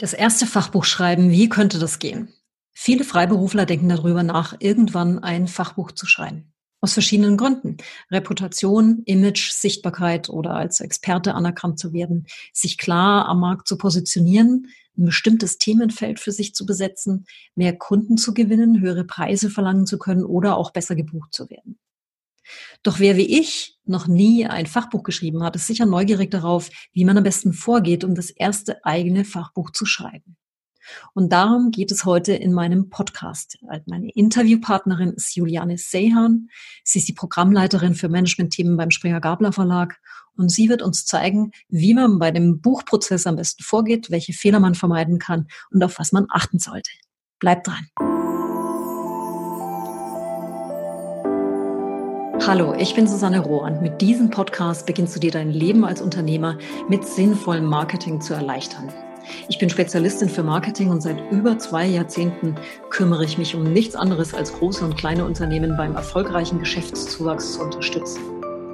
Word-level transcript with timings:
Das 0.00 0.12
erste 0.12 0.46
Fachbuch 0.46 0.84
schreiben, 0.84 1.32
wie 1.32 1.48
könnte 1.48 1.80
das 1.80 1.98
gehen? 1.98 2.32
Viele 2.72 3.02
Freiberufler 3.02 3.66
denken 3.66 3.88
darüber 3.88 4.22
nach, 4.22 4.54
irgendwann 4.60 5.18
ein 5.18 5.48
Fachbuch 5.48 5.90
zu 5.90 6.06
schreiben. 6.06 6.52
Aus 6.80 6.92
verschiedenen 6.92 7.36
Gründen. 7.36 7.78
Reputation, 8.08 9.02
Image, 9.06 9.50
Sichtbarkeit 9.50 10.28
oder 10.28 10.54
als 10.54 10.78
Experte 10.78 11.34
anerkannt 11.34 11.80
zu 11.80 11.92
werden, 11.92 12.28
sich 12.52 12.78
klar 12.78 13.26
am 13.26 13.40
Markt 13.40 13.66
zu 13.66 13.76
positionieren, 13.76 14.68
ein 14.96 15.06
bestimmtes 15.06 15.58
Themenfeld 15.58 16.20
für 16.20 16.30
sich 16.30 16.54
zu 16.54 16.64
besetzen, 16.64 17.26
mehr 17.56 17.76
Kunden 17.76 18.16
zu 18.18 18.32
gewinnen, 18.34 18.80
höhere 18.80 19.04
Preise 19.04 19.50
verlangen 19.50 19.86
zu 19.86 19.98
können 19.98 20.24
oder 20.24 20.56
auch 20.56 20.70
besser 20.70 20.94
gebucht 20.94 21.34
zu 21.34 21.50
werden. 21.50 21.80
Doch 22.82 22.98
wer 22.98 23.16
wie 23.16 23.38
ich 23.38 23.78
noch 23.84 24.06
nie 24.06 24.46
ein 24.46 24.66
Fachbuch 24.66 25.02
geschrieben 25.02 25.42
hat, 25.42 25.56
ist 25.56 25.66
sicher 25.66 25.86
neugierig 25.86 26.30
darauf, 26.30 26.70
wie 26.92 27.04
man 27.04 27.16
am 27.16 27.24
besten 27.24 27.52
vorgeht, 27.52 28.04
um 28.04 28.14
das 28.14 28.30
erste 28.30 28.84
eigene 28.84 29.24
Fachbuch 29.24 29.70
zu 29.70 29.86
schreiben. 29.86 30.36
Und 31.14 31.32
darum 31.32 31.70
geht 31.70 31.90
es 31.90 32.04
heute 32.04 32.32
in 32.32 32.52
meinem 32.52 32.90
Podcast. 32.90 33.58
Meine 33.86 34.10
Interviewpartnerin 34.10 35.12
ist 35.12 35.36
Juliane 35.36 35.78
Sehan. 35.78 36.48
Sie 36.84 36.98
ist 36.98 37.08
die 37.08 37.14
Programmleiterin 37.14 37.94
für 37.94 38.08
Management-Themen 38.08 38.76
beim 38.76 38.90
Springer 38.90 39.20
Gabler 39.20 39.52
Verlag. 39.52 39.98
Und 40.36 40.50
sie 40.50 40.68
wird 40.68 40.82
uns 40.82 41.04
zeigen, 41.04 41.50
wie 41.68 41.94
man 41.94 42.18
bei 42.18 42.30
dem 42.30 42.60
Buchprozess 42.60 43.26
am 43.26 43.36
besten 43.36 43.62
vorgeht, 43.62 44.10
welche 44.10 44.32
Fehler 44.32 44.60
man 44.60 44.74
vermeiden 44.74 45.18
kann 45.18 45.48
und 45.70 45.82
auf 45.82 45.98
was 45.98 46.12
man 46.12 46.26
achten 46.30 46.58
sollte. 46.58 46.90
Bleibt 47.38 47.66
dran. 47.66 48.17
Hallo, 52.48 52.72
ich 52.72 52.94
bin 52.94 53.06
Susanne 53.06 53.40
Rohr 53.40 53.64
und 53.64 53.82
mit 53.82 54.00
diesem 54.00 54.30
Podcast 54.30 54.86
beginnst 54.86 55.14
du 55.14 55.20
dir 55.20 55.30
dein 55.30 55.50
Leben 55.50 55.84
als 55.84 56.00
Unternehmer 56.00 56.56
mit 56.88 57.04
sinnvollem 57.04 57.66
Marketing 57.66 58.22
zu 58.22 58.32
erleichtern. 58.32 58.90
Ich 59.50 59.58
bin 59.58 59.68
Spezialistin 59.68 60.30
für 60.30 60.42
Marketing 60.42 60.88
und 60.88 61.02
seit 61.02 61.30
über 61.30 61.58
zwei 61.58 61.84
Jahrzehnten 61.84 62.54
kümmere 62.88 63.26
ich 63.26 63.36
mich 63.36 63.54
um 63.54 63.64
nichts 63.64 63.94
anderes 63.94 64.32
als 64.32 64.54
große 64.54 64.82
und 64.82 64.96
kleine 64.96 65.26
Unternehmen 65.26 65.76
beim 65.76 65.94
erfolgreichen 65.94 66.58
Geschäftszuwachs 66.58 67.52
zu 67.52 67.60
unterstützen. 67.60 68.37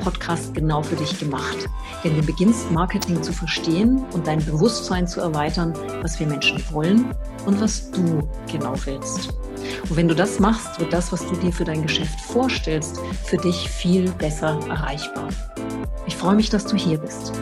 Podcast 0.00 0.54
genau 0.54 0.82
für 0.82 0.96
dich 0.96 1.18
gemacht. 1.18 1.68
Denn 2.02 2.16
du 2.16 2.22
beginnst 2.22 2.70
Marketing 2.70 3.22
zu 3.22 3.32
verstehen 3.32 4.04
und 4.12 4.26
dein 4.26 4.44
Bewusstsein 4.44 5.06
zu 5.06 5.20
erweitern, 5.20 5.74
was 6.02 6.18
wir 6.18 6.26
Menschen 6.26 6.62
wollen 6.72 7.14
und 7.46 7.60
was 7.60 7.90
du 7.90 8.28
genau 8.50 8.74
willst. 8.84 9.34
Und 9.88 9.96
wenn 9.96 10.08
du 10.08 10.14
das 10.14 10.40
machst, 10.40 10.80
wird 10.80 10.92
das, 10.92 11.12
was 11.12 11.26
du 11.26 11.36
dir 11.36 11.52
für 11.52 11.64
dein 11.64 11.82
Geschäft 11.82 12.20
vorstellst, 12.20 13.00
für 13.24 13.36
dich 13.36 13.68
viel 13.68 14.10
besser 14.12 14.58
erreichbar. 14.68 15.28
Ich 16.06 16.16
freue 16.16 16.34
mich, 16.34 16.50
dass 16.50 16.64
du 16.64 16.76
hier 16.76 16.98
bist. 16.98 17.32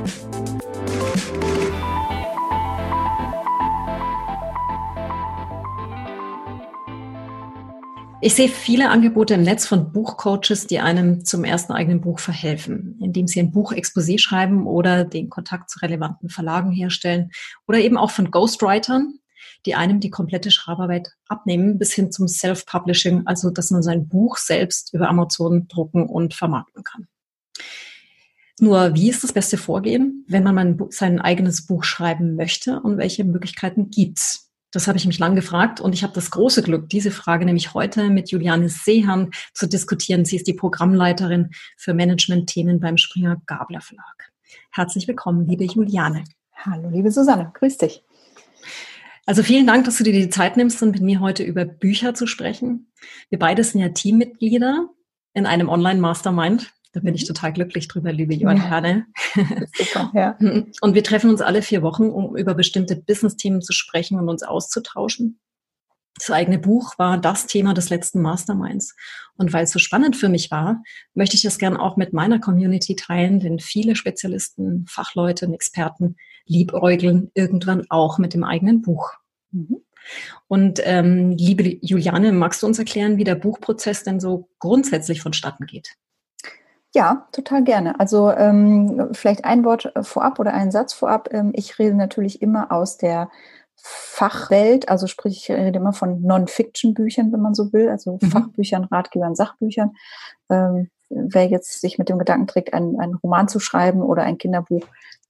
Ich 8.20 8.34
sehe 8.34 8.48
viele 8.48 8.90
Angebote 8.90 9.34
im 9.34 9.42
Netz 9.42 9.64
von 9.64 9.92
Buchcoaches, 9.92 10.66
die 10.66 10.80
einem 10.80 11.24
zum 11.24 11.44
ersten 11.44 11.72
eigenen 11.72 12.00
Buch 12.00 12.18
verhelfen, 12.18 12.98
indem 13.00 13.28
sie 13.28 13.38
ein 13.38 13.52
Buch-Exposé 13.52 14.18
schreiben 14.18 14.66
oder 14.66 15.04
den 15.04 15.30
Kontakt 15.30 15.70
zu 15.70 15.78
relevanten 15.78 16.28
Verlagen 16.28 16.72
herstellen 16.72 17.30
oder 17.68 17.78
eben 17.78 17.96
auch 17.96 18.10
von 18.10 18.32
Ghostwritern, 18.32 19.20
die 19.66 19.76
einem 19.76 20.00
die 20.00 20.10
komplette 20.10 20.50
Schreibarbeit 20.50 21.10
abnehmen, 21.28 21.78
bis 21.78 21.92
hin 21.92 22.10
zum 22.10 22.26
Self-Publishing, 22.26 23.22
also 23.26 23.50
dass 23.50 23.70
man 23.70 23.84
sein 23.84 24.08
Buch 24.08 24.36
selbst 24.36 24.92
über 24.92 25.08
Amazon 25.08 25.68
drucken 25.68 26.08
und 26.08 26.34
vermarkten 26.34 26.82
kann. 26.82 27.06
Nur 28.58 28.94
wie 28.94 29.10
ist 29.10 29.22
das 29.22 29.32
beste 29.32 29.58
Vorgehen, 29.58 30.24
wenn 30.26 30.42
man 30.42 30.76
sein 30.90 31.20
eigenes 31.20 31.66
Buch 31.66 31.84
schreiben 31.84 32.34
möchte 32.34 32.80
und 32.80 32.98
welche 32.98 33.22
Möglichkeiten 33.22 33.90
gibt's? 33.90 34.47
Das 34.70 34.86
habe 34.86 34.98
ich 34.98 35.06
mich 35.06 35.18
lang 35.18 35.34
gefragt 35.34 35.80
und 35.80 35.94
ich 35.94 36.02
habe 36.02 36.12
das 36.12 36.30
große 36.30 36.62
Glück, 36.62 36.90
diese 36.90 37.10
Frage 37.10 37.46
nämlich 37.46 37.72
heute 37.72 38.10
mit 38.10 38.30
Juliane 38.30 38.68
Seehan 38.68 39.30
zu 39.54 39.66
diskutieren. 39.66 40.26
Sie 40.26 40.36
ist 40.36 40.46
die 40.46 40.52
Programmleiterin 40.52 41.50
für 41.78 41.94
Management-Themen 41.94 42.78
beim 42.78 42.98
Springer 42.98 43.40
Gabler 43.46 43.80
Verlag. 43.80 44.30
Herzlich 44.70 45.08
willkommen, 45.08 45.46
liebe 45.46 45.64
Juliane. 45.64 46.24
Hallo, 46.54 46.90
liebe 46.90 47.10
Susanne, 47.10 47.50
grüß 47.54 47.78
dich. 47.78 48.04
Also 49.24 49.42
vielen 49.42 49.66
Dank, 49.66 49.84
dass 49.84 49.96
du 49.96 50.04
dir 50.04 50.12
die 50.12 50.28
Zeit 50.28 50.58
nimmst, 50.58 50.82
um 50.82 50.90
mit 50.90 51.00
mir 51.00 51.20
heute 51.20 51.44
über 51.44 51.64
Bücher 51.64 52.12
zu 52.14 52.26
sprechen. 52.26 52.92
Wir 53.30 53.38
beide 53.38 53.64
sind 53.64 53.80
ja 53.80 53.88
Teammitglieder 53.88 54.88
in 55.32 55.46
einem 55.46 55.68
Online-Mastermind 55.68 56.72
da 56.98 57.04
bin 57.04 57.14
ich 57.14 57.22
mhm. 57.22 57.28
total 57.28 57.52
glücklich 57.52 57.86
drüber, 57.86 58.12
liebe 58.12 58.34
Johanne. 58.34 59.06
Super, 59.76 60.10
ja. 60.14 60.36
Und 60.80 60.94
wir 60.94 61.04
treffen 61.04 61.30
uns 61.30 61.40
alle 61.40 61.62
vier 61.62 61.82
Wochen, 61.82 62.10
um 62.10 62.36
über 62.36 62.54
bestimmte 62.54 62.96
Business-Themen 62.96 63.62
zu 63.62 63.72
sprechen 63.72 64.18
und 64.18 64.28
uns 64.28 64.42
auszutauschen. 64.42 65.38
Das 66.18 66.32
eigene 66.32 66.58
Buch 66.58 66.98
war 66.98 67.16
das 67.16 67.46
Thema 67.46 67.72
des 67.72 67.88
letzten 67.90 68.20
Masterminds. 68.20 68.96
Und 69.36 69.52
weil 69.52 69.62
es 69.62 69.70
so 69.70 69.78
spannend 69.78 70.16
für 70.16 70.28
mich 70.28 70.50
war, 70.50 70.82
möchte 71.14 71.36
ich 71.36 71.42
das 71.42 71.58
gerne 71.58 71.80
auch 71.80 71.96
mit 71.96 72.12
meiner 72.12 72.40
Community 72.40 72.96
teilen, 72.96 73.38
denn 73.38 73.60
viele 73.60 73.94
Spezialisten, 73.94 74.84
Fachleute 74.88 75.46
und 75.46 75.54
Experten 75.54 76.16
liebäugeln 76.46 77.30
irgendwann 77.34 77.86
auch 77.90 78.18
mit 78.18 78.34
dem 78.34 78.42
eigenen 78.42 78.82
Buch. 78.82 79.12
Mhm. 79.52 79.84
Und 80.48 80.80
ähm, 80.82 81.30
liebe 81.30 81.78
Juliane, 81.80 82.32
magst 82.32 82.64
du 82.64 82.66
uns 82.66 82.80
erklären, 82.80 83.18
wie 83.18 83.24
der 83.24 83.36
Buchprozess 83.36 84.02
denn 84.02 84.18
so 84.18 84.48
grundsätzlich 84.58 85.20
vonstatten 85.20 85.66
geht? 85.66 85.94
Ja, 86.94 87.28
total 87.32 87.64
gerne. 87.64 88.00
Also 88.00 88.30
ähm, 88.30 89.10
vielleicht 89.12 89.44
ein 89.44 89.64
Wort 89.64 89.92
äh, 89.94 90.02
vorab 90.02 90.38
oder 90.38 90.54
einen 90.54 90.70
Satz 90.70 90.94
vorab. 90.94 91.28
Ähm, 91.32 91.52
ich 91.54 91.78
rede 91.78 91.94
natürlich 91.94 92.40
immer 92.40 92.72
aus 92.72 92.96
der 92.96 93.28
Fachwelt, 93.80 94.88
also 94.88 95.06
sprich, 95.06 95.36
ich 95.36 95.50
rede 95.50 95.78
immer 95.78 95.92
von 95.92 96.22
Non-Fiction-Büchern, 96.22 97.32
wenn 97.32 97.40
man 97.40 97.54
so 97.54 97.72
will, 97.72 97.88
also 97.88 98.18
mhm. 98.20 98.30
Fachbüchern, 98.30 98.84
Ratgebern, 98.84 99.36
Sachbüchern. 99.36 99.92
Ähm, 100.50 100.90
wer 101.10 101.46
jetzt 101.46 101.80
sich 101.80 101.98
mit 101.98 102.08
dem 102.08 102.18
Gedanken 102.18 102.46
trägt, 102.46 102.74
einen, 102.74 102.98
einen 102.98 103.14
Roman 103.14 103.48
zu 103.48 103.60
schreiben 103.60 104.02
oder 104.02 104.24
ein 104.24 104.38
Kinderbuch, 104.38 104.84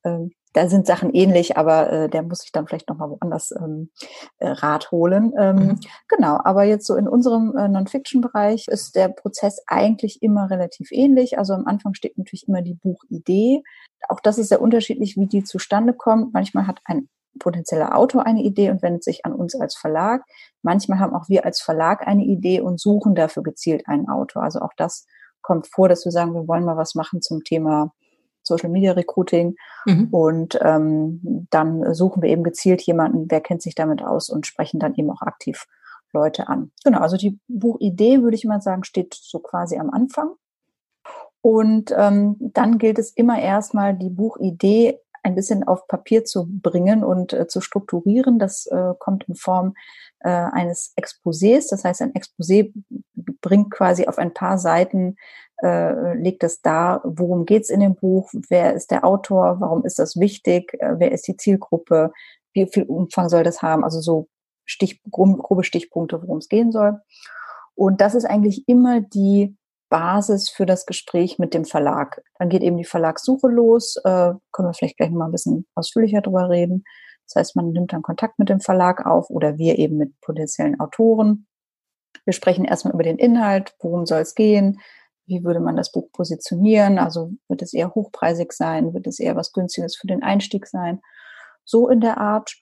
ähm, 0.04 0.32
da 0.54 0.68
sind 0.68 0.86
Sachen 0.86 1.14
ähnlich, 1.14 1.56
aber 1.56 1.92
äh, 1.92 2.08
der 2.08 2.22
muss 2.22 2.40
sich 2.40 2.52
dann 2.52 2.66
vielleicht 2.66 2.88
nochmal 2.88 3.10
woanders 3.10 3.52
ähm, 3.52 3.90
äh, 4.38 4.48
Rat 4.48 4.90
holen. 4.90 5.32
Ähm, 5.38 5.56
mhm. 5.56 5.80
Genau, 6.08 6.40
aber 6.42 6.64
jetzt 6.64 6.86
so 6.86 6.96
in 6.96 7.06
unserem 7.06 7.56
äh, 7.56 7.68
Non-Fiction-Bereich 7.68 8.66
ist 8.68 8.96
der 8.96 9.08
Prozess 9.08 9.62
eigentlich 9.66 10.22
immer 10.22 10.50
relativ 10.50 10.90
ähnlich. 10.90 11.38
Also 11.38 11.52
am 11.52 11.66
Anfang 11.66 11.94
steht 11.94 12.16
natürlich 12.18 12.48
immer 12.48 12.62
die 12.62 12.74
Buchidee. 12.74 13.62
Auch 14.08 14.20
das 14.20 14.38
ist 14.38 14.48
sehr 14.48 14.62
unterschiedlich, 14.62 15.16
wie 15.16 15.26
die 15.26 15.44
zustande 15.44 15.92
kommt. 15.92 16.32
Manchmal 16.32 16.66
hat 16.66 16.80
ein 16.84 17.08
potenzieller 17.38 17.96
Autor 17.96 18.26
eine 18.26 18.42
Idee 18.42 18.70
und 18.70 18.82
wendet 18.82 19.04
sich 19.04 19.24
an 19.24 19.32
uns 19.32 19.54
als 19.54 19.76
Verlag. 19.76 20.22
Manchmal 20.62 20.98
haben 20.98 21.14
auch 21.14 21.28
wir 21.28 21.44
als 21.44 21.60
Verlag 21.60 22.06
eine 22.06 22.24
Idee 22.24 22.60
und 22.60 22.80
suchen 22.80 23.14
dafür 23.14 23.42
gezielt 23.42 23.86
einen 23.86 24.08
Autor. 24.08 24.42
Also 24.42 24.60
auch 24.60 24.72
das 24.76 25.06
kommt 25.42 25.68
vor, 25.68 25.88
dass 25.88 26.04
wir 26.04 26.12
sagen, 26.12 26.34
wir 26.34 26.48
wollen 26.48 26.64
mal 26.64 26.76
was 26.76 26.94
machen 26.94 27.22
zum 27.22 27.44
Thema 27.44 27.92
Social 28.48 28.70
Media 28.70 28.92
Recruiting. 28.92 29.56
Mhm. 29.86 30.08
Und 30.10 30.58
ähm, 30.62 31.46
dann 31.50 31.94
suchen 31.94 32.22
wir 32.22 32.30
eben 32.30 32.42
gezielt 32.42 32.82
jemanden, 32.82 33.26
wer 33.30 33.40
kennt 33.40 33.62
sich 33.62 33.74
damit 33.74 34.02
aus 34.02 34.28
und 34.28 34.46
sprechen 34.46 34.80
dann 34.80 34.94
eben 34.94 35.10
auch 35.10 35.22
aktiv 35.22 35.66
Leute 36.12 36.48
an. 36.48 36.72
Genau, 36.84 37.00
also 37.00 37.16
die 37.16 37.38
Buchidee, 37.48 38.22
würde 38.22 38.34
ich 38.34 38.44
mal 38.44 38.60
sagen, 38.60 38.84
steht 38.84 39.14
so 39.14 39.38
quasi 39.38 39.78
am 39.78 39.90
Anfang. 39.90 40.30
Und 41.40 41.94
ähm, 41.96 42.36
dann 42.40 42.78
gilt 42.78 42.98
es 42.98 43.10
immer 43.12 43.40
erstmal, 43.40 43.94
die 43.94 44.10
Buchidee 44.10 44.98
ein 45.22 45.34
bisschen 45.34 45.64
auf 45.64 45.86
Papier 45.86 46.24
zu 46.24 46.46
bringen 46.48 47.04
und 47.04 47.32
äh, 47.32 47.46
zu 47.46 47.60
strukturieren. 47.60 48.38
Das 48.38 48.66
äh, 48.66 48.94
kommt 48.98 49.24
in 49.28 49.34
Form 49.34 49.74
äh, 50.20 50.28
eines 50.28 50.94
Exposés. 50.96 51.68
Das 51.70 51.84
heißt, 51.84 52.02
ein 52.02 52.14
Exposé 52.14 52.72
bringt 53.40 53.70
quasi 53.70 54.06
auf 54.06 54.18
ein 54.18 54.34
paar 54.34 54.58
Seiten 54.58 55.16
äh, 55.62 56.14
legt 56.14 56.44
es 56.44 56.60
dar, 56.60 57.00
worum 57.04 57.44
geht's 57.44 57.70
in 57.70 57.80
dem 57.80 57.94
Buch, 57.94 58.30
wer 58.48 58.74
ist 58.74 58.90
der 58.90 59.04
Autor, 59.04 59.60
warum 59.60 59.84
ist 59.84 59.98
das 59.98 60.16
wichtig, 60.16 60.74
äh, 60.74 60.94
wer 60.98 61.12
ist 61.12 61.26
die 61.26 61.36
Zielgruppe, 61.36 62.12
wie 62.52 62.66
viel 62.66 62.84
Umfang 62.84 63.28
soll 63.28 63.42
das 63.42 63.62
haben, 63.62 63.84
also 63.84 64.00
so 64.00 64.28
Stich, 64.64 65.00
grobe 65.10 65.64
Stichpunkte, 65.64 66.22
worum 66.22 66.38
es 66.38 66.48
gehen 66.48 66.72
soll. 66.72 67.00
Und 67.74 68.02
das 68.02 68.14
ist 68.14 68.26
eigentlich 68.26 68.68
immer 68.68 69.00
die 69.00 69.56
Basis 69.88 70.50
für 70.50 70.66
das 70.66 70.84
Gespräch 70.84 71.38
mit 71.38 71.54
dem 71.54 71.64
Verlag. 71.64 72.22
Dann 72.38 72.50
geht 72.50 72.62
eben 72.62 72.76
die 72.76 72.84
Verlagssuche 72.84 73.48
los, 73.48 73.96
äh, 74.04 74.32
können 74.52 74.68
wir 74.68 74.74
vielleicht 74.74 74.98
gleich 74.98 75.10
mal 75.10 75.26
ein 75.26 75.32
bisschen 75.32 75.66
ausführlicher 75.74 76.20
drüber 76.20 76.50
reden. 76.50 76.84
Das 77.26 77.36
heißt, 77.36 77.56
man 77.56 77.70
nimmt 77.72 77.92
dann 77.92 78.02
Kontakt 78.02 78.38
mit 78.38 78.48
dem 78.48 78.60
Verlag 78.60 79.06
auf 79.06 79.30
oder 79.30 79.58
wir 79.58 79.78
eben 79.78 79.96
mit 79.96 80.18
potenziellen 80.20 80.78
Autoren. 80.80 81.46
Wir 82.24 82.32
sprechen 82.32 82.64
erstmal 82.64 82.94
über 82.94 83.02
den 83.02 83.18
Inhalt, 83.18 83.74
worum 83.80 84.06
soll 84.06 84.20
es 84.20 84.34
gehen, 84.34 84.80
wie 85.28 85.44
würde 85.44 85.60
man 85.60 85.76
das 85.76 85.92
Buch 85.92 86.10
positionieren, 86.12 86.98
also 86.98 87.30
wird 87.48 87.62
es 87.62 87.72
eher 87.72 87.94
hochpreisig 87.94 88.52
sein, 88.52 88.94
wird 88.94 89.06
es 89.06 89.20
eher 89.20 89.36
was 89.36 89.52
Günstiges 89.52 89.96
für 89.96 90.06
den 90.06 90.22
Einstieg 90.22 90.66
sein, 90.66 91.00
so 91.64 91.88
in 91.88 92.00
der 92.00 92.18
Art. 92.18 92.56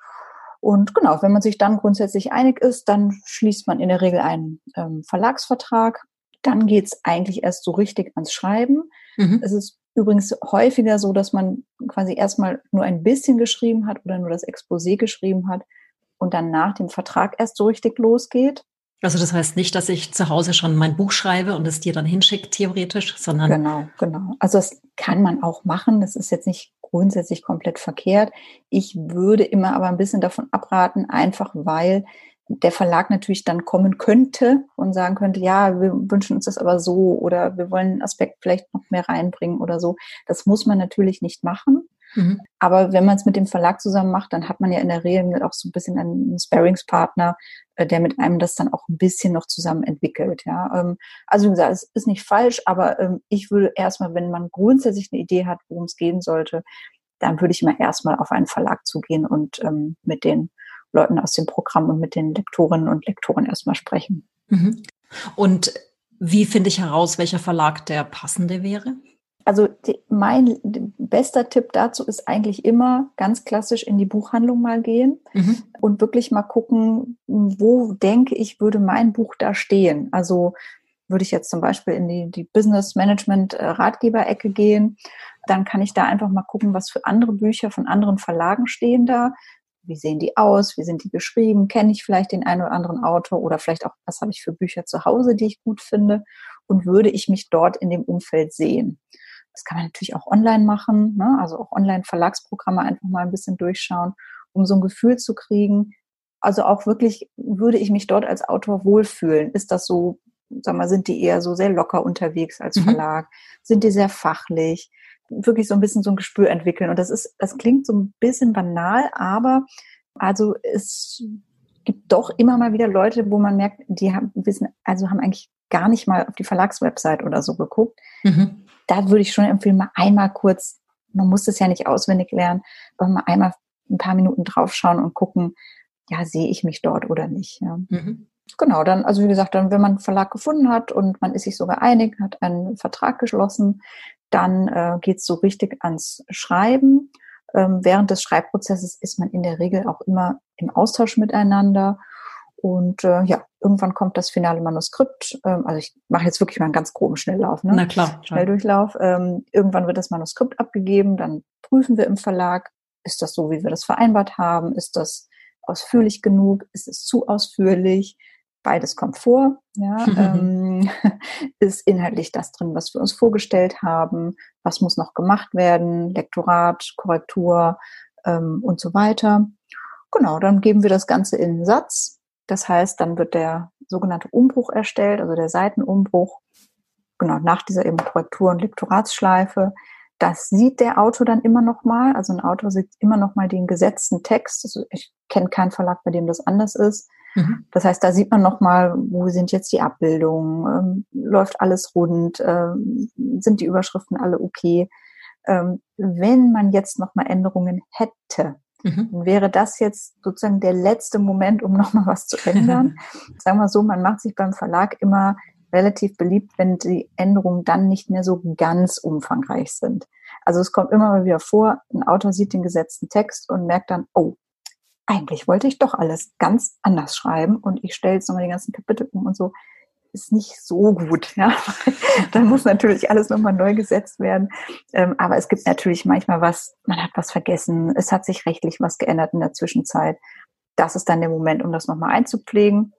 Und 0.60 0.94
genau, 0.94 1.22
wenn 1.22 1.32
man 1.32 1.42
sich 1.42 1.58
dann 1.58 1.78
grundsätzlich 1.78 2.32
einig 2.32 2.60
ist, 2.60 2.88
dann 2.88 3.12
schließt 3.24 3.68
man 3.68 3.80
in 3.80 3.88
der 3.88 4.00
Regel 4.00 4.18
einen 4.18 4.60
ähm, 4.76 5.04
Verlagsvertrag. 5.04 6.02
Dann 6.42 6.66
geht's 6.66 7.00
eigentlich 7.04 7.44
erst 7.44 7.64
so 7.64 7.70
richtig 7.70 8.12
ans 8.16 8.32
Schreiben. 8.32 8.82
Mhm. 9.16 9.40
Es 9.42 9.52
ist 9.52 9.78
übrigens 9.94 10.34
häufiger 10.44 10.98
so, 10.98 11.12
dass 11.12 11.32
man 11.32 11.64
quasi 11.88 12.14
erstmal 12.14 12.62
nur 12.72 12.84
ein 12.84 13.02
bisschen 13.02 13.38
geschrieben 13.38 13.86
hat 13.86 14.04
oder 14.04 14.18
nur 14.18 14.30
das 14.30 14.46
Exposé 14.46 14.96
geschrieben 14.96 15.48
hat 15.48 15.62
und 16.18 16.34
dann 16.34 16.50
nach 16.50 16.74
dem 16.74 16.88
Vertrag 16.88 17.36
erst 17.38 17.56
so 17.56 17.66
richtig 17.66 17.98
losgeht. 17.98 18.64
Also 19.02 19.18
das 19.18 19.32
heißt 19.32 19.56
nicht, 19.56 19.74
dass 19.74 19.88
ich 19.88 20.14
zu 20.14 20.28
Hause 20.28 20.54
schon 20.54 20.74
mein 20.74 20.96
Buch 20.96 21.12
schreibe 21.12 21.54
und 21.54 21.66
es 21.68 21.80
dir 21.80 21.92
dann 21.92 22.06
hinschickt, 22.06 22.52
theoretisch, 22.52 23.16
sondern. 23.18 23.50
Genau, 23.50 23.88
genau. 23.98 24.34
Also 24.38 24.58
das 24.58 24.80
kann 24.96 25.22
man 25.22 25.42
auch 25.42 25.64
machen. 25.64 26.00
Das 26.00 26.16
ist 26.16 26.30
jetzt 26.30 26.46
nicht 26.46 26.72
grundsätzlich 26.80 27.42
komplett 27.42 27.78
verkehrt. 27.78 28.32
Ich 28.70 28.96
würde 28.96 29.44
immer 29.44 29.74
aber 29.74 29.88
ein 29.88 29.98
bisschen 29.98 30.20
davon 30.20 30.48
abraten, 30.50 31.10
einfach 31.10 31.50
weil 31.54 32.04
der 32.48 32.70
Verlag 32.70 33.10
natürlich 33.10 33.44
dann 33.44 33.64
kommen 33.64 33.98
könnte 33.98 34.64
und 34.76 34.92
sagen 34.92 35.16
könnte, 35.16 35.40
ja, 35.40 35.80
wir 35.80 35.92
wünschen 35.92 36.36
uns 36.36 36.44
das 36.44 36.58
aber 36.58 36.78
so 36.78 37.18
oder 37.18 37.56
wir 37.56 37.70
wollen 37.70 37.92
einen 37.92 38.02
Aspekt 38.02 38.38
vielleicht 38.40 38.72
noch 38.72 38.82
mehr 38.88 39.08
reinbringen 39.08 39.60
oder 39.60 39.80
so. 39.80 39.96
Das 40.26 40.46
muss 40.46 40.64
man 40.64 40.78
natürlich 40.78 41.22
nicht 41.22 41.42
machen. 41.42 41.88
Mhm. 42.16 42.40
Aber 42.58 42.92
wenn 42.92 43.04
man 43.04 43.16
es 43.16 43.26
mit 43.26 43.36
dem 43.36 43.46
Verlag 43.46 43.80
zusammen 43.80 44.10
macht, 44.10 44.32
dann 44.32 44.48
hat 44.48 44.60
man 44.60 44.72
ja 44.72 44.80
in 44.80 44.88
der 44.88 45.04
Regel 45.04 45.42
auch 45.42 45.52
so 45.52 45.68
ein 45.68 45.72
bisschen 45.72 45.98
einen 45.98 46.38
Sparringspartner, 46.38 47.36
äh, 47.76 47.86
der 47.86 48.00
mit 48.00 48.18
einem 48.18 48.38
das 48.38 48.54
dann 48.54 48.72
auch 48.72 48.88
ein 48.88 48.96
bisschen 48.96 49.34
noch 49.34 49.46
zusammen 49.46 49.84
entwickelt. 49.84 50.42
Ja, 50.46 50.70
ähm, 50.74 50.96
also 51.26 51.46
wie 51.46 51.50
gesagt, 51.50 51.72
es 51.72 51.90
ist 51.94 52.06
nicht 52.06 52.24
falsch, 52.24 52.60
aber 52.64 52.98
ähm, 52.98 53.22
ich 53.28 53.50
würde 53.50 53.72
erstmal, 53.76 54.14
wenn 54.14 54.30
man 54.30 54.48
grundsätzlich 54.50 55.10
eine 55.12 55.20
Idee 55.20 55.46
hat, 55.46 55.60
worum 55.68 55.84
es 55.84 55.96
gehen 55.96 56.20
sollte, 56.20 56.64
dann 57.18 57.40
würde 57.40 57.52
ich 57.52 57.62
mal 57.62 57.76
erstmal 57.78 58.16
auf 58.16 58.30
einen 58.30 58.46
Verlag 58.46 58.86
zugehen 58.86 59.26
und 59.26 59.62
ähm, 59.62 59.96
mit 60.02 60.24
den 60.24 60.50
Leuten 60.92 61.18
aus 61.18 61.32
dem 61.32 61.46
Programm 61.46 61.88
und 61.90 62.00
mit 62.00 62.14
den 62.14 62.34
Lektorinnen 62.34 62.88
und 62.88 63.06
Lektoren 63.06 63.46
erstmal 63.46 63.74
sprechen. 63.74 64.28
Mhm. 64.48 64.82
Und 65.34 65.72
wie 66.18 66.46
finde 66.46 66.68
ich 66.68 66.80
heraus, 66.80 67.18
welcher 67.18 67.38
Verlag 67.38 67.84
der 67.86 68.04
passende 68.04 68.62
wäre? 68.62 68.94
Also 69.46 69.68
die, 69.86 69.98
mein 70.08 70.58
bester 70.98 71.48
Tipp 71.48 71.72
dazu 71.72 72.04
ist 72.04 72.28
eigentlich 72.28 72.64
immer 72.64 73.10
ganz 73.16 73.44
klassisch 73.44 73.84
in 73.84 73.96
die 73.96 74.04
Buchhandlung 74.04 74.60
mal 74.60 74.82
gehen 74.82 75.20
mhm. 75.32 75.62
und 75.80 76.00
wirklich 76.00 76.30
mal 76.30 76.42
gucken, 76.42 77.16
wo 77.26 77.92
denke 77.92 78.34
ich, 78.34 78.60
würde 78.60 78.78
mein 78.78 79.12
Buch 79.12 79.34
da 79.38 79.54
stehen. 79.54 80.08
Also 80.10 80.54
würde 81.08 81.22
ich 81.22 81.30
jetzt 81.30 81.48
zum 81.48 81.60
Beispiel 81.60 81.94
in 81.94 82.08
die, 82.08 82.30
die 82.30 82.44
Business 82.44 82.96
Management 82.96 83.54
äh, 83.54 83.64
Ratgeber-Ecke 83.64 84.50
gehen, 84.50 84.98
dann 85.46 85.64
kann 85.64 85.80
ich 85.80 85.94
da 85.94 86.02
einfach 86.02 86.28
mal 86.28 86.42
gucken, 86.42 86.74
was 86.74 86.90
für 86.90 87.04
andere 87.04 87.32
Bücher 87.32 87.70
von 87.70 87.86
anderen 87.86 88.18
Verlagen 88.18 88.66
stehen 88.66 89.06
da 89.06 89.32
wie 89.86 89.96
sehen 89.96 90.18
die 90.18 90.36
aus, 90.36 90.76
wie 90.76 90.82
sind 90.82 91.04
die 91.04 91.10
geschrieben, 91.10 91.68
kenne 91.68 91.92
ich 91.92 92.04
vielleicht 92.04 92.32
den 92.32 92.44
einen 92.44 92.62
oder 92.62 92.72
anderen 92.72 93.04
Autor 93.04 93.40
oder 93.40 93.58
vielleicht 93.58 93.86
auch, 93.86 93.92
was 94.04 94.20
habe 94.20 94.30
ich 94.32 94.42
für 94.42 94.52
Bücher 94.52 94.84
zu 94.84 95.04
Hause, 95.04 95.34
die 95.34 95.46
ich 95.46 95.62
gut 95.62 95.80
finde 95.80 96.24
und 96.66 96.86
würde 96.86 97.10
ich 97.10 97.28
mich 97.28 97.48
dort 97.50 97.76
in 97.76 97.90
dem 97.90 98.02
Umfeld 98.02 98.52
sehen. 98.52 98.98
Das 99.56 99.64
kann 99.64 99.78
man 99.78 99.86
natürlich 99.86 100.14
auch 100.14 100.26
online 100.26 100.64
machen, 100.64 101.16
ne? 101.16 101.38
also 101.40 101.58
auch 101.58 101.72
Online-Verlagsprogramme 101.72 102.82
einfach 102.82 103.08
mal 103.08 103.22
ein 103.22 103.30
bisschen 103.30 103.56
durchschauen, 103.56 104.12
um 104.52 104.66
so 104.66 104.74
ein 104.74 104.82
Gefühl 104.82 105.16
zu 105.16 105.34
kriegen. 105.34 105.92
Also 106.40 106.64
auch 106.64 106.86
wirklich, 106.86 107.30
würde 107.36 107.78
ich 107.78 107.90
mich 107.90 108.06
dort 108.06 108.26
als 108.26 108.46
Autor 108.46 108.84
wohlfühlen? 108.84 109.50
Ist 109.52 109.72
das 109.72 109.86
so, 109.86 110.20
sag 110.60 110.76
mal, 110.76 110.88
sind 110.88 111.08
die 111.08 111.22
eher 111.22 111.40
so 111.40 111.54
sehr 111.54 111.70
locker 111.70 112.04
unterwegs 112.04 112.60
als 112.60 112.76
mhm. 112.76 112.84
Verlag? 112.84 113.24
Mhm. 113.24 113.36
Sind 113.62 113.84
die 113.84 113.90
sehr 113.90 114.10
fachlich? 114.10 114.90
wirklich 115.28 115.68
so 115.68 115.74
ein 115.74 115.80
bisschen 115.80 116.02
so 116.02 116.10
ein 116.10 116.16
Gespür 116.16 116.50
entwickeln. 116.50 116.90
Und 116.90 116.98
das 116.98 117.10
ist, 117.10 117.34
das 117.38 117.58
klingt 117.58 117.86
so 117.86 117.92
ein 117.94 118.14
bisschen 118.20 118.52
banal, 118.52 119.10
aber 119.12 119.66
also 120.14 120.54
es 120.62 121.22
gibt 121.84 122.12
doch 122.12 122.30
immer 122.36 122.58
mal 122.58 122.72
wieder 122.72 122.88
Leute, 122.88 123.30
wo 123.30 123.38
man 123.38 123.56
merkt, 123.56 123.82
die 123.88 124.14
haben 124.14 124.32
wissen, 124.34 124.68
also 124.84 125.10
haben 125.10 125.20
eigentlich 125.20 125.50
gar 125.70 125.88
nicht 125.88 126.06
mal 126.06 126.26
auf 126.26 126.34
die 126.34 126.44
Verlagswebsite 126.44 127.24
oder 127.24 127.42
so 127.42 127.56
geguckt. 127.56 127.98
Mhm. 128.24 128.65
Da 128.86 129.08
würde 129.08 129.22
ich 129.22 129.32
schon 129.32 129.44
empfehlen, 129.44 129.76
mal 129.76 129.90
einmal 129.94 130.32
kurz, 130.32 130.80
man 131.12 131.28
muss 131.28 131.44
das 131.44 131.58
ja 131.58 131.68
nicht 131.68 131.86
auswendig 131.86 132.30
lernen, 132.32 132.62
aber 132.96 133.08
mal 133.08 133.22
einmal 133.26 133.52
ein 133.90 133.98
paar 133.98 134.14
Minuten 134.14 134.44
draufschauen 134.44 135.02
und 135.02 135.14
gucken, 135.14 135.54
ja, 136.08 136.24
sehe 136.24 136.48
ich 136.48 136.64
mich 136.64 136.82
dort 136.82 137.10
oder 137.10 137.28
nicht. 137.28 137.60
Ja. 137.60 137.78
Mhm. 137.88 138.28
Genau, 138.58 138.84
dann, 138.84 139.04
also 139.04 139.22
wie 139.22 139.28
gesagt, 139.28 139.54
dann, 139.54 139.70
wenn 139.70 139.80
man 139.80 139.92
einen 139.92 140.00
Verlag 140.00 140.30
gefunden 140.30 140.68
hat 140.68 140.92
und 140.92 141.20
man 141.20 141.34
ist 141.34 141.42
sich 141.42 141.56
sogar 141.56 141.82
einig, 141.82 142.16
hat 142.20 142.40
einen 142.42 142.76
Vertrag 142.76 143.18
geschlossen, 143.18 143.82
dann 144.30 144.68
äh, 144.68 144.98
geht 145.00 145.18
es 145.18 145.26
so 145.26 145.34
richtig 145.34 145.76
ans 145.80 146.24
Schreiben. 146.30 147.10
Ähm, 147.54 147.80
während 147.82 148.10
des 148.10 148.22
Schreibprozesses 148.22 148.98
ist 149.00 149.18
man 149.18 149.30
in 149.30 149.42
der 149.42 149.58
Regel 149.58 149.86
auch 149.86 150.00
immer 150.02 150.40
im 150.56 150.70
Austausch 150.70 151.16
miteinander. 151.16 151.98
Und 152.56 153.04
äh, 153.04 153.22
ja, 153.24 153.44
irgendwann 153.66 153.94
kommt 153.94 154.16
das 154.16 154.30
finale 154.30 154.60
Manuskript. 154.60 155.38
Ähm, 155.44 155.66
also 155.66 155.78
ich 155.78 155.94
mache 156.08 156.24
jetzt 156.24 156.40
wirklich 156.40 156.58
mal 156.58 156.66
einen 156.66 156.72
ganz 156.72 156.92
groben 156.92 157.16
Schnelllauf. 157.16 157.64
Ne? 157.64 157.72
Na 157.74 157.86
klar. 157.86 158.20
Schnelldurchlauf. 158.22 158.96
Ähm, 159.00 159.44
irgendwann 159.52 159.86
wird 159.86 159.98
das 159.98 160.10
Manuskript 160.10 160.58
abgegeben, 160.60 161.16
dann 161.16 161.44
prüfen 161.62 161.96
wir 161.96 162.06
im 162.06 162.16
Verlag, 162.16 162.70
ist 163.04 163.22
das 163.22 163.34
so, 163.34 163.50
wie 163.50 163.62
wir 163.62 163.70
das 163.70 163.84
vereinbart 163.84 164.38
haben? 164.38 164.74
Ist 164.74 164.96
das 164.96 165.28
ausführlich 165.62 166.22
genug? 166.22 166.64
Ist 166.72 166.88
es 166.88 167.04
zu 167.04 167.26
ausführlich? 167.26 168.16
beides 168.66 168.96
kommt 168.96 169.16
vor. 169.16 169.58
Ja, 169.76 170.04
ähm, 170.18 170.90
ist 171.60 171.86
inhaltlich 171.86 172.32
das 172.32 172.50
drin, 172.52 172.74
was 172.74 172.92
wir 172.92 173.00
uns 173.00 173.12
vorgestellt 173.12 173.80
haben, 173.80 174.34
was 174.64 174.80
muss 174.80 174.96
noch 174.96 175.14
gemacht 175.14 175.54
werden, 175.54 176.10
Lektorat, 176.10 176.92
Korrektur 176.96 177.78
ähm, 178.24 178.60
und 178.62 178.80
so 178.80 178.92
weiter. 178.92 179.46
Genau, 180.10 180.40
dann 180.40 180.60
geben 180.60 180.82
wir 180.82 180.90
das 180.90 181.06
Ganze 181.06 181.36
in 181.36 181.50
einen 181.50 181.64
Satz. 181.64 182.15
Das 182.46 182.68
heißt, 182.68 183.00
dann 183.00 183.18
wird 183.18 183.34
der 183.34 183.72
sogenannte 183.88 184.28
Umbruch 184.30 184.70
erstellt, 184.70 185.20
also 185.20 185.34
der 185.34 185.48
Seitenumbruch. 185.48 186.40
Genau, 187.18 187.38
nach 187.38 187.62
dieser 187.62 187.86
eben 187.86 187.96
Korrektur- 187.96 188.50
und 188.50 188.60
Lektoratsschleife. 188.60 189.72
Das 190.18 190.48
sieht 190.48 190.80
der 190.80 190.98
Autor 190.98 191.26
dann 191.26 191.42
immer 191.42 191.62
noch 191.62 191.84
mal. 191.84 192.14
Also 192.14 192.32
ein 192.32 192.40
Autor 192.40 192.70
sieht 192.70 192.90
immer 193.00 193.16
noch 193.16 193.34
mal 193.34 193.48
den 193.48 193.66
gesetzten 193.66 194.22
Text. 194.22 194.64
Also 194.64 194.84
ich 194.90 195.12
kenne 195.28 195.48
keinen 195.48 195.70
Verlag, 195.70 196.00
bei 196.04 196.10
dem 196.10 196.26
das 196.26 196.46
anders 196.46 196.74
ist. 196.74 197.08
Mhm. 197.34 197.66
Das 197.70 197.84
heißt, 197.84 198.02
da 198.02 198.12
sieht 198.12 198.30
man 198.30 198.42
nochmal, 198.42 198.94
wo 198.96 199.28
sind 199.28 199.52
jetzt 199.52 199.72
die 199.72 199.80
Abbildungen, 199.80 200.66
ähm, 200.66 201.06
läuft 201.12 201.60
alles 201.60 201.94
rund, 201.94 202.42
ähm, 202.44 203.10
sind 203.40 203.60
die 203.60 203.66
Überschriften 203.66 204.16
alle 204.16 204.40
okay. 204.40 204.88
Ähm, 205.46 205.82
wenn 205.96 206.50
man 206.50 206.72
jetzt 206.72 206.98
nochmal 206.98 207.26
Änderungen 207.28 207.82
hätte, 207.90 208.56
mhm. 208.86 209.24
wäre 209.24 209.50
das 209.50 209.78
jetzt 209.78 210.16
sozusagen 210.22 210.60
der 210.60 210.72
letzte 210.72 211.18
Moment, 211.18 211.62
um 211.62 211.72
nochmal 211.76 212.06
was 212.06 212.26
zu 212.26 212.36
ändern. 212.48 212.96
Sagen 213.38 213.58
wir 213.58 213.68
so, 213.68 213.82
man 213.82 214.02
macht 214.02 214.20
sich 214.20 214.34
beim 214.34 214.52
Verlag 214.52 214.96
immer 215.00 215.36
relativ 215.72 216.16
beliebt, 216.16 216.52
wenn 216.56 216.78
die 216.78 217.10
Änderungen 217.16 217.64
dann 217.64 217.88
nicht 217.88 218.08
mehr 218.08 218.22
so 218.22 218.40
ganz 218.56 218.98
umfangreich 218.98 219.72
sind. 219.72 220.06
Also 220.44 220.60
es 220.60 220.72
kommt 220.72 220.92
immer 220.92 221.10
mal 221.10 221.24
wieder 221.24 221.40
vor, 221.40 221.82
ein 221.92 222.04
Autor 222.04 222.32
sieht 222.32 222.52
den 222.52 222.62
gesetzten 222.62 223.08
Text 223.08 223.50
und 223.50 223.66
merkt 223.66 223.90
dann, 223.90 224.06
oh, 224.14 224.36
eigentlich 225.06 225.46
wollte 225.46 225.66
ich 225.66 225.78
doch 225.78 225.94
alles 225.94 226.32
ganz 226.38 226.78
anders 226.82 227.16
schreiben 227.16 227.56
und 227.56 227.82
ich 227.82 227.94
stelle 227.94 228.14
jetzt 228.14 228.28
nochmal 228.28 228.44
die 228.44 228.50
ganzen 228.50 228.72
Kapitel 228.72 229.08
um 229.12 229.26
und 229.26 229.36
so. 229.36 229.52
Ist 230.16 230.32
nicht 230.32 230.62
so 230.62 230.94
gut, 230.94 231.32
ja. 231.36 231.54
Dann 232.32 232.46
muss 232.46 232.64
natürlich 232.64 233.10
alles 233.10 233.28
nochmal 233.28 233.52
neu 233.52 233.74
gesetzt 233.74 234.18
werden. 234.18 234.48
Ähm, 234.94 235.14
aber 235.18 235.36
es 235.36 235.46
gibt 235.48 235.66
natürlich 235.66 236.06
manchmal 236.06 236.40
was, 236.40 236.74
man 236.86 237.02
hat 237.02 237.10
was 237.14 237.30
vergessen, 237.30 237.92
es 237.94 238.12
hat 238.12 238.24
sich 238.24 238.46
rechtlich 238.46 238.80
was 238.80 238.96
geändert 238.96 239.34
in 239.34 239.40
der 239.40 239.52
Zwischenzeit. 239.52 240.16
Das 240.74 240.96
ist 240.96 241.10
dann 241.10 241.20
der 241.20 241.28
Moment, 241.28 241.62
um 241.62 241.70
das 241.70 241.86
nochmal 241.86 242.12
einzupflegen. 242.12 242.94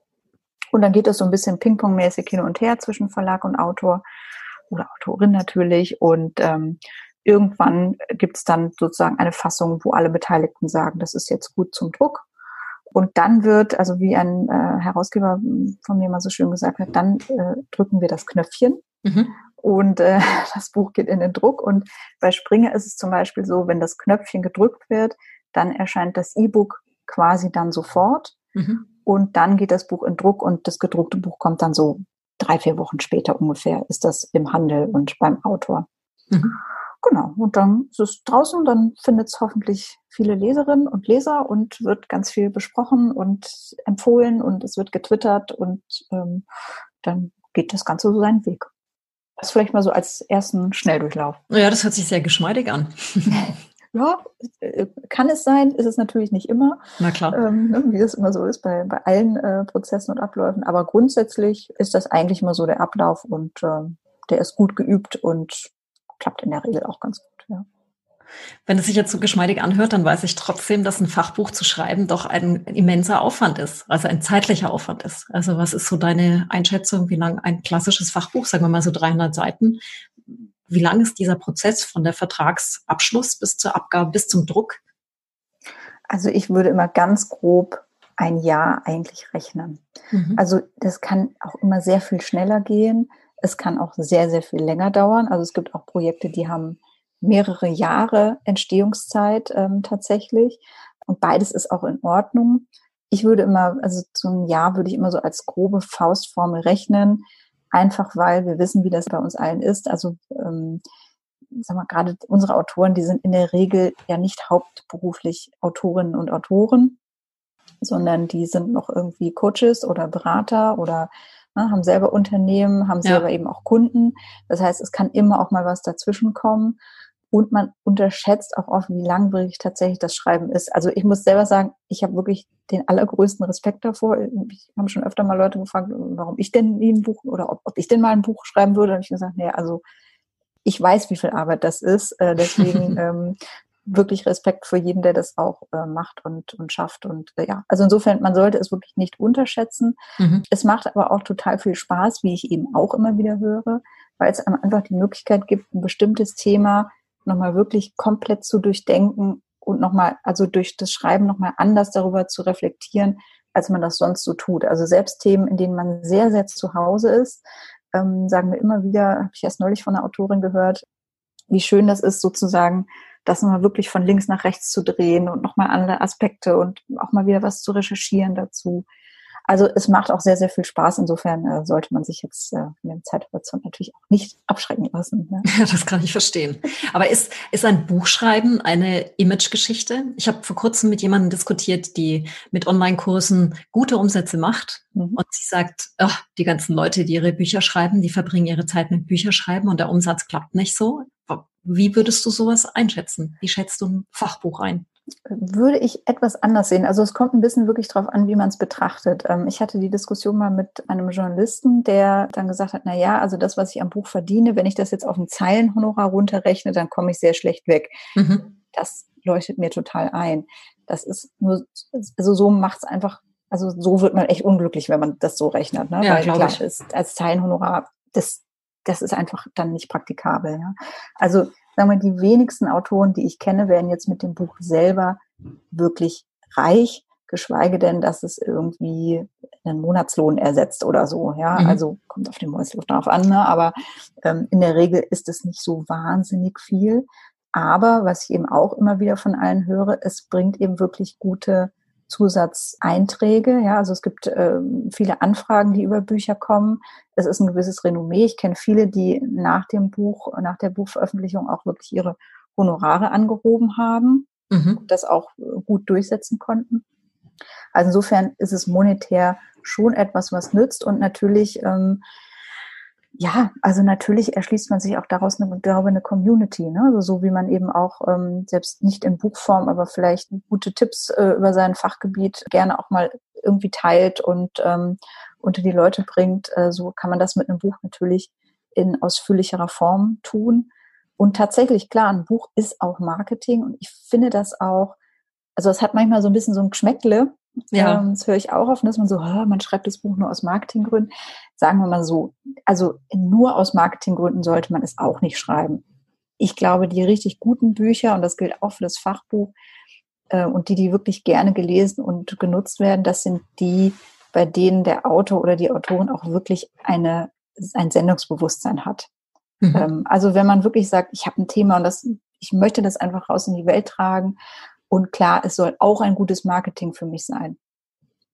Und 0.70 0.80
dann 0.80 0.92
geht 0.92 1.08
das 1.08 1.18
so 1.18 1.24
ein 1.24 1.32
bisschen 1.32 1.58
Ping-Pong-mäßig 1.58 2.28
hin 2.28 2.38
und 2.38 2.60
her 2.60 2.78
zwischen 2.78 3.10
Verlag 3.10 3.42
und 3.44 3.56
Autor 3.56 4.04
oder 4.70 4.88
Autorin 4.94 5.32
natürlich. 5.32 6.00
Und 6.00 6.38
ähm, 6.38 6.78
irgendwann 7.24 7.96
gibt 8.10 8.36
es 8.36 8.44
dann 8.44 8.70
sozusagen 8.78 9.18
eine 9.18 9.32
Fassung, 9.32 9.80
wo 9.82 9.90
alle 9.90 10.10
Beteiligten 10.10 10.68
sagen, 10.68 11.00
das 11.00 11.14
ist 11.14 11.30
jetzt 11.30 11.56
gut 11.56 11.74
zum 11.74 11.90
Druck. 11.90 12.27
Und 12.92 13.10
dann 13.14 13.44
wird, 13.44 13.78
also 13.78 13.98
wie 14.00 14.16
ein 14.16 14.48
äh, 14.48 14.80
Herausgeber 14.80 15.40
von 15.84 15.98
mir 15.98 16.08
mal 16.08 16.20
so 16.20 16.30
schön 16.30 16.50
gesagt 16.50 16.78
hat, 16.78 16.94
dann 16.94 17.18
äh, 17.28 17.56
drücken 17.70 18.00
wir 18.00 18.08
das 18.08 18.26
Knöpfchen 18.26 18.80
mhm. 19.02 19.28
und 19.56 20.00
äh, 20.00 20.20
das 20.54 20.70
Buch 20.70 20.92
geht 20.92 21.08
in 21.08 21.20
den 21.20 21.32
Druck. 21.32 21.62
Und 21.62 21.88
bei 22.20 22.30
Springer 22.30 22.74
ist 22.74 22.86
es 22.86 22.96
zum 22.96 23.10
Beispiel 23.10 23.44
so, 23.44 23.66
wenn 23.66 23.80
das 23.80 23.98
Knöpfchen 23.98 24.42
gedrückt 24.42 24.88
wird, 24.88 25.16
dann 25.52 25.72
erscheint 25.72 26.16
das 26.16 26.34
E-Book 26.36 26.82
quasi 27.06 27.50
dann 27.50 27.72
sofort. 27.72 28.34
Mhm. 28.54 28.86
Und 29.04 29.36
dann 29.36 29.56
geht 29.56 29.70
das 29.70 29.86
Buch 29.86 30.02
in 30.02 30.16
Druck 30.16 30.42
und 30.42 30.66
das 30.66 30.78
gedruckte 30.78 31.16
Buch 31.16 31.38
kommt 31.38 31.62
dann 31.62 31.72
so 31.72 32.00
drei, 32.38 32.58
vier 32.58 32.78
Wochen 32.78 33.00
später 33.00 33.40
ungefähr, 33.40 33.84
ist 33.88 34.04
das 34.04 34.24
im 34.32 34.52
Handel 34.52 34.86
und 34.86 35.18
beim 35.18 35.44
Autor. 35.44 35.88
Mhm. 36.30 36.52
Genau, 37.02 37.32
und 37.36 37.56
dann 37.56 37.86
ist 37.90 38.00
es 38.00 38.24
draußen, 38.24 38.64
dann 38.64 38.94
findet 39.02 39.28
es 39.28 39.40
hoffentlich 39.40 39.98
viele 40.08 40.34
Leserinnen 40.34 40.88
und 40.88 41.06
Leser 41.06 41.48
und 41.48 41.80
wird 41.82 42.08
ganz 42.08 42.30
viel 42.30 42.50
besprochen 42.50 43.12
und 43.12 43.48
empfohlen 43.86 44.42
und 44.42 44.64
es 44.64 44.76
wird 44.76 44.90
getwittert 44.90 45.52
und 45.52 45.82
ähm, 46.10 46.44
dann 47.02 47.30
geht 47.52 47.72
das 47.72 47.84
Ganze 47.84 48.12
so 48.12 48.20
seinen 48.20 48.44
Weg. 48.46 48.64
Das 49.36 49.52
vielleicht 49.52 49.72
mal 49.72 49.82
so 49.82 49.90
als 49.90 50.22
ersten 50.22 50.72
Schnelldurchlauf. 50.72 51.36
Ja, 51.50 51.70
das 51.70 51.84
hört 51.84 51.94
sich 51.94 52.08
sehr 52.08 52.20
geschmeidig 52.20 52.72
an. 52.72 52.88
ja, 53.92 54.18
äh, 54.58 54.86
kann 55.08 55.28
es 55.28 55.44
sein, 55.44 55.70
ist 55.70 55.86
es 55.86 55.96
natürlich 55.96 56.32
nicht 56.32 56.48
immer. 56.48 56.80
Na 56.98 57.12
klar. 57.12 57.32
Ähm, 57.36 57.92
wie 57.92 58.00
das 58.00 58.14
immer 58.14 58.32
so 58.32 58.44
ist 58.44 58.62
bei, 58.62 58.82
bei 58.82 59.04
allen 59.06 59.36
äh, 59.36 59.64
Prozessen 59.64 60.10
und 60.10 60.18
Abläufen. 60.18 60.64
Aber 60.64 60.84
grundsätzlich 60.84 61.72
ist 61.78 61.94
das 61.94 62.06
eigentlich 62.08 62.42
immer 62.42 62.54
so 62.54 62.66
der 62.66 62.80
Ablauf 62.80 63.24
und 63.24 63.62
äh, 63.62 63.88
der 64.30 64.38
ist 64.38 64.56
gut 64.56 64.74
geübt 64.74 65.14
und 65.14 65.70
klappt 66.18 66.42
in 66.42 66.50
der 66.50 66.64
Regel 66.64 66.82
auch 66.84 67.00
ganz 67.00 67.20
gut. 67.20 67.44
Ja. 67.48 67.64
Wenn 68.66 68.78
es 68.78 68.86
sich 68.86 68.94
jetzt 68.94 69.10
so 69.10 69.18
geschmeidig 69.18 69.62
anhört, 69.62 69.92
dann 69.92 70.04
weiß 70.04 70.22
ich 70.24 70.34
trotzdem, 70.34 70.84
dass 70.84 71.00
ein 71.00 71.06
Fachbuch 71.06 71.50
zu 71.50 71.64
schreiben 71.64 72.06
doch 72.06 72.26
ein 72.26 72.64
immenser 72.66 73.22
Aufwand 73.22 73.58
ist, 73.58 73.84
also 73.88 74.08
ein 74.08 74.20
zeitlicher 74.20 74.70
Aufwand 74.70 75.02
ist. 75.02 75.26
Also 75.32 75.56
was 75.56 75.72
ist 75.72 75.86
so 75.86 75.96
deine 75.96 76.46
Einschätzung, 76.50 77.08
wie 77.08 77.16
lang 77.16 77.38
ein 77.38 77.62
klassisches 77.62 78.10
Fachbuch, 78.10 78.46
sagen 78.46 78.64
wir 78.64 78.68
mal 78.68 78.82
so 78.82 78.90
300 78.90 79.34
Seiten, 79.34 79.80
wie 80.66 80.82
lang 80.82 81.00
ist 81.00 81.18
dieser 81.18 81.36
Prozess 81.36 81.84
von 81.84 82.04
der 82.04 82.12
Vertragsabschluss 82.12 83.38
bis 83.38 83.56
zur 83.56 83.74
Abgabe, 83.74 84.10
bis 84.10 84.28
zum 84.28 84.44
Druck? 84.44 84.80
Also 86.06 86.28
ich 86.28 86.50
würde 86.50 86.68
immer 86.68 86.88
ganz 86.88 87.28
grob 87.30 87.84
ein 88.16 88.38
Jahr 88.38 88.82
eigentlich 88.84 89.32
rechnen. 89.32 89.78
Mhm. 90.10 90.34
Also 90.36 90.60
das 90.76 91.00
kann 91.00 91.34
auch 91.40 91.54
immer 91.56 91.80
sehr 91.80 92.00
viel 92.00 92.20
schneller 92.20 92.60
gehen. 92.60 93.10
Es 93.40 93.56
kann 93.56 93.78
auch 93.78 93.92
sehr, 93.96 94.30
sehr 94.30 94.42
viel 94.42 94.62
länger 94.62 94.90
dauern. 94.90 95.28
Also 95.28 95.42
es 95.42 95.52
gibt 95.52 95.74
auch 95.74 95.86
Projekte, 95.86 96.30
die 96.30 96.48
haben 96.48 96.80
mehrere 97.20 97.68
Jahre 97.68 98.38
Entstehungszeit 98.44 99.50
ähm, 99.54 99.82
tatsächlich. 99.82 100.58
Und 101.06 101.20
beides 101.20 101.52
ist 101.52 101.70
auch 101.70 101.84
in 101.84 101.98
Ordnung. 102.02 102.66
Ich 103.10 103.24
würde 103.24 103.42
immer, 103.42 103.76
also 103.82 104.02
zu 104.12 104.28
einem 104.28 104.46
Jahr 104.46 104.76
würde 104.76 104.90
ich 104.90 104.96
immer 104.96 105.10
so 105.10 105.18
als 105.18 105.46
grobe 105.46 105.80
Faustformel 105.80 106.60
rechnen, 106.60 107.24
einfach 107.70 108.14
weil 108.14 108.46
wir 108.46 108.58
wissen, 108.58 108.84
wie 108.84 108.90
das 108.90 109.06
bei 109.06 109.18
uns 109.18 109.34
allen 109.34 109.62
ist. 109.62 109.88
Also 109.88 110.16
ähm, 110.30 110.82
sag 111.60 111.76
mal, 111.76 111.86
gerade 111.88 112.16
unsere 112.28 112.54
Autoren, 112.56 112.94
die 112.94 113.02
sind 113.02 113.24
in 113.24 113.32
der 113.32 113.52
Regel 113.52 113.94
ja 114.08 114.18
nicht 114.18 114.50
hauptberuflich 114.50 115.50
Autorinnen 115.60 116.14
und 116.14 116.30
Autoren, 116.30 116.98
sondern 117.80 118.28
die 118.28 118.46
sind 118.46 118.72
noch 118.72 118.88
irgendwie 118.88 119.32
Coaches 119.32 119.84
oder 119.84 120.08
Berater 120.08 120.78
oder 120.78 121.10
ne, 121.58 121.70
haben 121.70 121.82
selber 121.82 122.12
Unternehmen, 122.12 122.88
haben 122.88 123.02
selber 123.02 123.28
ja. 123.28 123.34
eben 123.34 123.46
auch 123.46 123.64
Kunden. 123.64 124.14
Das 124.48 124.60
heißt, 124.60 124.80
es 124.80 124.92
kann 124.92 125.10
immer 125.10 125.40
auch 125.40 125.50
mal 125.50 125.64
was 125.64 125.82
dazwischen 125.82 126.34
kommen. 126.34 126.78
Und 127.30 127.52
man 127.52 127.72
unterschätzt 127.84 128.56
auch 128.56 128.68
oft, 128.68 128.88
wie 128.88 129.02
langwierig 129.02 129.58
tatsächlich 129.58 129.98
das 129.98 130.14
Schreiben 130.14 130.50
ist. 130.50 130.74
Also 130.74 130.90
ich 130.94 131.04
muss 131.04 131.24
selber 131.24 131.44
sagen, 131.44 131.72
ich 131.88 132.02
habe 132.02 132.14
wirklich 132.14 132.48
den 132.70 132.88
allergrößten 132.88 133.44
Respekt 133.44 133.84
davor. 133.84 134.16
Ich 134.50 134.70
habe 134.78 134.88
schon 134.88 135.04
öfter 135.04 135.24
mal 135.24 135.36
Leute 135.36 135.58
gefragt, 135.58 135.90
warum 135.90 136.36
ich 136.38 136.52
denn 136.52 136.76
nie 136.78 136.92
ein 136.92 137.02
Buch 137.02 137.22
oder 137.24 137.50
ob, 137.52 137.60
ob 137.64 137.76
ich 137.76 137.86
denn 137.86 138.00
mal 138.00 138.12
ein 138.12 138.22
Buch 138.22 138.46
schreiben 138.46 138.76
würde. 138.76 138.94
Und 138.94 139.00
ich 139.00 139.10
gesagt, 139.10 139.36
nee, 139.36 139.50
also 139.50 139.82
ich 140.64 140.80
weiß, 140.80 141.10
wie 141.10 141.16
viel 141.16 141.30
Arbeit 141.30 141.64
das 141.64 141.82
ist. 141.82 142.12
Äh, 142.12 142.34
deswegen 142.34 142.96
ähm, 142.98 143.36
wirklich 143.90 144.26
Respekt 144.26 144.66
vor 144.66 144.78
jedem, 144.78 145.02
der 145.02 145.12
das 145.12 145.36
auch 145.38 145.62
äh, 145.72 145.86
macht 145.86 146.24
und, 146.24 146.54
und 146.54 146.72
schafft. 146.72 147.06
Und 147.06 147.32
äh, 147.36 147.46
ja, 147.46 147.64
also 147.68 147.84
insofern, 147.84 148.20
man 148.20 148.34
sollte 148.34 148.58
es 148.58 148.70
wirklich 148.70 148.96
nicht 148.96 149.18
unterschätzen. 149.18 149.96
Mhm. 150.18 150.42
Es 150.50 150.64
macht 150.64 150.86
aber 150.86 151.10
auch 151.10 151.22
total 151.22 151.58
viel 151.58 151.74
Spaß, 151.74 152.22
wie 152.22 152.34
ich 152.34 152.50
eben 152.50 152.74
auch 152.74 152.94
immer 152.94 153.16
wieder 153.16 153.38
höre, 153.38 153.80
weil 154.18 154.30
es 154.30 154.46
einem 154.46 154.58
einfach 154.62 154.82
die 154.82 154.94
Möglichkeit 154.94 155.46
gibt, 155.46 155.72
ein 155.74 155.80
bestimmtes 155.80 156.34
Thema 156.34 156.90
nochmal 157.24 157.54
wirklich 157.54 157.96
komplett 157.96 158.44
zu 158.44 158.58
durchdenken 158.58 159.42
und 159.60 159.80
nochmal, 159.80 160.16
also 160.22 160.46
durch 160.46 160.76
das 160.76 160.90
Schreiben 160.90 161.26
nochmal 161.26 161.52
anders 161.56 161.90
darüber 161.90 162.26
zu 162.26 162.42
reflektieren, 162.42 163.18
als 163.52 163.68
man 163.68 163.80
das 163.80 163.96
sonst 163.96 164.24
so 164.24 164.34
tut. 164.34 164.64
Also 164.64 164.86
selbst 164.86 165.18
Themen, 165.20 165.48
in 165.48 165.56
denen 165.56 165.74
man 165.74 166.04
sehr, 166.04 166.30
sehr 166.30 166.46
zu 166.46 166.74
Hause 166.74 167.10
ist, 167.10 167.44
ähm, 167.94 168.28
sagen 168.28 168.52
wir 168.52 168.60
immer 168.60 168.82
wieder, 168.82 169.16
habe 169.16 169.30
ich 169.34 169.42
erst 169.42 169.60
neulich 169.60 169.82
von 169.82 169.94
einer 169.94 170.04
Autorin 170.04 170.40
gehört, 170.40 170.84
wie 171.48 171.60
schön 171.60 171.86
das 171.86 172.00
ist, 172.00 172.20
sozusagen 172.20 172.86
das 173.24 173.42
nochmal 173.42 173.62
wirklich 173.62 173.90
von 173.90 174.02
links 174.02 174.28
nach 174.28 174.44
rechts 174.44 174.70
zu 174.70 174.82
drehen 174.82 175.28
und 175.28 175.42
nochmal 175.42 175.68
andere 175.68 176.00
Aspekte 176.00 176.56
und 176.56 176.82
auch 176.98 177.12
mal 177.12 177.26
wieder 177.26 177.42
was 177.42 177.62
zu 177.62 177.72
recherchieren 177.72 178.34
dazu. 178.34 178.84
Also 179.48 179.66
es 179.74 179.88
macht 179.88 180.10
auch 180.10 180.20
sehr, 180.20 180.36
sehr 180.36 180.50
viel 180.50 180.64
Spaß. 180.64 180.98
Insofern 180.98 181.46
äh, 181.46 181.64
sollte 181.64 181.94
man 181.94 182.04
sich 182.04 182.20
jetzt 182.22 182.52
äh, 182.52 182.66
in 182.82 182.90
dem 182.90 183.02
Zeithorizont 183.02 183.64
natürlich 183.64 183.94
auch 183.94 184.10
nicht 184.10 184.36
abschrecken 184.46 184.90
lassen. 184.92 185.26
Ne? 185.30 185.42
Ja, 185.58 185.64
das 185.64 185.86
kann 185.86 186.04
ich 186.04 186.12
verstehen. 186.12 186.58
Aber 186.92 187.08
ist, 187.08 187.32
ist 187.50 187.64
ein 187.64 187.86
Buchschreiben 187.86 188.60
eine 188.60 189.10
Imagegeschichte? 189.16 190.04
Ich 190.16 190.28
habe 190.28 190.42
vor 190.42 190.54
kurzem 190.54 190.90
mit 190.90 191.00
jemandem 191.00 191.30
diskutiert, 191.30 191.96
die 191.96 192.28
mit 192.50 192.66
Online-Kursen 192.66 193.54
gute 193.72 193.96
Umsätze 193.96 194.36
macht. 194.36 194.82
Mhm. 194.92 195.14
Und 195.16 195.26
sie 195.30 195.48
sagt, 195.48 195.88
oh, 195.98 196.10
die 196.36 196.44
ganzen 196.44 196.74
Leute, 196.74 197.06
die 197.06 197.14
ihre 197.14 197.32
Bücher 197.32 197.62
schreiben, 197.62 198.02
die 198.02 198.10
verbringen 198.10 198.46
ihre 198.46 198.66
Zeit 198.66 198.90
mit 198.90 199.06
Bücherschreiben 199.06 199.70
und 199.70 199.80
der 199.80 199.88
Umsatz 199.88 200.26
klappt 200.26 200.54
nicht 200.54 200.76
so. 200.76 201.04
Wie 201.68 201.94
würdest 201.94 202.24
du 202.24 202.30
sowas 202.30 202.66
einschätzen? 202.66 203.36
Wie 203.40 203.48
schätzt 203.48 203.80
du 203.80 203.86
ein 203.86 204.06
Fachbuch 204.10 204.60
ein? 204.60 204.86
Würde 205.28 205.78
ich 205.78 206.06
etwas 206.06 206.36
anders 206.42 206.68
sehen. 206.68 206.84
Also 206.84 207.02
es 207.02 207.14
kommt 207.14 207.32
ein 207.32 207.40
bisschen 207.40 207.66
wirklich 207.66 207.88
darauf 207.88 208.08
an, 208.12 208.26
wie 208.26 208.36
man 208.36 208.48
es 208.48 208.58
betrachtet. 208.58 209.24
Ähm, 209.26 209.46
ich 209.46 209.60
hatte 209.60 209.78
die 209.78 209.90
Diskussion 209.90 210.36
mal 210.36 210.50
mit 210.50 210.88
einem 210.88 211.08
Journalisten, 211.10 211.82
der 211.82 212.28
dann 212.32 212.48
gesagt 212.48 212.74
hat, 212.74 212.82
na 212.84 212.94
ja, 212.94 213.18
also 213.18 213.36
das, 213.36 213.56
was 213.56 213.74
ich 213.74 213.80
am 213.80 213.90
Buch 213.90 214.06
verdiene, 214.06 214.56
wenn 214.56 214.66
ich 214.66 214.74
das 214.74 214.90
jetzt 214.90 215.06
auf 215.06 215.16
ein 215.16 215.28
Zeilenhonorar 215.28 216.10
runterrechne, 216.10 216.72
dann 216.72 216.90
komme 216.90 217.10
ich 217.10 217.18
sehr 217.18 217.34
schlecht 217.34 217.68
weg. 217.68 217.90
Mhm. 218.14 218.62
Das 218.72 219.06
leuchtet 219.24 219.58
mir 219.58 219.70
total 219.70 220.10
ein. 220.10 220.46
Das 220.86 221.04
ist 221.04 221.30
nur, 221.38 221.64
also 222.16 222.34
so 222.34 222.50
macht 222.50 222.78
es 222.78 222.84
einfach, 222.84 223.20
also 223.50 223.70
so 223.70 224.00
wird 224.00 224.14
man 224.14 224.26
echt 224.26 224.42
unglücklich, 224.42 224.88
wenn 224.88 225.00
man 225.00 225.18
das 225.18 225.38
so 225.38 225.48
rechnet. 225.48 225.90
Ne? 225.90 226.04
Ja, 226.04 226.16
Weil 226.16 226.22
klar, 226.22 226.48
ich. 226.48 226.60
ist 226.60 226.94
als 226.94 227.14
Zeilenhonorar, 227.14 227.90
das 228.12 228.42
das 228.88 229.02
ist 229.02 229.14
einfach 229.14 229.46
dann 229.54 229.72
nicht 229.72 229.88
praktikabel. 229.88 230.58
Ja. 230.60 230.74
Also 231.14 231.50
sagen 231.76 231.90
wir, 231.90 231.98
die 231.98 232.20
wenigsten 232.20 232.66
Autoren, 232.66 233.12
die 233.12 233.26
ich 233.26 233.38
kenne, 233.38 233.68
werden 233.68 233.90
jetzt 233.90 234.08
mit 234.08 234.22
dem 234.22 234.34
Buch 234.34 234.56
selber 234.58 235.18
wirklich 235.70 236.26
reich, 236.56 237.04
geschweige 237.26 237.78
denn, 237.78 238.00
dass 238.00 238.22
es 238.22 238.38
irgendwie 238.38 239.28
einen 239.64 239.80
Monatslohn 239.80 240.38
ersetzt 240.38 240.84
oder 240.84 241.06
so. 241.06 241.34
Ja, 241.36 241.60
mhm. 241.60 241.66
also 241.66 241.98
kommt 242.08 242.28
auf 242.28 242.38
den 242.38 242.50
Mäusel 242.50 242.80
drauf 242.86 243.06
an, 243.06 243.28
ne? 243.28 243.46
aber 243.46 243.74
ähm, 244.22 244.48
in 244.50 244.60
der 244.60 244.74
Regel 244.74 245.04
ist 245.10 245.28
es 245.28 245.44
nicht 245.44 245.62
so 245.62 245.84
wahnsinnig 245.88 246.58
viel. 246.58 247.06
Aber 247.52 248.04
was 248.04 248.24
ich 248.24 248.30
eben 248.30 248.46
auch 248.46 248.72
immer 248.74 249.00
wieder 249.00 249.16
von 249.16 249.34
allen 249.34 249.66
höre, 249.66 249.98
es 250.02 250.26
bringt 250.28 250.60
eben 250.60 250.78
wirklich 250.78 251.18
gute 251.18 251.72
Zusatzeinträge. 252.08 253.60
Ja, 253.60 253.76
also 253.76 253.92
es 253.92 254.02
gibt 254.02 254.26
äh, 254.26 254.60
viele 254.92 255.20
Anfragen, 255.22 255.72
die 255.74 255.82
über 255.82 256.00
Bücher 256.00 256.34
kommen. 256.34 256.80
Es 257.14 257.26
ist 257.26 257.40
ein 257.40 257.46
gewisses 257.46 257.84
Renommee. 257.84 258.24
Ich 258.24 258.36
kenne 258.36 258.56
viele, 258.56 258.88
die 258.88 259.22
nach 259.30 259.66
dem 259.68 259.90
Buch, 259.90 260.32
nach 260.40 260.58
der 260.58 260.70
Buchveröffentlichung 260.70 261.48
auch 261.48 261.66
wirklich 261.66 261.92
ihre 261.92 262.16
Honorare 262.56 263.10
angehoben 263.10 263.76
haben 263.76 264.26
mhm. 264.50 264.78
und 264.78 264.90
das 264.90 265.04
auch 265.04 265.30
gut 265.66 265.88
durchsetzen 265.88 266.38
konnten. 266.38 266.84
Also 267.72 267.88
insofern 267.88 268.32
ist 268.38 268.52
es 268.52 268.66
monetär 268.66 269.38
schon 269.62 269.92
etwas, 269.92 270.32
was 270.32 270.52
nützt 270.52 270.84
und 270.84 270.98
natürlich 270.98 271.62
ähm, 271.62 272.02
ja, 273.20 273.50
also 273.62 273.82
natürlich 273.82 274.36
erschließt 274.36 274.70
man 274.70 274.78
sich 274.78 274.96
auch 274.96 275.06
daraus 275.06 275.40
eine, 275.40 275.58
glaube 275.58 275.88
eine 275.88 276.00
Community, 276.00 276.70
ne? 276.70 276.84
Also 276.86 277.00
so 277.00 277.20
wie 277.20 277.32
man 277.32 277.48
eben 277.48 277.68
auch 277.68 278.00
ähm, 278.06 278.44
selbst 278.46 278.80
nicht 278.84 279.04
in 279.04 279.18
Buchform, 279.18 279.68
aber 279.68 279.86
vielleicht 279.86 280.30
gute 280.48 280.72
Tipps 280.72 281.10
äh, 281.10 281.32
über 281.32 281.52
sein 281.52 281.74
Fachgebiet 281.74 282.44
gerne 282.48 282.78
auch 282.78 282.90
mal 282.90 283.10
irgendwie 283.42 283.70
teilt 283.70 284.20
und 284.20 284.62
ähm, 284.64 284.98
unter 285.38 285.62
die 285.62 285.72
Leute 285.72 286.04
bringt. 286.04 286.50
Äh, 286.54 286.70
so 286.70 286.92
kann 286.92 287.10
man 287.10 287.18
das 287.18 287.34
mit 287.34 287.48
einem 287.48 287.58
Buch 287.58 287.74
natürlich 287.82 288.30
in 288.70 289.02
ausführlicherer 289.02 289.68
Form 289.68 290.20
tun. 290.22 290.70
Und 291.16 291.34
tatsächlich, 291.34 291.90
klar, 291.90 292.10
ein 292.10 292.24
Buch 292.24 292.48
ist 292.54 292.80
auch 292.80 293.00
Marketing 293.00 293.64
und 293.64 293.76
ich 293.80 293.90
finde 293.90 294.30
das 294.30 294.60
auch, 294.60 294.94
also 295.56 295.70
es 295.70 295.82
hat 295.82 295.92
manchmal 295.92 296.22
so 296.22 296.28
ein 296.28 296.34
bisschen 296.34 296.54
so 296.54 296.60
ein 296.60 296.70
Geschmäckle, 296.70 297.32
ja. 297.70 298.00
Ähm, 298.00 298.10
das 298.10 298.26
höre 298.26 298.36
ich 298.36 298.52
auch 298.52 298.68
oft, 298.68 298.84
dass 298.84 298.98
man 298.98 299.08
so, 299.08 299.16
oh, 299.16 299.44
man 299.46 299.60
schreibt 299.60 299.86
das 299.86 299.98
Buch 299.98 300.16
nur 300.16 300.30
aus 300.30 300.42
Marketinggründen. 300.42 301.12
Sagen 301.56 301.78
wir 301.78 301.86
mal 301.86 302.04
so, 302.04 302.34
also 302.64 302.94
nur 303.14 303.56
aus 303.56 303.74
Marketinggründen 303.74 304.42
sollte 304.42 304.72
man 304.72 304.82
es 304.82 304.98
auch 304.98 305.20
nicht 305.20 305.38
schreiben. 305.38 305.84
Ich 306.36 306.56
glaube, 306.56 306.88
die 306.88 307.02
richtig 307.02 307.40
guten 307.40 307.74
Bücher, 307.74 308.14
und 308.14 308.22
das 308.22 308.36
gilt 308.36 308.62
auch 308.62 308.72
für 308.72 308.84
das 308.84 308.98
Fachbuch, 308.98 309.52
äh, 310.28 310.44
und 310.44 310.68
die, 310.68 310.74
die 310.74 310.92
wirklich 310.92 311.24
gerne 311.24 311.52
gelesen 311.52 312.04
und 312.04 312.38
genutzt 312.38 312.80
werden, 312.80 313.02
das 313.02 313.22
sind 313.22 313.42
die, 313.58 313.92
bei 314.32 314.44
denen 314.44 314.84
der 314.84 315.06
Autor 315.06 315.40
oder 315.40 315.56
die 315.56 315.70
Autorin 315.70 316.10
auch 316.10 316.26
wirklich 316.26 316.70
eine, 316.82 317.30
ein 317.74 317.90
Sendungsbewusstsein 317.90 318.84
hat. 318.84 319.08
Mhm. 319.60 319.76
Ähm, 319.76 320.02
also 320.06 320.34
wenn 320.34 320.46
man 320.46 320.64
wirklich 320.64 320.88
sagt, 320.88 321.10
ich 321.12 321.26
habe 321.26 321.42
ein 321.42 321.48
Thema 321.48 321.76
und 321.76 321.84
das, 321.84 322.06
ich 322.38 322.52
möchte 322.52 322.82
das 322.82 322.96
einfach 322.96 323.28
raus 323.28 323.48
in 323.48 323.54
die 323.54 323.66
Welt 323.66 323.86
tragen 323.86 324.36
und 324.88 325.12
klar, 325.12 325.42
es 325.44 325.56
soll 325.56 325.76
auch 325.78 326.00
ein 326.00 326.14
gutes 326.14 326.44
Marketing 326.44 326.94
für 326.94 327.06
mich 327.06 327.26
sein. 327.26 327.58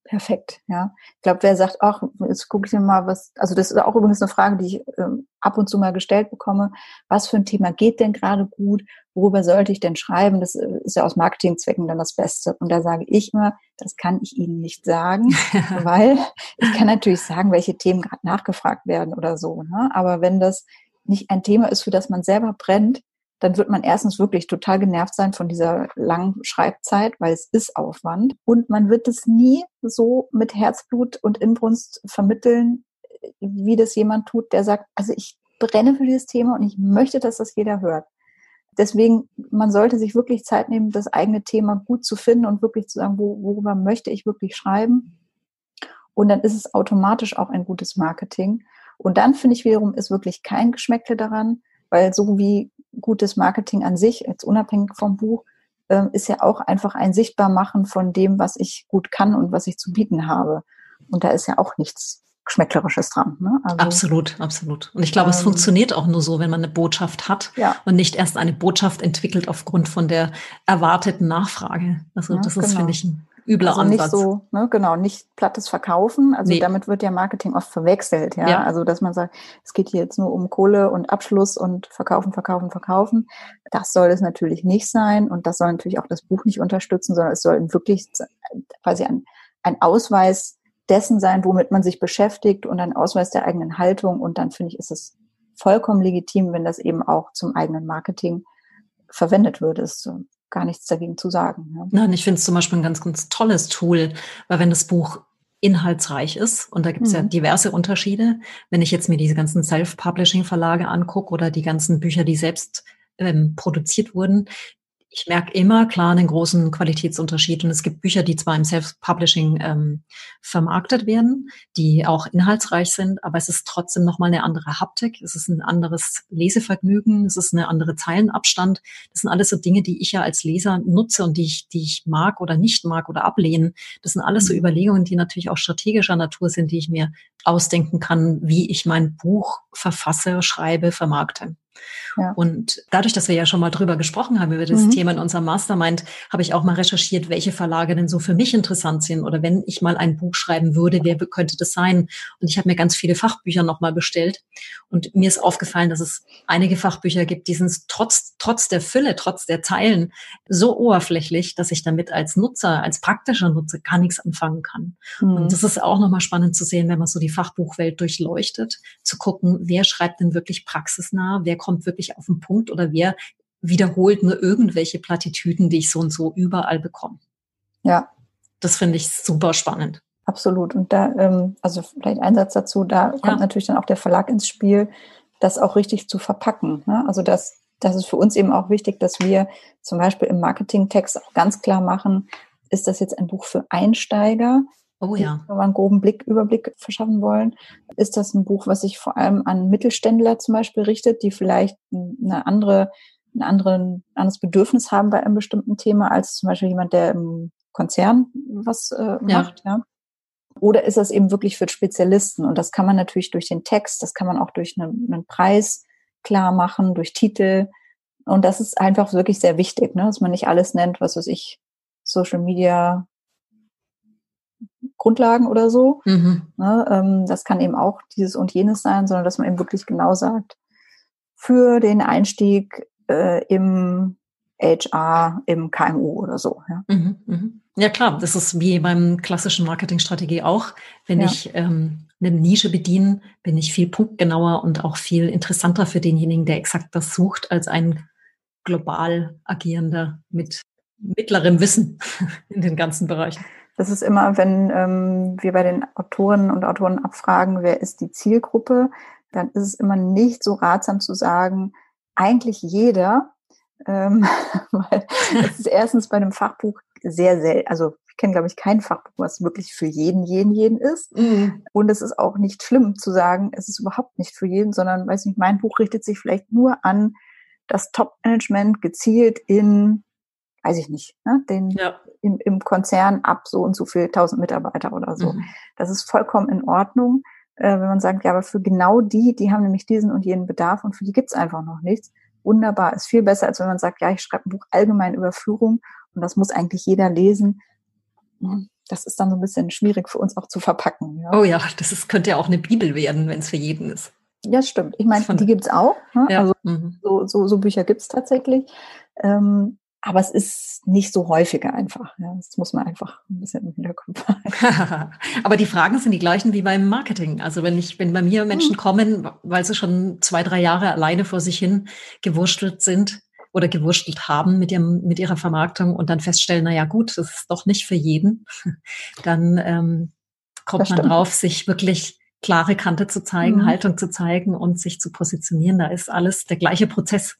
Perfekt, 0.04 0.61
ja. 0.66 0.94
Ich 1.16 1.23
glaube, 1.23 1.42
wer 1.42 1.56
sagt, 1.56 1.78
ach, 1.80 2.02
jetzt 2.28 2.50
gucke 2.50 2.66
ich 2.66 2.73
mir 2.75 2.80
mal 2.80 3.06
was, 3.06 3.32
also 3.37 3.54
das 3.54 3.70
ist 3.70 3.78
auch 3.78 3.96
übrigens 3.96 4.20
eine 4.20 4.28
Frage, 4.28 4.58
die 4.58 4.66
ich 4.66 4.88
äh, 4.99 5.06
ab 5.40 5.56
und 5.56 5.70
zu 5.70 5.78
mal 5.78 5.94
gestellt 5.94 6.28
bekomme. 6.30 6.73
Was 7.08 7.28
für 7.28 7.37
ein 7.37 7.46
Thema 7.46 7.73
geht 7.73 8.00
denn 8.00 8.12
gerade 8.12 8.46
gut? 8.46 8.82
Worüber 9.14 9.42
sollte 9.42 9.73
ich 9.73 9.80
denn 9.80 9.96
schreiben? 9.96 10.40
Das 10.40 10.56
äh, 10.56 10.78
ist 10.84 10.96
ja 10.96 11.04
aus 11.04 11.16
Marketingzwecken 11.16 11.88
dann 11.88 11.96
das 11.96 12.14
Beste. 12.14 12.54
Und 12.61 12.70
da 12.70 12.82
sage 12.82 13.06
ich 13.08 13.32
immer, 13.32 13.54
das 13.78 13.96
kann 13.96 14.20
ich 14.23 14.37
Ihnen 14.37 14.61
nicht 14.61 14.84
sagen, 14.84 15.30
weil 15.84 16.18
ich 16.58 16.73
kann 16.75 16.87
natürlich 16.87 17.23
sagen, 17.23 17.50
welche 17.50 17.78
Themen 17.78 18.02
gerade 18.02 18.26
nachgefragt 18.26 18.87
werden 18.87 19.14
oder 19.14 19.38
so. 19.38 19.62
Ne? 19.62 19.88
Aber 19.94 20.20
wenn 20.20 20.38
das 20.38 20.66
nicht 21.04 21.30
ein 21.30 21.42
Thema 21.42 21.68
ist, 21.68 21.82
für 21.82 21.90
das 21.90 22.11
man 22.11 22.23
selber 22.23 22.54
brennt, 22.58 23.00
dann 23.40 23.56
wird 23.56 23.68
man 23.68 23.82
erstens 23.82 24.18
wirklich 24.18 24.46
total 24.46 24.78
genervt 24.78 25.14
sein 25.14 25.32
von 25.32 25.48
dieser 25.48 25.88
langen 25.96 26.36
Schreibzeit, 26.42 27.14
weil 27.18 27.32
es 27.32 27.48
ist 27.52 27.76
Aufwand. 27.76 28.36
Und 28.44 28.70
man 28.70 28.88
wird 28.88 29.08
es 29.08 29.26
nie 29.26 29.64
so 29.82 30.28
mit 30.32 30.54
Herzblut 30.54 31.18
und 31.22 31.38
Inbrunst 31.38 32.00
vermitteln, 32.06 32.84
wie 33.40 33.76
das 33.76 33.94
jemand 33.94 34.28
tut, 34.28 34.52
der 34.52 34.64
sagt, 34.64 34.86
also 34.94 35.12
ich 35.16 35.38
brenne 35.58 35.94
für 35.94 36.04
dieses 36.04 36.26
Thema 36.26 36.54
und 36.56 36.62
ich 36.62 36.78
möchte, 36.78 37.20
dass 37.20 37.38
das 37.38 37.54
jeder 37.56 37.80
hört. 37.80 38.06
Deswegen, 38.76 39.28
man 39.50 39.70
sollte 39.70 39.98
sich 39.98 40.14
wirklich 40.14 40.44
Zeit 40.44 40.68
nehmen, 40.68 40.90
das 40.90 41.06
eigene 41.06 41.42
Thema 41.42 41.76
gut 41.86 42.04
zu 42.04 42.16
finden 42.16 42.46
und 42.46 42.60
wirklich 42.60 42.88
zu 42.88 42.98
sagen, 42.98 43.18
wo, 43.18 43.40
worüber 43.42 43.74
möchte 43.74 44.10
ich 44.10 44.26
wirklich 44.26 44.56
schreiben. 44.56 45.18
Und 46.14 46.28
dann 46.28 46.40
ist 46.40 46.54
es 46.54 46.74
automatisch 46.74 47.36
auch 47.36 47.50
ein 47.50 47.64
gutes 47.64 47.96
Marketing. 47.96 48.64
Und 48.98 49.16
dann 49.16 49.34
finde 49.34 49.54
ich 49.54 49.64
wiederum, 49.64 49.94
ist 49.94 50.10
wirklich 50.10 50.42
kein 50.42 50.72
Geschmäckle 50.72 51.16
daran, 51.16 51.62
weil 51.90 52.12
so 52.12 52.36
wie 52.38 52.70
gutes 53.00 53.36
Marketing 53.36 53.84
an 53.84 53.96
sich, 53.96 54.20
jetzt 54.26 54.44
unabhängig 54.44 54.90
vom 54.96 55.16
Buch, 55.16 55.44
ähm, 55.88 56.10
ist 56.12 56.28
ja 56.28 56.40
auch 56.40 56.60
einfach 56.60 56.94
ein 56.94 57.12
Sichtbarmachen 57.12 57.86
von 57.86 58.12
dem, 58.12 58.38
was 58.38 58.56
ich 58.56 58.86
gut 58.88 59.10
kann 59.10 59.34
und 59.34 59.52
was 59.52 59.66
ich 59.66 59.78
zu 59.78 59.92
bieten 59.92 60.26
habe. 60.26 60.62
Und 61.10 61.24
da 61.24 61.28
ist 61.28 61.46
ja 61.46 61.58
auch 61.58 61.76
nichts 61.76 62.22
Geschmäcklerisches 62.46 63.08
dran. 63.08 63.36
Ne? 63.40 63.58
Also, 63.64 63.76
absolut, 63.78 64.38
absolut. 64.38 64.90
Und 64.94 65.02
ich 65.02 65.12
glaube, 65.12 65.30
ähm, 65.30 65.36
es 65.36 65.42
funktioniert 65.42 65.94
auch 65.94 66.06
nur 66.06 66.20
so, 66.20 66.38
wenn 66.38 66.50
man 66.50 66.62
eine 66.62 66.72
Botschaft 66.72 67.28
hat 67.28 67.52
ja. 67.56 67.76
und 67.86 67.96
nicht 67.96 68.16
erst 68.16 68.36
eine 68.36 68.52
Botschaft 68.52 69.00
entwickelt 69.00 69.48
aufgrund 69.48 69.88
von 69.88 70.08
der 70.08 70.30
erwarteten 70.66 71.26
Nachfrage. 71.26 72.00
Also 72.14 72.34
ja, 72.34 72.40
das 72.42 72.56
ist, 72.56 72.64
genau. 72.64 72.76
finde 72.76 72.90
ich, 72.92 73.04
ein 73.04 73.26
übler 73.46 73.70
also 73.70 73.80
Ansatz. 73.82 74.12
Nicht 74.12 74.22
so, 74.22 74.40
ne, 74.50 74.68
genau, 74.70 74.96
nicht 74.96 75.26
plattes 75.36 75.68
Verkaufen. 75.68 76.34
Also 76.34 76.52
nee. 76.52 76.60
damit 76.60 76.88
wird 76.88 77.02
ja 77.02 77.10
Marketing 77.10 77.54
oft 77.54 77.70
verwechselt, 77.70 78.36
ja? 78.36 78.48
ja. 78.48 78.62
Also 78.62 78.84
dass 78.84 79.00
man 79.00 79.12
sagt, 79.12 79.34
es 79.64 79.72
geht 79.72 79.90
hier 79.90 80.02
jetzt 80.02 80.18
nur 80.18 80.32
um 80.32 80.50
Kohle 80.50 80.90
und 80.90 81.10
Abschluss 81.10 81.56
und 81.56 81.86
verkaufen, 81.86 82.32
verkaufen, 82.32 82.70
verkaufen. 82.70 83.28
Das 83.70 83.92
soll 83.92 84.08
es 84.08 84.20
natürlich 84.20 84.64
nicht 84.64 84.90
sein 84.90 85.30
und 85.30 85.46
das 85.46 85.58
soll 85.58 85.70
natürlich 85.72 85.98
auch 85.98 86.06
das 86.06 86.22
Buch 86.22 86.44
nicht 86.44 86.60
unterstützen, 86.60 87.14
sondern 87.14 87.32
es 87.32 87.42
soll 87.42 87.72
wirklich 87.72 88.08
quasi 88.82 89.04
ein, 89.04 89.24
ein 89.62 89.80
Ausweis 89.80 90.58
dessen 90.88 91.20
sein, 91.20 91.44
womit 91.44 91.70
man 91.70 91.82
sich 91.82 91.98
beschäftigt 91.98 92.66
und 92.66 92.80
ein 92.80 92.94
Ausweis 92.94 93.30
der 93.30 93.46
eigenen 93.46 93.78
Haltung. 93.78 94.20
Und 94.20 94.38
dann 94.38 94.50
finde 94.50 94.72
ich, 94.72 94.78
ist 94.78 94.90
es 94.90 95.16
vollkommen 95.56 96.02
legitim, 96.02 96.52
wenn 96.52 96.64
das 96.64 96.78
eben 96.78 97.02
auch 97.02 97.32
zum 97.32 97.56
eigenen 97.56 97.86
Marketing 97.86 98.44
verwendet 99.08 99.60
wird. 99.60 99.78
Das 99.78 100.08
gar 100.54 100.64
nichts 100.64 100.87
dagegen 100.87 101.18
zu 101.18 101.28
sagen. 101.28 101.75
Ja. 101.76 101.87
Nein, 101.90 102.12
ich 102.14 102.25
finde 102.25 102.38
es 102.38 102.44
zum 102.44 102.54
Beispiel 102.54 102.78
ein 102.78 102.82
ganz, 102.82 103.02
ganz 103.02 103.28
tolles 103.28 103.68
Tool, 103.68 104.14
weil 104.49 104.58
wenn 104.58 104.70
das 104.70 104.84
Buch 104.84 105.20
inhaltsreich 105.61 106.37
ist, 106.37 106.73
und 106.73 106.87
da 106.87 106.92
gibt 106.92 107.06
es 107.06 107.12
mhm. 107.12 107.16
ja 107.16 107.23
diverse 107.25 107.70
Unterschiede, 107.70 108.40
wenn 108.70 108.82
ich 108.82 108.90
jetzt 108.90 109.08
mir 109.08 109.16
diese 109.16 109.34
ganzen 109.34 109.62
Self-Publishing-Verlage 109.62 110.88
angucke 110.88 111.32
oder 111.32 111.50
die 111.50 111.62
ganzen 111.62 112.00
Bücher, 112.00 112.25
die 112.25 112.37
selbst 112.37 112.84
ähm, 113.18 113.54
produziert 113.56 114.14
wurden, 114.14 114.49
ich 115.16 115.26
merke 115.28 115.52
immer 115.52 115.87
klar 115.87 116.11
einen 116.11 116.26
großen 116.26 116.73
Qualitätsunterschied. 116.73 117.62
Und 117.62 117.71
es 117.71 117.85
gibt 117.85 118.00
Bücher, 118.00 118.25
die 118.25 118.35
zwar 118.35 118.56
im 118.56 118.64
Self-Publishing 118.64 119.59
ähm, 119.61 120.02
vermarktet 120.42 121.06
werden, 121.06 121.50
die 121.76 122.04
auch 122.04 122.26
inhaltsreich 122.26 122.92
sind, 122.92 123.23
aber 123.23 123.38
es 123.38 123.49
ist 123.49 123.64
trotzdem 123.66 124.04
nochmal 124.04 124.28
eine 124.28 124.42
andere 124.42 124.80
Haptik. 124.80 125.23
Es 125.23 125.37
ist 125.37 125.49
ein 125.49 125.62
anderes 125.62 126.25
Lesevergnügen. 126.30 127.26
Es 127.26 127.37
ist 127.37 127.54
eine 127.54 127.68
andere 127.68 127.94
Zeilenabstand. 127.94 128.83
Das 129.12 129.23
sind 129.23 129.30
alles 129.30 129.50
so 129.50 129.56
Dinge, 129.56 129.83
die 129.83 130.02
ich 130.02 130.11
ja 130.11 130.23
als 130.23 130.42
Leser 130.42 130.78
nutze 130.78 131.23
und 131.23 131.37
die 131.37 131.44
ich, 131.44 131.68
die 131.68 131.83
ich 131.83 132.02
mag 132.06 132.40
oder 132.40 132.56
nicht 132.56 132.85
mag 132.85 133.09
oder 133.09 133.25
ablehne. 133.25 133.73
Das 134.02 134.14
sind 134.14 134.23
alles 134.23 134.47
so 134.47 134.52
mhm. 134.52 134.59
Überlegungen, 134.59 135.04
die 135.04 135.14
natürlich 135.14 135.49
auch 135.49 135.59
strategischer 135.59 136.16
Natur 136.16 136.49
sind, 136.49 136.73
die 136.73 136.78
ich 136.78 136.88
mir 136.88 137.12
ausdenken 137.44 138.00
kann, 138.00 138.40
wie 138.42 138.68
ich 138.68 138.85
mein 138.85 139.16
Buch 139.16 139.61
verfasse, 139.72 140.42
schreibe, 140.42 140.90
vermarkte. 140.90 141.55
Ja. 142.16 142.32
Und 142.32 142.82
dadurch, 142.90 143.12
dass 143.12 143.28
wir 143.28 143.34
ja 143.34 143.46
schon 143.46 143.60
mal 143.60 143.70
drüber 143.70 143.96
gesprochen 143.96 144.40
haben, 144.40 144.52
über 144.52 144.66
das 144.66 144.82
mhm. 144.82 144.90
Thema 144.90 145.10
in 145.12 145.18
unserem 145.18 145.44
Mastermind, 145.44 146.04
habe 146.30 146.42
ich 146.42 146.54
auch 146.54 146.64
mal 146.64 146.74
recherchiert, 146.74 147.28
welche 147.28 147.52
Verlage 147.52 147.96
denn 147.96 148.08
so 148.08 148.18
für 148.18 148.34
mich 148.34 148.54
interessant 148.54 149.02
sind. 149.02 149.24
Oder 149.24 149.42
wenn 149.42 149.62
ich 149.66 149.82
mal 149.82 149.96
ein 149.96 150.16
Buch 150.16 150.34
schreiben 150.34 150.74
würde, 150.74 151.00
wer 151.02 151.16
könnte 151.16 151.56
das 151.56 151.72
sein? 151.72 152.08
Und 152.40 152.48
ich 152.48 152.58
habe 152.58 152.68
mir 152.68 152.76
ganz 152.76 152.96
viele 152.96 153.14
Fachbücher 153.14 153.62
nochmal 153.62 153.92
bestellt. 153.92 154.42
Und 154.90 155.14
mir 155.14 155.28
ist 155.28 155.42
aufgefallen, 155.42 155.90
dass 155.90 156.00
es 156.00 156.24
einige 156.46 156.76
Fachbücher 156.76 157.24
gibt, 157.24 157.48
die 157.48 157.54
sind 157.54 157.88
trotz, 157.88 158.37
trotz 158.38 158.68
der 158.68 158.80
Fülle, 158.80 159.16
trotz 159.16 159.46
der 159.46 159.62
Zeilen 159.62 160.12
so 160.48 160.78
oberflächlich, 160.78 161.54
dass 161.54 161.72
ich 161.72 161.82
damit 161.82 162.12
als 162.12 162.37
Nutzer, 162.37 162.82
als 162.82 163.00
praktischer 163.00 163.48
Nutzer 163.48 163.78
gar 163.80 163.98
nichts 163.98 164.20
anfangen 164.20 164.62
kann. 164.62 164.96
Mhm. 165.20 165.34
Und 165.34 165.52
das 165.52 165.64
ist 165.64 165.82
auch 165.82 165.98
nochmal 165.98 166.20
spannend 166.20 166.54
zu 166.54 166.64
sehen, 166.64 166.88
wenn 166.88 166.98
man 166.98 167.08
so 167.08 167.18
die 167.18 167.28
Fachbuchwelt 167.28 168.00
durchleuchtet, 168.00 168.78
zu 169.02 169.18
gucken, 169.18 169.58
wer 169.62 169.84
schreibt 169.84 170.20
denn 170.20 170.34
wirklich 170.34 170.64
praxisnah, 170.64 171.40
wer 171.44 171.56
kommt 171.64 171.87
wirklich 171.87 172.16
auf 172.16 172.27
den 172.27 172.40
Punkt 172.40 172.70
oder 172.70 172.92
wer 172.92 173.16
wiederholt 173.62 174.22
nur 174.22 174.42
irgendwelche 174.42 174.98
Plattitüden, 174.98 175.70
die 175.70 175.79
ich 175.79 175.90
so 175.90 176.00
und 176.00 176.11
so 176.11 176.33
überall 176.35 176.79
bekomme. 176.79 177.18
Ja. 177.83 178.11
Das 178.61 178.77
finde 178.77 178.96
ich 178.96 179.11
super 179.11 179.55
spannend. 179.55 180.03
Absolut. 180.27 180.74
Und 180.74 180.92
da, 180.92 181.12
ähm, 181.18 181.57
also 181.62 181.83
vielleicht 181.83 182.20
ein 182.20 182.35
Satz 182.35 182.55
dazu, 182.55 182.85
da 182.85 183.11
kommt 183.11 183.24
ja. 183.24 183.37
natürlich 183.37 183.66
dann 183.66 183.77
auch 183.77 183.85
der 183.85 183.96
Verlag 183.96 184.29
ins 184.29 184.46
Spiel, 184.46 184.88
das 185.40 185.59
auch 185.59 185.77
richtig 185.77 186.09
zu 186.09 186.18
verpacken. 186.18 186.83
Ne? 186.87 187.05
Also 187.07 187.22
das, 187.22 187.61
das 187.81 187.96
ist 187.96 188.07
für 188.07 188.16
uns 188.16 188.37
eben 188.37 188.53
auch 188.53 188.70
wichtig, 188.70 189.00
dass 189.00 189.18
wir 189.20 189.48
zum 189.83 189.98
Beispiel 189.98 190.29
im 190.29 190.40
Marketingtext 190.40 191.22
auch 191.22 191.33
ganz 191.35 191.61
klar 191.62 191.81
machen, 191.81 192.29
ist 192.70 192.87
das 192.87 193.00
jetzt 193.00 193.18
ein 193.18 193.27
Buch 193.27 193.44
für 193.44 193.66
Einsteiger? 193.68 194.62
Oh 195.08 195.16
ja. 195.16 195.44
Wenn 195.46 195.56
wir 195.56 195.62
einen 195.62 195.74
groben 195.74 196.00
Blick, 196.00 196.22
Überblick 196.24 196.74
verschaffen 196.76 197.20
wollen. 197.20 197.54
Ist 197.96 198.16
das 198.16 198.34
ein 198.34 198.44
Buch, 198.44 198.66
was 198.66 198.82
sich 198.82 198.98
vor 198.98 199.16
allem 199.16 199.42
an 199.44 199.70
Mittelständler 199.70 200.38
zum 200.38 200.54
Beispiel 200.54 200.82
richtet, 200.82 201.22
die 201.22 201.30
vielleicht 201.30 201.76
eine 201.92 202.46
andere, 202.46 202.90
ein 203.34 203.42
anderen, 203.42 204.04
anderes 204.14 204.38
Bedürfnis 204.38 204.92
haben 204.92 205.10
bei 205.10 205.22
einem 205.22 205.34
bestimmten 205.34 205.76
Thema 205.76 206.10
als 206.10 206.36
zum 206.36 206.48
Beispiel 206.48 206.68
jemand, 206.68 206.92
der 206.92 207.12
im 207.12 207.52
Konzern 207.72 208.26
was 208.52 208.92
äh, 208.92 209.18
macht, 209.20 209.62
ja. 209.64 209.78
ja. 209.78 209.82
Oder 210.60 210.84
ist 210.84 210.96
das 210.96 211.10
eben 211.10 211.30
wirklich 211.30 211.58
für 211.58 211.68
Spezialisten? 211.68 212.44
Und 212.44 212.56
das 212.56 212.70
kann 212.70 212.86
man 212.86 212.96
natürlich 212.96 213.30
durch 213.30 213.48
den 213.48 213.64
Text, 213.64 214.02
das 214.02 214.14
kann 214.14 214.26
man 214.26 214.38
auch 214.38 214.50
durch 214.52 214.76
einen, 214.78 215.08
einen 215.12 215.26
Preis 215.26 215.84
klar 216.22 216.52
machen, 216.52 216.94
durch 216.94 217.12
Titel. 217.12 217.68
Und 218.24 218.44
das 218.44 218.60
ist 218.60 218.80
einfach 218.80 219.12
wirklich 219.12 219.40
sehr 219.40 219.58
wichtig, 219.58 219.94
ne? 219.94 220.04
dass 220.04 220.20
man 220.20 220.30
nicht 220.30 220.46
alles 220.46 220.74
nennt, 220.74 221.00
was 221.00 221.16
weiß 221.16 221.26
ich, 221.26 221.60
Social 222.04 222.38
Media 222.38 223.06
Grundlagen 225.04 225.46
oder 225.46 225.68
so. 225.68 226.00
Mhm. 226.06 226.42
Ne, 226.56 226.86
ähm, 226.90 227.26
das 227.26 227.44
kann 227.44 227.60
eben 227.60 227.74
auch 227.74 228.00
dieses 228.16 228.36
und 228.36 228.54
jenes 228.54 228.80
sein, 228.80 229.06
sondern 229.06 229.24
dass 229.24 229.36
man 229.36 229.46
eben 229.46 229.58
wirklich 229.58 229.84
genau 229.84 230.14
sagt, 230.14 230.56
für 231.34 231.78
den 231.78 232.00
Einstieg 232.00 232.86
äh, 233.10 233.44
im 233.48 234.16
HR, 234.62 235.42
im 235.44 235.70
KMU 235.70 236.22
oder 236.22 236.38
so. 236.38 236.62
Ja. 236.70 236.84
Mhm, 236.88 237.16
mhm. 237.26 237.60
ja 237.76 237.90
klar, 237.90 238.16
das 238.18 238.34
ist 238.34 238.60
wie 238.60 238.78
beim 238.78 239.20
klassischen 239.20 239.66
Marketingstrategie 239.66 240.40
auch. 240.40 240.68
Wenn 241.06 241.20
ja. 241.20 241.26
ich 241.26 241.50
ähm, 241.52 242.08
eine 242.18 242.30
Nische 242.30 242.70
bediene, 242.70 243.20
bin 243.42 243.58
ich 243.58 243.74
viel 243.74 243.88
punktgenauer 243.88 244.64
und 244.64 244.86
auch 244.86 244.96
viel 244.96 245.28
interessanter 245.28 245.84
für 245.84 246.00
denjenigen, 246.00 246.46
der 246.46 246.56
exakt 246.56 246.94
das 246.94 247.14
sucht, 247.14 247.52
als 247.52 247.68
ein 247.68 248.08
global 248.64 249.38
agierender 249.44 250.22
mit 250.30 250.62
mittlerem 250.96 251.60
Wissen 251.60 251.98
in 252.48 252.62
den 252.62 252.74
ganzen 252.74 253.06
Bereichen. 253.06 253.44
Das 253.76 253.90
ist 253.90 254.02
immer, 254.02 254.37
wenn 254.37 254.70
ähm, 254.70 255.37
wir 255.40 255.52
bei 255.52 255.62
den 255.62 255.84
Autoren 255.94 256.50
und 256.50 256.64
Autoren 256.64 257.04
abfragen, 257.04 257.62
wer 257.62 257.80
ist 257.80 258.00
die 258.00 258.10
Zielgruppe, 258.10 258.90
dann 259.32 259.48
ist 259.50 259.62
es 259.62 259.74
immer 259.74 259.96
nicht 259.96 260.44
so 260.44 260.54
ratsam 260.54 261.00
zu 261.00 261.14
sagen, 261.14 261.72
eigentlich 262.14 262.62
jeder, 262.62 263.32
ähm, 263.87 264.26
weil 264.72 265.06
es 265.44 265.58
ist 265.58 265.66
erstens 265.66 266.08
bei 266.08 266.16
einem 266.16 266.32
Fachbuch 266.32 266.80
sehr 267.02 267.40
selten, 267.40 267.68
also 267.68 267.94
ich 268.14 268.16
kenne, 268.16 268.32
glaube 268.32 268.46
ich, 268.46 268.54
kein 268.54 268.80
Fachbuch, 268.80 269.12
was 269.16 269.42
wirklich 269.42 269.74
für 269.74 269.87
jeden, 269.87 270.22
jeden, 270.22 270.52
jeden 270.52 270.78
ist. 270.78 271.16
Mhm. 271.16 271.64
Und 271.72 271.90
es 271.90 272.00
ist 272.00 272.16
auch 272.16 272.38
nicht 272.38 272.62
schlimm 272.62 272.94
zu 272.94 273.10
sagen, 273.10 273.50
es 273.54 273.68
ist 273.68 273.80
überhaupt 273.80 274.16
nicht 274.20 274.37
für 274.37 274.46
jeden, 274.46 274.72
sondern, 274.72 275.08
weiß 275.08 275.26
nicht, 275.26 275.37
mein 275.37 275.58
Buch 275.58 275.80
richtet 275.80 276.04
sich 276.04 276.20
vielleicht 276.20 276.52
nur 276.52 276.78
an 276.84 277.14
das 277.66 277.90
Top-Management 277.90 278.80
gezielt 278.80 279.40
in 279.48 280.04
weiß 280.64 280.79
ich 280.79 280.88
nicht, 280.88 281.14
ne, 281.24 281.44
den 281.48 281.70
ja. 281.70 282.00
im, 282.22 282.38
im 282.38 282.59
Konzern 282.61 283.20
ab 283.22 283.42
so 283.46 283.62
und 283.62 283.77
so 283.77 283.85
viel 283.85 284.09
tausend 284.09 284.40
Mitarbeiter 284.40 284.92
oder 284.92 285.16
so. 285.16 285.35
Mhm. 285.35 285.44
Das 285.77 285.90
ist 285.90 286.11
vollkommen 286.11 286.48
in 286.48 286.64
Ordnung, 286.64 287.22
äh, 287.57 287.72
wenn 287.72 287.88
man 287.88 288.00
sagt, 288.00 288.24
ja, 288.24 288.31
aber 288.31 288.42
für 288.42 288.61
genau 288.61 289.00
die, 289.00 289.37
die 289.37 289.53
haben 289.53 289.62
nämlich 289.62 289.87
diesen 289.87 290.11
und 290.11 290.24
jenen 290.24 290.46
Bedarf 290.46 290.85
und 290.85 290.96
für 290.96 291.05
die 291.05 291.12
gibt's 291.12 291.35
einfach 291.35 291.62
noch 291.62 291.83
nichts. 291.83 292.12
Wunderbar, 292.42 292.94
ist 292.94 293.07
viel 293.07 293.22
besser, 293.22 293.46
als 293.46 293.61
wenn 293.61 293.66
man 293.66 293.79
sagt, 293.79 294.00
ja, 294.00 294.11
ich 294.11 294.20
schreibe 294.20 294.48
ein 294.48 294.50
Buch 294.50 294.66
allgemein 294.70 295.14
über 295.14 295.33
Führung 295.33 295.81
und 296.14 296.22
das 296.22 296.37
muss 296.37 296.50
eigentlich 296.50 296.87
jeder 296.87 297.11
lesen. 297.11 297.61
hm, 298.40 298.68
das 298.88 299.07
ist 299.07 299.18
dann 299.18 299.31
so 299.31 299.37
ein 299.37 299.40
bisschen 299.40 299.70
schwierig 299.70 300.11
für 300.11 300.18
uns 300.18 300.37
auch 300.37 300.46
zu 300.46 300.61
verpacken. 300.61 301.20
Ja. 301.20 301.38
Oh 301.38 301.44
ja, 301.44 301.59
das 301.79 301.90
ist, 301.92 302.09
könnte 302.09 302.31
ja 302.31 302.37
auch 302.37 302.48
eine 302.48 302.59
Bibel 302.59 302.94
werden, 302.94 303.29
wenn 303.29 303.38
es 303.38 303.48
für 303.48 303.57
jeden 303.57 303.90
ist. 303.90 304.12
Ja, 304.44 304.61
stimmt. 304.61 304.94
Ich 304.98 305.07
meine, 305.07 305.24
die 305.37 305.46
gibt's 305.46 305.70
auch. 305.70 305.96
Ne? 306.12 306.27
Ja. 306.29 306.40
Also 306.40 306.53
mhm. 306.64 306.98
so, 307.03 307.27
so, 307.27 307.46
so 307.46 307.59
Bücher 307.59 307.85
gibt's 307.85 308.09
tatsächlich. 308.09 308.70
Ähm, 309.22 309.79
aber 310.04 310.20
es 310.20 310.30
ist 310.30 310.86
nicht 310.86 311.12
so 311.14 311.28
häufiger 311.28 311.72
einfach. 311.72 312.12
Ja, 312.18 312.34
das 312.36 312.56
muss 312.58 312.74
man 312.74 312.86
einfach 312.86 313.20
ein 313.30 313.40
bisschen 313.40 313.66
im 313.66 313.72
Hinterkopf 313.72 314.28
haben. 314.28 315.10
aber 315.44 315.56
die 315.56 315.66
Fragen 315.66 315.98
sind 315.98 316.12
die 316.12 316.18
gleichen 316.18 316.52
wie 316.52 316.60
beim 316.60 316.88
Marketing. 316.88 317.40
Also 317.40 317.62
wenn 317.62 317.78
ich, 317.78 317.98
wenn 317.98 318.12
bei 318.12 318.20
mir 318.20 318.44
Menschen 318.44 318.72
hm. 318.72 318.76
kommen, 318.76 319.28
weil 319.42 319.64
sie 319.64 319.74
schon 319.74 320.18
zwei, 320.20 320.42
drei 320.42 320.60
Jahre 320.60 320.92
alleine 320.92 321.24
vor 321.24 321.40
sich 321.40 321.58
hin 321.58 321.88
gewurstelt 322.20 322.82
sind 322.82 323.20
oder 323.52 323.66
gewurstelt 323.66 324.28
haben 324.28 324.58
mit 324.58 324.72
ihrem, 324.72 325.00
mit 325.04 325.18
ihrer 325.18 325.38
Vermarktung 325.38 325.96
und 325.96 326.10
dann 326.10 326.20
feststellen, 326.20 326.64
na 326.64 326.72
ja, 326.72 326.84
gut, 326.84 327.16
das 327.16 327.30
ist 327.30 327.46
doch 327.48 327.64
nicht 327.64 327.86
für 327.86 327.94
jeden, 327.94 328.44
dann 329.22 329.56
ähm, 329.56 330.12
kommt 330.66 330.90
man 330.90 331.08
drauf, 331.08 331.32
sich 331.32 331.66
wirklich 331.66 332.18
klare 332.42 332.76
Kante 332.76 333.06
zu 333.06 333.24
zeigen, 333.24 333.62
mhm. 333.62 333.66
Haltung 333.66 333.96
zu 333.96 334.10
zeigen 334.10 334.54
und 334.54 334.78
sich 334.78 335.00
zu 335.00 335.10
positionieren. 335.10 335.78
Da 335.78 335.86
ist 335.86 336.10
alles 336.10 336.44
der 336.44 336.58
gleiche 336.58 336.86
Prozess. 336.86 337.36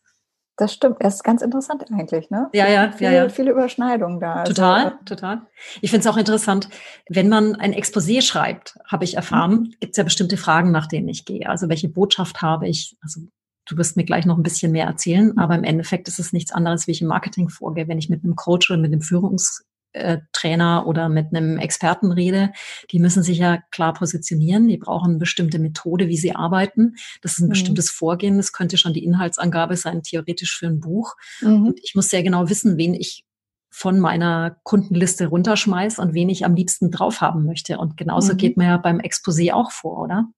Das 0.57 0.73
stimmt. 0.73 0.97
Das 1.01 1.15
ist 1.17 1.25
ganz 1.25 1.43
interessant 1.43 1.85
eigentlich, 1.93 2.31
ne? 2.31 2.49
Ja, 2.53 2.69
ja, 2.69 2.93
viele, 2.93 3.11
ja, 3.11 3.25
ja. 3.25 3.29
Viele 3.29 3.51
Überschneidungen 3.51 4.21
da. 4.21 4.45
Total, 4.45 4.85
also, 4.85 4.97
total. 5.05 5.43
Ich 5.81 5.91
finde 5.91 6.07
es 6.07 6.13
auch 6.13 6.17
interessant, 6.17 6.69
wenn 7.09 7.29
man 7.29 7.57
ein 7.57 7.73
Exposé 7.73 8.23
schreibt, 8.23 8.79
habe 8.87 9.05
ich 9.05 9.17
erfahren, 9.17 9.53
mhm. 9.53 9.75
gibt 9.81 9.93
es 9.93 9.97
ja 9.97 10.05
bestimmte 10.05 10.37
Fragen, 10.37 10.71
nach 10.71 10.87
denen 10.87 11.09
ich 11.09 11.25
gehe. 11.25 11.49
Also 11.49 11.69
welche 11.69 11.89
Botschaft 11.89 12.41
habe 12.41 12.69
ich? 12.69 12.97
Also 13.01 13.23
du 13.67 13.77
wirst 13.77 13.97
mir 13.97 14.05
gleich 14.05 14.27
noch 14.27 14.37
ein 14.37 14.45
bisschen 14.45 14.71
mehr 14.71 14.87
erzählen, 14.87 15.33
mhm. 15.33 15.39
aber 15.39 15.57
im 15.57 15.65
Endeffekt 15.65 16.07
ist 16.07 16.21
es 16.21 16.33
nichts 16.33 16.53
anderes, 16.53 16.87
wie 16.87 16.93
ich 16.93 17.03
im 17.03 17.09
Marketing 17.09 17.49
vorgehe. 17.49 17.89
Wenn 17.89 17.99
ich 17.99 18.09
mit 18.09 18.23
einem 18.23 18.37
Coach 18.37 18.71
oder 18.71 18.81
mit 18.81 18.93
einem 18.93 19.01
Führungs 19.01 19.65
äh, 19.95 20.19
Trainer 20.33 20.87
oder 20.87 21.09
mit 21.09 21.29
einem 21.35 21.59
Experten 21.59 22.13
rede, 22.13 22.53
die 22.91 22.99
müssen 22.99 23.23
sich 23.23 23.39
ja 23.39 23.59
klar 23.71 23.95
positionieren. 23.95 24.69
Die 24.69 24.77
brauchen 24.77 25.13
eine 25.13 25.19
bestimmte 25.19 25.59
Methode, 25.59 26.09
wie 26.09 26.17
sie 26.17 26.35
arbeiten. 26.35 26.97
Das 27.23 27.33
ist 27.33 27.39
ein 27.39 27.47
mhm. 27.47 27.51
bestimmtes 27.51 27.91
Vorgehen. 27.91 28.37
Das 28.37 28.53
könnte 28.53 28.77
schon 28.77 28.93
die 28.93 29.05
Inhaltsangabe 29.05 29.77
sein, 29.77 30.03
theoretisch 30.03 30.57
für 30.57 30.67
ein 30.67 30.81
Buch. 30.81 31.15
Mhm. 31.41 31.67
Und 31.69 31.81
ich 31.83 31.95
muss 31.95 32.11
sehr 32.11 32.23
genau 32.23 32.49
wissen, 32.49 32.77
wen 32.77 32.95
ich 32.95 33.25
von 33.71 33.99
meiner 33.99 34.57
Kundenliste 34.63 35.27
runterschmeiß 35.27 35.99
und 35.99 36.15
wen 36.15 36.29
ich 36.29 36.45
am 36.45 36.55
liebsten 36.55 36.91
drauf 36.91 37.21
haben 37.21 37.45
möchte. 37.45 37.79
Und 37.79 37.97
genauso 37.97 38.35
mhm. 38.35 38.37
geht 38.37 38.57
man 38.57 38.67
ja 38.67 38.77
beim 38.77 38.99
Exposé 38.99 39.53
auch 39.53 39.73
vor, 39.73 40.01
oder? 40.01 40.29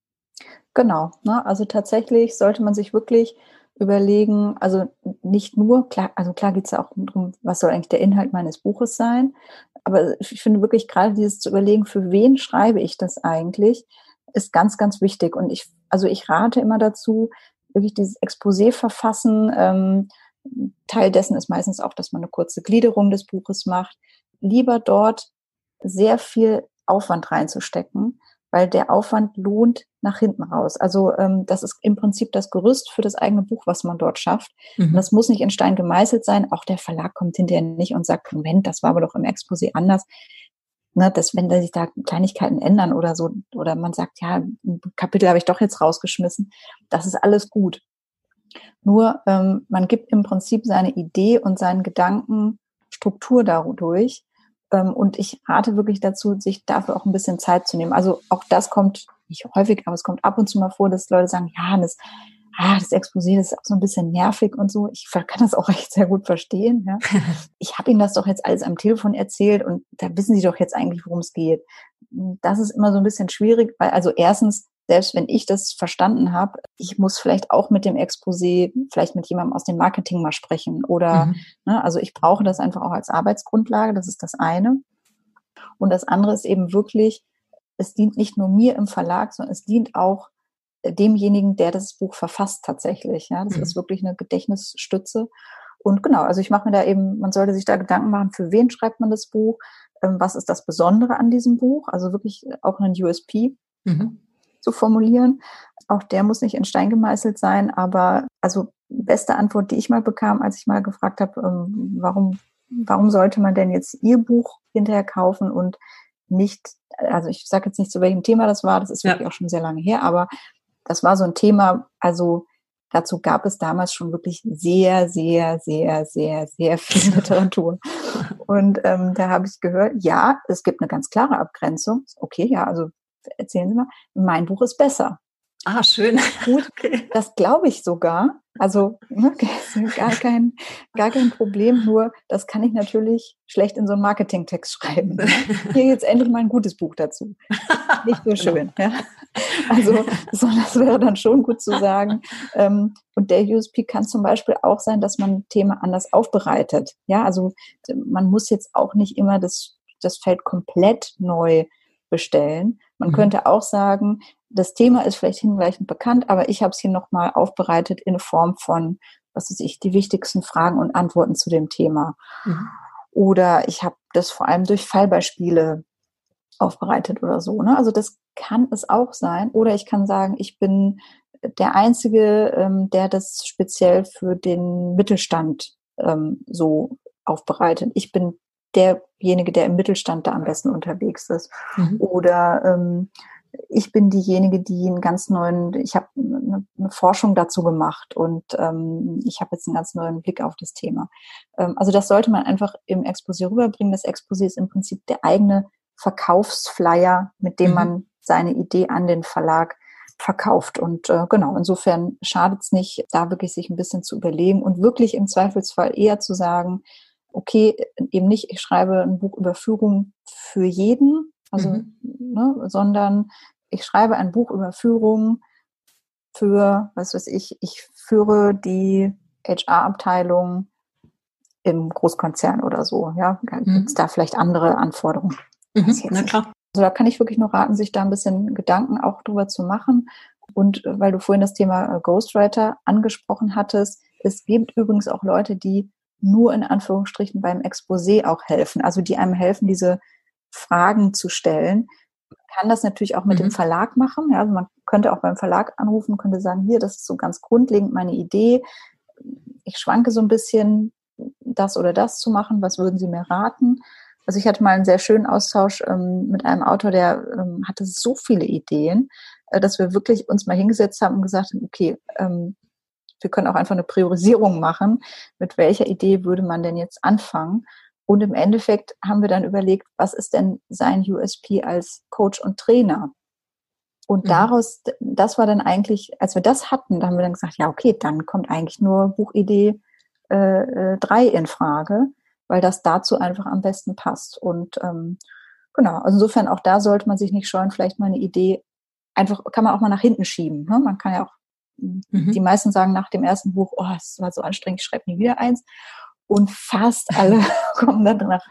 Genau. 0.74 1.12
Ne? 1.22 1.44
Also 1.44 1.64
tatsächlich 1.64 2.36
sollte 2.36 2.62
man 2.62 2.74
sich 2.74 2.92
wirklich 2.92 3.34
überlegen, 3.78 4.56
also 4.58 4.86
nicht 5.22 5.56
nur, 5.56 5.88
klar, 5.88 6.10
also 6.16 6.32
klar 6.32 6.52
geht 6.52 6.64
es 6.64 6.70
ja 6.70 6.82
auch 6.82 6.90
darum, 6.96 7.32
was 7.42 7.60
soll 7.60 7.70
eigentlich 7.70 7.88
der 7.88 8.00
Inhalt 8.00 8.32
meines 8.32 8.58
Buches 8.58 8.96
sein, 8.96 9.34
aber 9.84 10.20
ich 10.20 10.42
finde 10.42 10.62
wirklich 10.62 10.88
gerade 10.88 11.14
dieses 11.14 11.38
zu 11.38 11.50
überlegen, 11.50 11.86
für 11.86 12.10
wen 12.10 12.38
schreibe 12.38 12.80
ich 12.80 12.96
das 12.96 13.22
eigentlich, 13.22 13.86
ist 14.32 14.52
ganz, 14.52 14.76
ganz 14.76 15.00
wichtig. 15.00 15.36
Und 15.36 15.50
ich, 15.50 15.66
also 15.88 16.06
ich 16.08 16.28
rate 16.28 16.60
immer 16.60 16.78
dazu, 16.78 17.30
wirklich 17.72 17.94
dieses 17.94 18.20
Exposé 18.20 18.72
verfassen. 18.72 19.52
Ähm, 19.56 20.08
Teil 20.86 21.10
dessen 21.10 21.36
ist 21.36 21.48
meistens 21.48 21.78
auch, 21.78 21.94
dass 21.94 22.12
man 22.12 22.22
eine 22.22 22.30
kurze 22.30 22.62
Gliederung 22.62 23.10
des 23.10 23.26
Buches 23.26 23.66
macht. 23.66 23.96
Lieber 24.40 24.80
dort 24.80 25.28
sehr 25.80 26.18
viel 26.18 26.64
Aufwand 26.86 27.30
reinzustecken, 27.30 28.20
weil 28.56 28.68
der 28.68 28.90
Aufwand 28.90 29.36
lohnt 29.36 29.84
nach 30.00 30.18
hinten 30.18 30.42
raus. 30.42 30.78
Also 30.78 31.12
ähm, 31.18 31.44
das 31.44 31.62
ist 31.62 31.76
im 31.82 31.94
Prinzip 31.94 32.32
das 32.32 32.48
Gerüst 32.48 32.90
für 32.90 33.02
das 33.02 33.14
eigene 33.14 33.42
Buch, 33.42 33.64
was 33.66 33.84
man 33.84 33.98
dort 33.98 34.18
schafft. 34.18 34.50
Mhm. 34.78 34.86
Und 34.86 34.94
das 34.94 35.12
muss 35.12 35.28
nicht 35.28 35.42
in 35.42 35.50
Stein 35.50 35.76
gemeißelt 35.76 36.24
sein. 36.24 36.50
Auch 36.50 36.64
der 36.64 36.78
Verlag 36.78 37.12
kommt 37.12 37.36
hinterher 37.36 37.60
nicht 37.60 37.94
und 37.94 38.06
sagt, 38.06 38.32
Moment, 38.32 38.66
das 38.66 38.82
war 38.82 38.90
aber 38.90 39.02
doch 39.02 39.14
im 39.14 39.24
Exposé 39.24 39.72
anders. 39.74 40.06
Ne, 40.94 41.10
dass 41.10 41.36
wenn 41.36 41.50
da 41.50 41.60
sich 41.60 41.70
da 41.70 41.88
Kleinigkeiten 42.06 42.62
ändern 42.62 42.94
oder 42.94 43.14
so, 43.14 43.28
oder 43.54 43.74
man 43.74 43.92
sagt, 43.92 44.22
ja, 44.22 44.36
ein 44.36 44.80
Kapitel 44.96 45.28
habe 45.28 45.36
ich 45.36 45.44
doch 45.44 45.60
jetzt 45.60 45.82
rausgeschmissen, 45.82 46.48
das 46.88 47.04
ist 47.04 47.16
alles 47.16 47.50
gut. 47.50 47.82
Nur 48.80 49.20
ähm, 49.26 49.66
man 49.68 49.86
gibt 49.86 50.10
im 50.10 50.22
Prinzip 50.22 50.64
seine 50.64 50.92
Idee 50.92 51.38
und 51.38 51.58
seinen 51.58 51.82
Gedanken 51.82 52.58
Struktur 52.88 53.44
dadurch 53.44 54.24
und 54.70 55.18
ich 55.18 55.40
rate 55.46 55.76
wirklich 55.76 56.00
dazu, 56.00 56.38
sich 56.38 56.64
dafür 56.64 56.96
auch 56.96 57.06
ein 57.06 57.12
bisschen 57.12 57.38
Zeit 57.38 57.68
zu 57.68 57.76
nehmen. 57.76 57.92
Also 57.92 58.20
auch 58.28 58.44
das 58.48 58.70
kommt 58.70 59.06
nicht 59.28 59.44
häufig, 59.54 59.82
aber 59.86 59.94
es 59.94 60.02
kommt 60.02 60.24
ab 60.24 60.38
und 60.38 60.48
zu 60.48 60.58
mal 60.58 60.70
vor, 60.70 60.90
dass 60.90 61.10
Leute 61.10 61.28
sagen, 61.28 61.52
ja, 61.56 61.76
das, 61.78 61.96
ah, 62.56 62.74
das 62.74 62.92
Exposé 62.92 63.36
das 63.36 63.52
ist 63.52 63.58
auch 63.58 63.64
so 63.64 63.74
ein 63.74 63.80
bisschen 63.80 64.10
nervig 64.10 64.56
und 64.56 64.70
so. 64.70 64.88
Ich 64.92 65.08
kann 65.12 65.40
das 65.40 65.54
auch 65.54 65.68
echt 65.68 65.92
sehr 65.92 66.06
gut 66.06 66.26
verstehen. 66.26 66.84
Ja. 66.86 66.98
Ich 67.58 67.78
habe 67.78 67.90
Ihnen 67.90 68.00
das 68.00 68.14
doch 68.14 68.26
jetzt 68.26 68.44
alles 68.44 68.62
am 68.62 68.76
Telefon 68.76 69.14
erzählt 69.14 69.64
und 69.64 69.84
da 69.92 70.08
wissen 70.16 70.36
Sie 70.36 70.42
doch 70.42 70.58
jetzt 70.58 70.74
eigentlich, 70.74 71.04
worum 71.06 71.20
es 71.20 71.32
geht. 71.32 71.62
Das 72.10 72.58
ist 72.58 72.70
immer 72.70 72.92
so 72.92 72.98
ein 72.98 73.04
bisschen 73.04 73.28
schwierig, 73.28 73.74
weil 73.78 73.90
also 73.90 74.10
erstens 74.10 74.68
selbst 74.88 75.14
wenn 75.14 75.28
ich 75.28 75.46
das 75.46 75.72
verstanden 75.72 76.32
habe, 76.32 76.60
ich 76.76 76.98
muss 76.98 77.18
vielleicht 77.18 77.50
auch 77.50 77.70
mit 77.70 77.84
dem 77.84 77.96
Exposé, 77.96 78.72
vielleicht 78.92 79.16
mit 79.16 79.26
jemandem 79.28 79.52
aus 79.52 79.64
dem 79.64 79.76
Marketing 79.76 80.22
mal 80.22 80.32
sprechen 80.32 80.84
oder, 80.84 81.26
mhm. 81.26 81.34
ne, 81.64 81.82
also 81.82 81.98
ich 81.98 82.14
brauche 82.14 82.44
das 82.44 82.60
einfach 82.60 82.82
auch 82.82 82.92
als 82.92 83.08
Arbeitsgrundlage, 83.08 83.94
das 83.94 84.06
ist 84.06 84.22
das 84.22 84.34
eine. 84.34 84.80
Und 85.78 85.90
das 85.90 86.04
andere 86.04 86.32
ist 86.32 86.44
eben 86.44 86.72
wirklich, 86.72 87.24
es 87.78 87.94
dient 87.94 88.16
nicht 88.16 88.38
nur 88.38 88.48
mir 88.48 88.76
im 88.76 88.86
Verlag, 88.86 89.34
sondern 89.34 89.52
es 89.52 89.64
dient 89.64 89.94
auch 89.94 90.28
demjenigen, 90.84 91.56
der 91.56 91.72
das 91.72 91.94
Buch 91.94 92.14
verfasst 92.14 92.64
tatsächlich. 92.64 93.28
Ja, 93.28 93.44
das 93.44 93.56
mhm. 93.56 93.62
ist 93.62 93.76
wirklich 93.76 94.04
eine 94.04 94.14
Gedächtnisstütze. 94.14 95.28
Und 95.78 96.02
genau, 96.02 96.22
also 96.22 96.40
ich 96.40 96.50
mache 96.50 96.68
mir 96.68 96.72
da 96.72 96.84
eben, 96.84 97.18
man 97.18 97.32
sollte 97.32 97.54
sich 97.54 97.64
da 97.64 97.76
Gedanken 97.76 98.10
machen, 98.10 98.30
für 98.32 98.52
wen 98.52 98.70
schreibt 98.70 99.00
man 99.00 99.10
das 99.10 99.26
Buch, 99.26 99.58
ähm, 100.02 100.16
was 100.20 100.36
ist 100.36 100.48
das 100.48 100.64
Besondere 100.64 101.18
an 101.18 101.30
diesem 101.30 101.56
Buch, 101.56 101.88
also 101.88 102.12
wirklich 102.12 102.44
auch 102.62 102.78
ein 102.78 102.92
USP. 102.92 103.56
Mhm 103.84 104.20
zu 104.66 104.72
formulieren. 104.72 105.40
Auch 105.86 106.02
der 106.02 106.24
muss 106.24 106.42
nicht 106.42 106.54
in 106.56 106.64
Stein 106.64 106.90
gemeißelt 106.90 107.38
sein, 107.38 107.72
aber 107.72 108.26
also 108.40 108.72
beste 108.88 109.36
Antwort, 109.36 109.70
die 109.70 109.76
ich 109.76 109.88
mal 109.88 110.02
bekam, 110.02 110.42
als 110.42 110.58
ich 110.58 110.66
mal 110.66 110.82
gefragt 110.82 111.20
habe, 111.20 111.40
ähm, 111.40 111.98
warum, 112.00 112.40
warum 112.68 113.10
sollte 113.10 113.40
man 113.40 113.54
denn 113.54 113.70
jetzt 113.70 113.96
Ihr 114.02 114.18
Buch 114.18 114.58
hinterher 114.72 115.04
kaufen 115.04 115.50
und 115.52 115.78
nicht, 116.28 116.68
also 116.98 117.28
ich 117.28 117.46
sage 117.46 117.66
jetzt 117.66 117.78
nicht, 117.78 117.92
zu 117.92 118.00
welchem 118.00 118.24
Thema 118.24 118.48
das 118.48 118.64
war, 118.64 118.80
das 118.80 118.90
ist 118.90 119.04
wirklich 119.04 119.20
ja. 119.20 119.28
auch 119.28 119.32
schon 119.32 119.48
sehr 119.48 119.60
lange 119.60 119.80
her, 119.80 120.02
aber 120.02 120.26
das 120.84 121.04
war 121.04 121.16
so 121.16 121.22
ein 121.22 121.34
Thema, 121.34 121.88
also 122.00 122.46
dazu 122.90 123.20
gab 123.20 123.46
es 123.46 123.58
damals 123.58 123.92
schon 123.92 124.10
wirklich 124.10 124.42
sehr, 124.44 125.08
sehr, 125.08 125.60
sehr, 125.60 126.06
sehr, 126.06 126.48
sehr 126.48 126.78
viel 126.78 127.14
Literatur. 127.14 127.78
Und 128.46 128.80
ähm, 128.84 129.12
da 129.14 129.28
habe 129.28 129.46
ich 129.46 129.60
gehört, 129.60 129.92
ja, 129.98 130.40
es 130.48 130.62
gibt 130.62 130.80
eine 130.80 130.88
ganz 130.88 131.10
klare 131.10 131.38
Abgrenzung. 131.38 132.04
Okay, 132.16 132.46
ja, 132.50 132.64
also 132.64 132.90
erzählen 133.38 133.68
Sie 133.68 133.74
mal, 133.74 133.88
mein 134.14 134.46
Buch 134.46 134.62
ist 134.62 134.76
besser. 134.76 135.20
Ah, 135.68 135.82
schön. 135.82 136.20
Gut, 136.44 136.68
okay. 136.78 137.08
das 137.12 137.34
glaube 137.34 137.66
ich 137.66 137.82
sogar. 137.82 138.40
Also 138.56 139.00
ne, 139.08 139.32
gar, 139.96 140.12
kein, 140.12 140.52
gar 140.94 141.10
kein 141.10 141.30
Problem, 141.30 141.84
nur 141.84 142.12
das 142.28 142.46
kann 142.46 142.62
ich 142.62 142.72
natürlich 142.72 143.36
schlecht 143.46 143.76
in 143.76 143.88
so 143.88 143.94
einen 143.94 144.02
Marketingtext 144.02 144.72
schreiben. 144.72 145.16
Ne? 145.16 145.26
Hier 145.72 145.86
jetzt 145.86 146.04
endlich 146.04 146.30
mal 146.30 146.38
ein 146.38 146.48
gutes 146.48 146.76
Buch 146.76 146.94
dazu. 146.94 147.34
Nicht 148.04 148.22
so 148.24 148.36
schön. 148.36 148.72
Ja. 148.78 148.92
Also 149.68 150.04
so, 150.30 150.46
das 150.46 150.78
wäre 150.78 151.00
dann 151.00 151.16
schon 151.16 151.42
gut 151.42 151.60
zu 151.60 151.76
sagen. 151.80 152.22
Ähm, 152.54 152.94
und 153.16 153.32
der 153.32 153.42
USP 153.42 153.82
kann 153.82 154.04
zum 154.04 154.22
Beispiel 154.22 154.54
auch 154.62 154.78
sein, 154.78 155.00
dass 155.00 155.18
man 155.18 155.30
ein 155.30 155.46
Thema 155.48 155.82
anders 155.82 156.12
aufbereitet. 156.12 156.94
Ja, 157.08 157.24
also 157.24 157.52
man 157.88 158.30
muss 158.30 158.50
jetzt 158.50 158.70
auch 158.72 158.94
nicht 158.94 159.18
immer 159.18 159.40
das, 159.40 159.80
das 160.00 160.18
Feld 160.18 160.44
komplett 160.44 161.14
neu 161.18 161.64
bestellen. 162.10 162.80
Man 162.98 163.10
mhm. 163.10 163.14
könnte 163.14 163.46
auch 163.46 163.62
sagen, 163.62 164.20
das 164.48 164.74
Thema 164.74 165.02
ist 165.02 165.16
vielleicht 165.16 165.40
hinreichend 165.40 165.86
bekannt, 165.86 166.30
aber 166.30 166.48
ich 166.48 166.62
habe 166.62 166.70
es 166.70 166.78
hier 166.78 166.90
nochmal 166.90 167.32
aufbereitet 167.34 168.00
in 168.00 168.18
Form 168.18 168.56
von, 168.56 168.98
was 169.34 169.50
weiß 169.50 169.60
ich, 169.60 169.80
die 169.80 169.92
wichtigsten 169.92 170.42
Fragen 170.42 170.78
und 170.78 170.94
Antworten 170.94 171.34
zu 171.34 171.50
dem 171.50 171.68
Thema. 171.68 172.16
Mhm. 172.44 172.68
Oder 173.10 173.68
ich 173.68 173.82
habe 173.82 173.96
das 174.12 174.30
vor 174.30 174.48
allem 174.48 174.64
durch 174.64 174.86
Fallbeispiele 174.86 175.84
aufbereitet 176.58 177.22
oder 177.22 177.40
so. 177.40 177.62
Ne? 177.62 177.76
Also 177.76 177.90
das 177.90 178.18
kann 178.34 178.68
es 178.70 178.88
auch 178.88 179.12
sein. 179.12 179.50
Oder 179.50 179.74
ich 179.74 179.86
kann 179.86 180.06
sagen, 180.06 180.34
ich 180.38 180.58
bin 180.58 181.00
der 181.58 181.74
Einzige, 181.74 182.52
ähm, 182.56 182.90
der 182.90 183.08
das 183.08 183.42
speziell 183.44 184.04
für 184.04 184.36
den 184.36 184.94
Mittelstand 184.94 185.74
ähm, 185.98 186.44
so 186.46 186.98
aufbereitet. 187.24 187.92
Ich 187.94 188.12
bin 188.12 188.38
derjenige, 188.76 189.52
der 189.52 189.66
im 189.66 189.76
Mittelstand 189.76 190.26
da 190.26 190.32
am 190.32 190.44
besten 190.44 190.70
unterwegs 190.70 191.30
ist. 191.30 191.50
Mhm. 191.76 191.96
Oder 191.98 192.62
ähm, 192.64 193.10
ich 193.68 193.92
bin 193.92 194.10
diejenige, 194.10 194.60
die 194.60 194.86
einen 194.86 195.00
ganz 195.00 195.30
neuen, 195.30 195.74
ich 195.74 195.96
habe 195.96 196.08
eine, 196.16 196.66
Forschung 196.90 197.34
dazu 197.34 197.62
gemacht 197.62 198.14
und 198.14 198.44
ähm, 198.58 199.20
ich 199.24 199.40
habe 199.40 199.50
jetzt 199.52 199.66
einen 199.66 199.74
ganz 199.74 199.94
neuen 199.94 200.22
Blick 200.22 200.40
auf 200.40 200.54
das 200.56 200.72
Thema. 200.72 201.08
Ähm, 201.58 201.74
also 201.76 201.90
das 201.90 202.08
sollte 202.08 202.30
man 202.30 202.44
einfach 202.44 202.74
im 202.86 203.02
Exposé 203.02 203.50
rüberbringen. 203.50 203.92
Das 203.92 204.04
Exposé 204.04 204.44
ist 204.44 204.58
im 204.58 204.68
Prinzip 204.68 205.04
der 205.06 205.24
eigene 205.24 205.66
Verkaufsflyer, 205.96 207.32
mit 207.38 207.58
dem 207.58 207.70
mhm. 207.70 207.74
man 207.74 208.06
seine 208.20 208.52
Idee 208.52 208.88
an 208.88 209.06
den 209.06 209.22
Verlag 209.22 209.76
verkauft. 210.18 210.78
Und 210.78 211.10
äh, 211.10 211.26
genau, 211.28 211.56
insofern 211.56 212.16
schadet 212.22 212.60
es 212.62 212.72
nicht, 212.72 213.06
da 213.10 213.30
wirklich 213.30 213.54
sich 213.54 213.70
ein 213.70 213.76
bisschen 213.76 214.02
zu 214.02 214.16
überlegen 214.16 214.62
und 214.62 214.82
wirklich 214.82 215.14
im 215.14 215.26
Zweifelsfall 215.26 215.92
eher 215.94 216.20
zu 216.20 216.34
sagen, 216.34 216.82
okay, 217.36 217.76
eben 218.10 218.26
nicht, 218.26 218.50
ich 218.50 218.60
schreibe 218.60 219.02
ein 219.02 219.18
Buch 219.18 219.36
über 219.36 219.54
Führung 219.54 220.12
für 220.24 220.64
jeden, 220.64 221.32
also, 221.50 221.68
mhm. 221.68 221.96
ne, 222.02 222.64
sondern 222.68 223.28
ich 223.70 223.84
schreibe 223.84 224.16
ein 224.16 224.32
Buch 224.32 224.50
über 224.50 224.72
Führung 224.72 225.40
für, 226.34 226.90
was 226.94 227.14
weiß 227.14 227.26
ich, 227.28 227.58
ich 227.60 227.88
führe 227.94 228.54
die 228.54 229.12
HR-Abteilung 229.46 230.68
im 231.62 231.88
Großkonzern 231.90 232.62
oder 232.62 232.84
so. 232.84 233.12
Ja, 233.16 233.38
mhm. 233.42 233.64
gibt 233.64 233.88
es 233.88 233.94
da 233.94 234.08
vielleicht 234.08 234.36
andere 234.36 234.78
Anforderungen? 234.78 235.36
Mhm. 235.74 235.94
Na 236.10 236.22
klar. 236.22 236.52
Also 236.74 236.82
da 236.82 236.90
kann 236.90 237.06
ich 237.06 237.18
wirklich 237.18 237.38
nur 237.38 237.52
raten, 237.52 237.74
sich 237.74 237.92
da 237.92 238.02
ein 238.02 238.10
bisschen 238.10 238.54
Gedanken 238.54 238.98
auch 238.98 239.22
drüber 239.22 239.48
zu 239.48 239.62
machen. 239.62 240.08
Und 240.54 240.84
äh, 240.84 240.98
weil 240.98 241.12
du 241.12 241.20
vorhin 241.20 241.40
das 241.40 241.54
Thema 241.54 241.96
äh, 241.96 242.00
Ghostwriter 242.00 242.78
angesprochen 242.84 243.56
hattest, 243.56 244.02
es 244.20 244.44
gibt 244.44 244.76
übrigens 244.76 245.08
auch 245.08 245.22
Leute, 245.22 245.56
die 245.56 245.90
nur 246.20 246.52
in 246.54 246.62
Anführungsstrichen 246.62 247.40
beim 247.40 247.60
Exposé 247.60 248.24
auch 248.24 248.40
helfen, 248.46 248.82
also 248.82 249.00
die 249.00 249.16
einem 249.16 249.34
helfen, 249.34 249.66
diese 249.66 250.00
Fragen 250.50 251.14
zu 251.14 251.28
stellen. 251.28 251.86
Man 252.30 252.60
kann 252.60 252.68
das 252.68 252.82
natürlich 252.82 253.16
auch 253.16 253.24
mit 253.24 253.38
mhm. 253.38 253.44
dem 253.44 253.50
Verlag 253.50 253.96
machen. 253.96 254.30
Ja, 254.32 254.40
also 254.40 254.52
man 254.52 254.66
könnte 254.86 255.12
auch 255.12 255.20
beim 255.20 255.36
Verlag 255.36 255.74
anrufen, 255.76 256.16
könnte 256.16 256.40
sagen, 256.40 256.62
hier, 256.62 256.78
das 256.78 256.96
ist 256.96 257.06
so 257.06 257.16
ganz 257.16 257.40
grundlegend 257.40 257.92
meine 257.92 258.12
Idee. 258.12 258.62
Ich 259.64 259.78
schwanke 259.78 260.10
so 260.10 260.20
ein 260.20 260.28
bisschen, 260.28 260.92
das 261.40 261.76
oder 261.76 261.92
das 261.92 262.18
zu 262.18 262.30
machen. 262.30 262.62
Was 262.62 262.78
würden 262.78 262.98
Sie 262.98 263.08
mir 263.08 263.26
raten? 263.30 263.78
Also 264.26 264.38
ich 264.38 264.46
hatte 264.46 264.62
mal 264.62 264.70
einen 264.70 264.84
sehr 264.84 264.98
schönen 264.98 265.26
Austausch 265.26 265.82
ähm, 265.86 266.28
mit 266.28 266.44
einem 266.44 266.62
Autor, 266.62 266.90
der 266.90 267.24
ähm, 267.38 267.62
hatte 267.66 267.84
so 267.84 268.16
viele 268.16 268.44
Ideen, 268.44 269.08
äh, 269.48 269.60
dass 269.60 269.78
wir 269.78 269.94
wirklich 269.94 270.28
uns 270.28 270.46
mal 270.46 270.56
hingesetzt 270.56 271.00
haben 271.00 271.16
und 271.16 271.22
gesagt 271.22 271.50
haben, 271.54 271.64
okay, 271.64 271.96
ähm, 272.18 272.56
wir 273.26 273.30
können 273.30 273.48
auch 273.48 273.56
einfach 273.56 273.74
eine 273.74 273.82
Priorisierung 273.82 274.60
machen. 274.60 275.00
Mit 275.40 275.58
welcher 275.58 275.86
Idee 275.88 276.24
würde 276.24 276.42
man 276.42 276.62
denn 276.62 276.76
jetzt 276.76 277.02
anfangen? 277.02 277.66
Und 278.06 278.22
im 278.22 278.34
Endeffekt 278.34 278.94
haben 279.04 279.20
wir 279.20 279.28
dann 279.28 279.42
überlegt, 279.42 279.88
was 279.96 280.14
ist 280.14 280.32
denn 280.32 280.60
sein 280.68 281.00
USP 281.00 281.64
als 281.64 282.04
Coach 282.08 282.40
und 282.40 282.56
Trainer? 282.56 283.10
Und 284.06 284.26
mhm. 284.26 284.28
daraus, 284.28 284.82
das 285.00 285.38
war 285.38 285.46
dann 285.46 285.60
eigentlich, 285.60 286.12
als 286.20 286.36
wir 286.36 286.42
das 286.42 286.70
hatten, 286.70 287.00
da 287.00 287.08
haben 287.08 287.16
wir 287.16 287.22
dann 287.22 287.32
gesagt, 287.32 287.58
ja, 287.58 287.68
okay, 287.68 287.96
dann 287.98 288.26
kommt 288.26 288.48
eigentlich 288.48 288.80
nur 288.80 289.08
Buchidee 289.08 289.80
äh, 290.30 290.60
äh, 290.60 290.98
drei 290.98 291.26
in 291.26 291.46
Frage, 291.46 292.06
weil 292.46 292.60
das 292.60 292.82
dazu 292.82 293.18
einfach 293.18 293.46
am 293.46 293.60
besten 293.60 293.96
passt. 293.96 294.40
Und 294.40 294.78
ähm, 294.84 295.18
genau, 295.74 295.96
also 295.96 296.14
insofern 296.18 296.46
auch 296.46 296.60
da 296.60 296.78
sollte 296.78 297.08
man 297.08 297.18
sich 297.18 297.32
nicht 297.32 297.48
scheuen, 297.48 297.72
vielleicht 297.72 297.98
mal 297.98 298.06
eine 298.06 298.18
Idee 298.18 298.62
einfach, 299.16 299.42
kann 299.50 299.64
man 299.64 299.74
auch 299.74 299.80
mal 299.80 299.88
nach 299.88 300.00
hinten 300.00 300.24
schieben. 300.24 300.64
Ne? 300.64 300.78
Man 300.78 300.98
kann 300.98 301.12
ja 301.12 301.26
auch, 301.26 301.32
mhm. 301.78 302.32
die 302.32 302.40
meisten 302.40 302.72
sagen 302.72 302.92
nach 302.92 303.10
dem 303.10 303.24
ersten 303.24 303.52
Buch, 303.52 303.72
oh, 303.76 303.86
es 303.96 304.16
war 304.20 304.32
so 304.32 304.42
anstrengend, 304.42 304.80
ich 304.80 304.86
schreibe 304.86 305.04
nie 305.06 305.18
wieder 305.18 305.38
eins. 305.38 305.64
Und 306.26 306.50
fast 306.50 307.08
alle 307.16 307.40
kommen 307.74 308.04
dann 308.04 308.28
nach, 308.28 308.44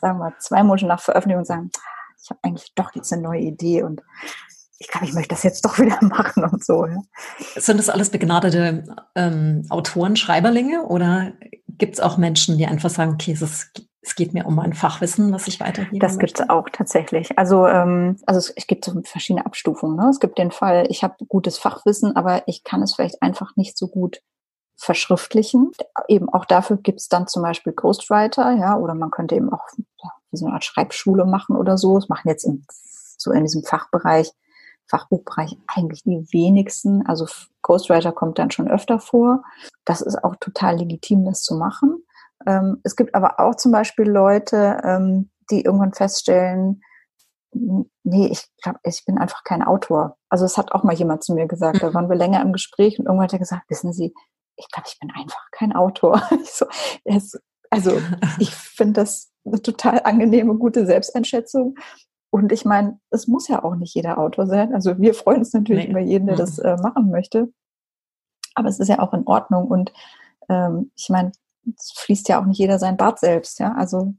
sagen 0.00 0.18
wir 0.18 0.30
mal, 0.30 0.34
zwei 0.38 0.62
Monate 0.62 0.86
nach 0.86 1.00
Veröffentlichung 1.00 1.40
und 1.40 1.46
sagen, 1.46 1.70
ich 2.22 2.30
habe 2.30 2.40
eigentlich 2.42 2.72
doch 2.74 2.94
jetzt 2.94 3.12
eine 3.12 3.22
neue 3.22 3.40
Idee 3.40 3.82
und 3.82 4.02
ich 4.78 4.88
glaube, 4.88 5.06
ich 5.06 5.12
möchte 5.12 5.28
das 5.28 5.42
jetzt 5.42 5.64
doch 5.64 5.78
wieder 5.78 5.98
machen 6.00 6.44
und 6.44 6.64
so. 6.64 6.86
Ja. 6.86 7.00
Sind 7.56 7.78
das 7.78 7.88
alles 7.88 8.10
begnadete 8.10 8.84
ähm, 9.14 9.64
Autoren, 9.70 10.16
Schreiberlinge 10.16 10.84
oder 10.84 11.32
gibt 11.68 11.94
es 11.94 12.00
auch 12.00 12.16
Menschen, 12.16 12.58
die 12.58 12.66
einfach 12.66 12.90
sagen, 12.90 13.12
okay, 13.12 13.32
es, 13.32 13.42
ist, 13.42 13.88
es 14.04 14.16
geht 14.16 14.34
mir 14.34 14.46
um 14.46 14.56
mein 14.56 14.72
Fachwissen, 14.72 15.32
was 15.32 15.46
ich 15.46 15.60
weitergebe? 15.60 16.00
Das 16.00 16.18
gibt 16.18 16.40
es 16.40 16.48
auch 16.50 16.68
tatsächlich. 16.68 17.38
Also, 17.38 17.68
ähm, 17.68 18.16
also 18.26 18.38
es, 18.38 18.50
es 18.50 18.66
gibt 18.66 18.84
so 18.84 19.00
verschiedene 19.04 19.46
Abstufungen. 19.46 19.96
Ne? 19.96 20.10
Es 20.10 20.18
gibt 20.18 20.38
den 20.38 20.50
Fall, 20.50 20.86
ich 20.88 21.04
habe 21.04 21.24
gutes 21.26 21.56
Fachwissen, 21.56 22.16
aber 22.16 22.42
ich 22.48 22.64
kann 22.64 22.82
es 22.82 22.94
vielleicht 22.94 23.22
einfach 23.22 23.54
nicht 23.56 23.78
so 23.78 23.86
gut 23.86 24.20
verschriftlichen. 24.76 25.70
Eben 26.08 26.28
auch 26.28 26.44
dafür 26.44 26.78
gibt 26.78 27.00
es 27.00 27.08
dann 27.08 27.28
zum 27.28 27.42
Beispiel 27.42 27.72
Ghostwriter, 27.72 28.50
ja, 28.56 28.76
oder 28.76 28.94
man 28.94 29.12
könnte 29.12 29.36
eben 29.36 29.52
auch 29.52 29.64
ja, 29.78 30.10
so 30.32 30.46
eine 30.46 30.54
Art 30.54 30.64
Schreibschule 30.64 31.24
machen 31.24 31.56
oder 31.56 31.78
so. 31.78 31.94
Das 31.94 32.08
machen 32.08 32.28
jetzt 32.28 32.44
im, 32.44 32.64
so 33.16 33.30
in 33.30 33.44
diesem 33.44 33.62
Fachbereich 33.62 34.32
Fachbuchbereich 34.86 35.56
eigentlich 35.68 36.02
die 36.02 36.26
wenigsten. 36.32 37.06
Also 37.06 37.26
Ghostwriter 37.62 38.10
kommt 38.10 38.38
dann 38.38 38.50
schon 38.50 38.68
öfter 38.68 38.98
vor. 38.98 39.44
Das 39.84 40.00
ist 40.00 40.22
auch 40.22 40.36
total 40.36 40.78
legitim, 40.78 41.24
das 41.24 41.42
zu 41.42 41.54
machen. 41.54 42.02
Ähm, 42.46 42.80
es 42.84 42.96
gibt 42.96 43.14
aber 43.14 43.40
auch 43.40 43.56
zum 43.56 43.72
Beispiel 43.72 44.08
Leute, 44.08 44.80
ähm, 44.84 45.30
die 45.50 45.62
irgendwann 45.62 45.92
feststellen, 45.92 46.82
nee, 47.52 48.26
ich 48.26 48.48
glaube, 48.62 48.78
ich 48.84 49.04
bin 49.04 49.18
einfach 49.18 49.44
kein 49.44 49.62
Autor. 49.62 50.16
Also 50.28 50.44
es 50.44 50.56
hat 50.56 50.72
auch 50.72 50.84
mal 50.84 50.94
jemand 50.94 51.22
zu 51.22 51.34
mir 51.34 51.46
gesagt, 51.46 51.76
mhm. 51.76 51.80
da 51.80 51.94
waren 51.94 52.08
wir 52.08 52.16
länger 52.16 52.42
im 52.42 52.52
Gespräch 52.52 52.98
und 52.98 53.06
irgendwann 53.06 53.24
hat 53.24 53.32
er 53.32 53.38
gesagt, 53.38 53.68
wissen 53.68 53.92
Sie, 53.92 54.14
ich 54.56 54.68
glaube, 54.70 54.88
ich 54.88 54.98
bin 54.98 55.10
einfach 55.10 55.50
kein 55.52 55.72
Autor. 55.74 56.22
so, 56.44 56.66
es, 57.04 57.38
also 57.70 57.92
ich 58.38 58.54
finde 58.54 59.00
das 59.00 59.30
eine 59.44 59.60
total 59.60 60.00
angenehme, 60.04 60.54
gute 60.54 60.86
Selbsteinschätzung. 60.86 61.76
Und 62.30 62.50
ich 62.52 62.64
meine, 62.64 62.98
es 63.10 63.26
muss 63.26 63.48
ja 63.48 63.62
auch 63.62 63.74
nicht 63.74 63.94
jeder 63.94 64.18
Autor 64.18 64.46
sein. 64.46 64.74
Also 64.74 64.98
wir 64.98 65.12
freuen 65.12 65.40
uns 65.40 65.52
natürlich 65.52 65.84
nee. 65.84 65.90
über 65.90 66.00
jeden, 66.00 66.26
der 66.26 66.36
mhm. 66.36 66.40
das 66.40 66.58
äh, 66.58 66.76
machen 66.76 67.10
möchte. 67.10 67.52
Aber 68.54 68.68
es 68.68 68.80
ist 68.80 68.88
ja 68.88 69.00
auch 69.00 69.12
in 69.12 69.26
Ordnung. 69.26 69.68
Und 69.68 69.92
ähm, 70.48 70.90
ich 70.96 71.10
meine, 71.10 71.32
fließt 71.96 72.28
ja 72.28 72.40
auch 72.40 72.46
nicht 72.46 72.58
jeder 72.58 72.78
sein 72.78 72.96
Bart 72.96 73.18
selbst. 73.18 73.58
Ja, 73.58 73.74
also 73.74 74.14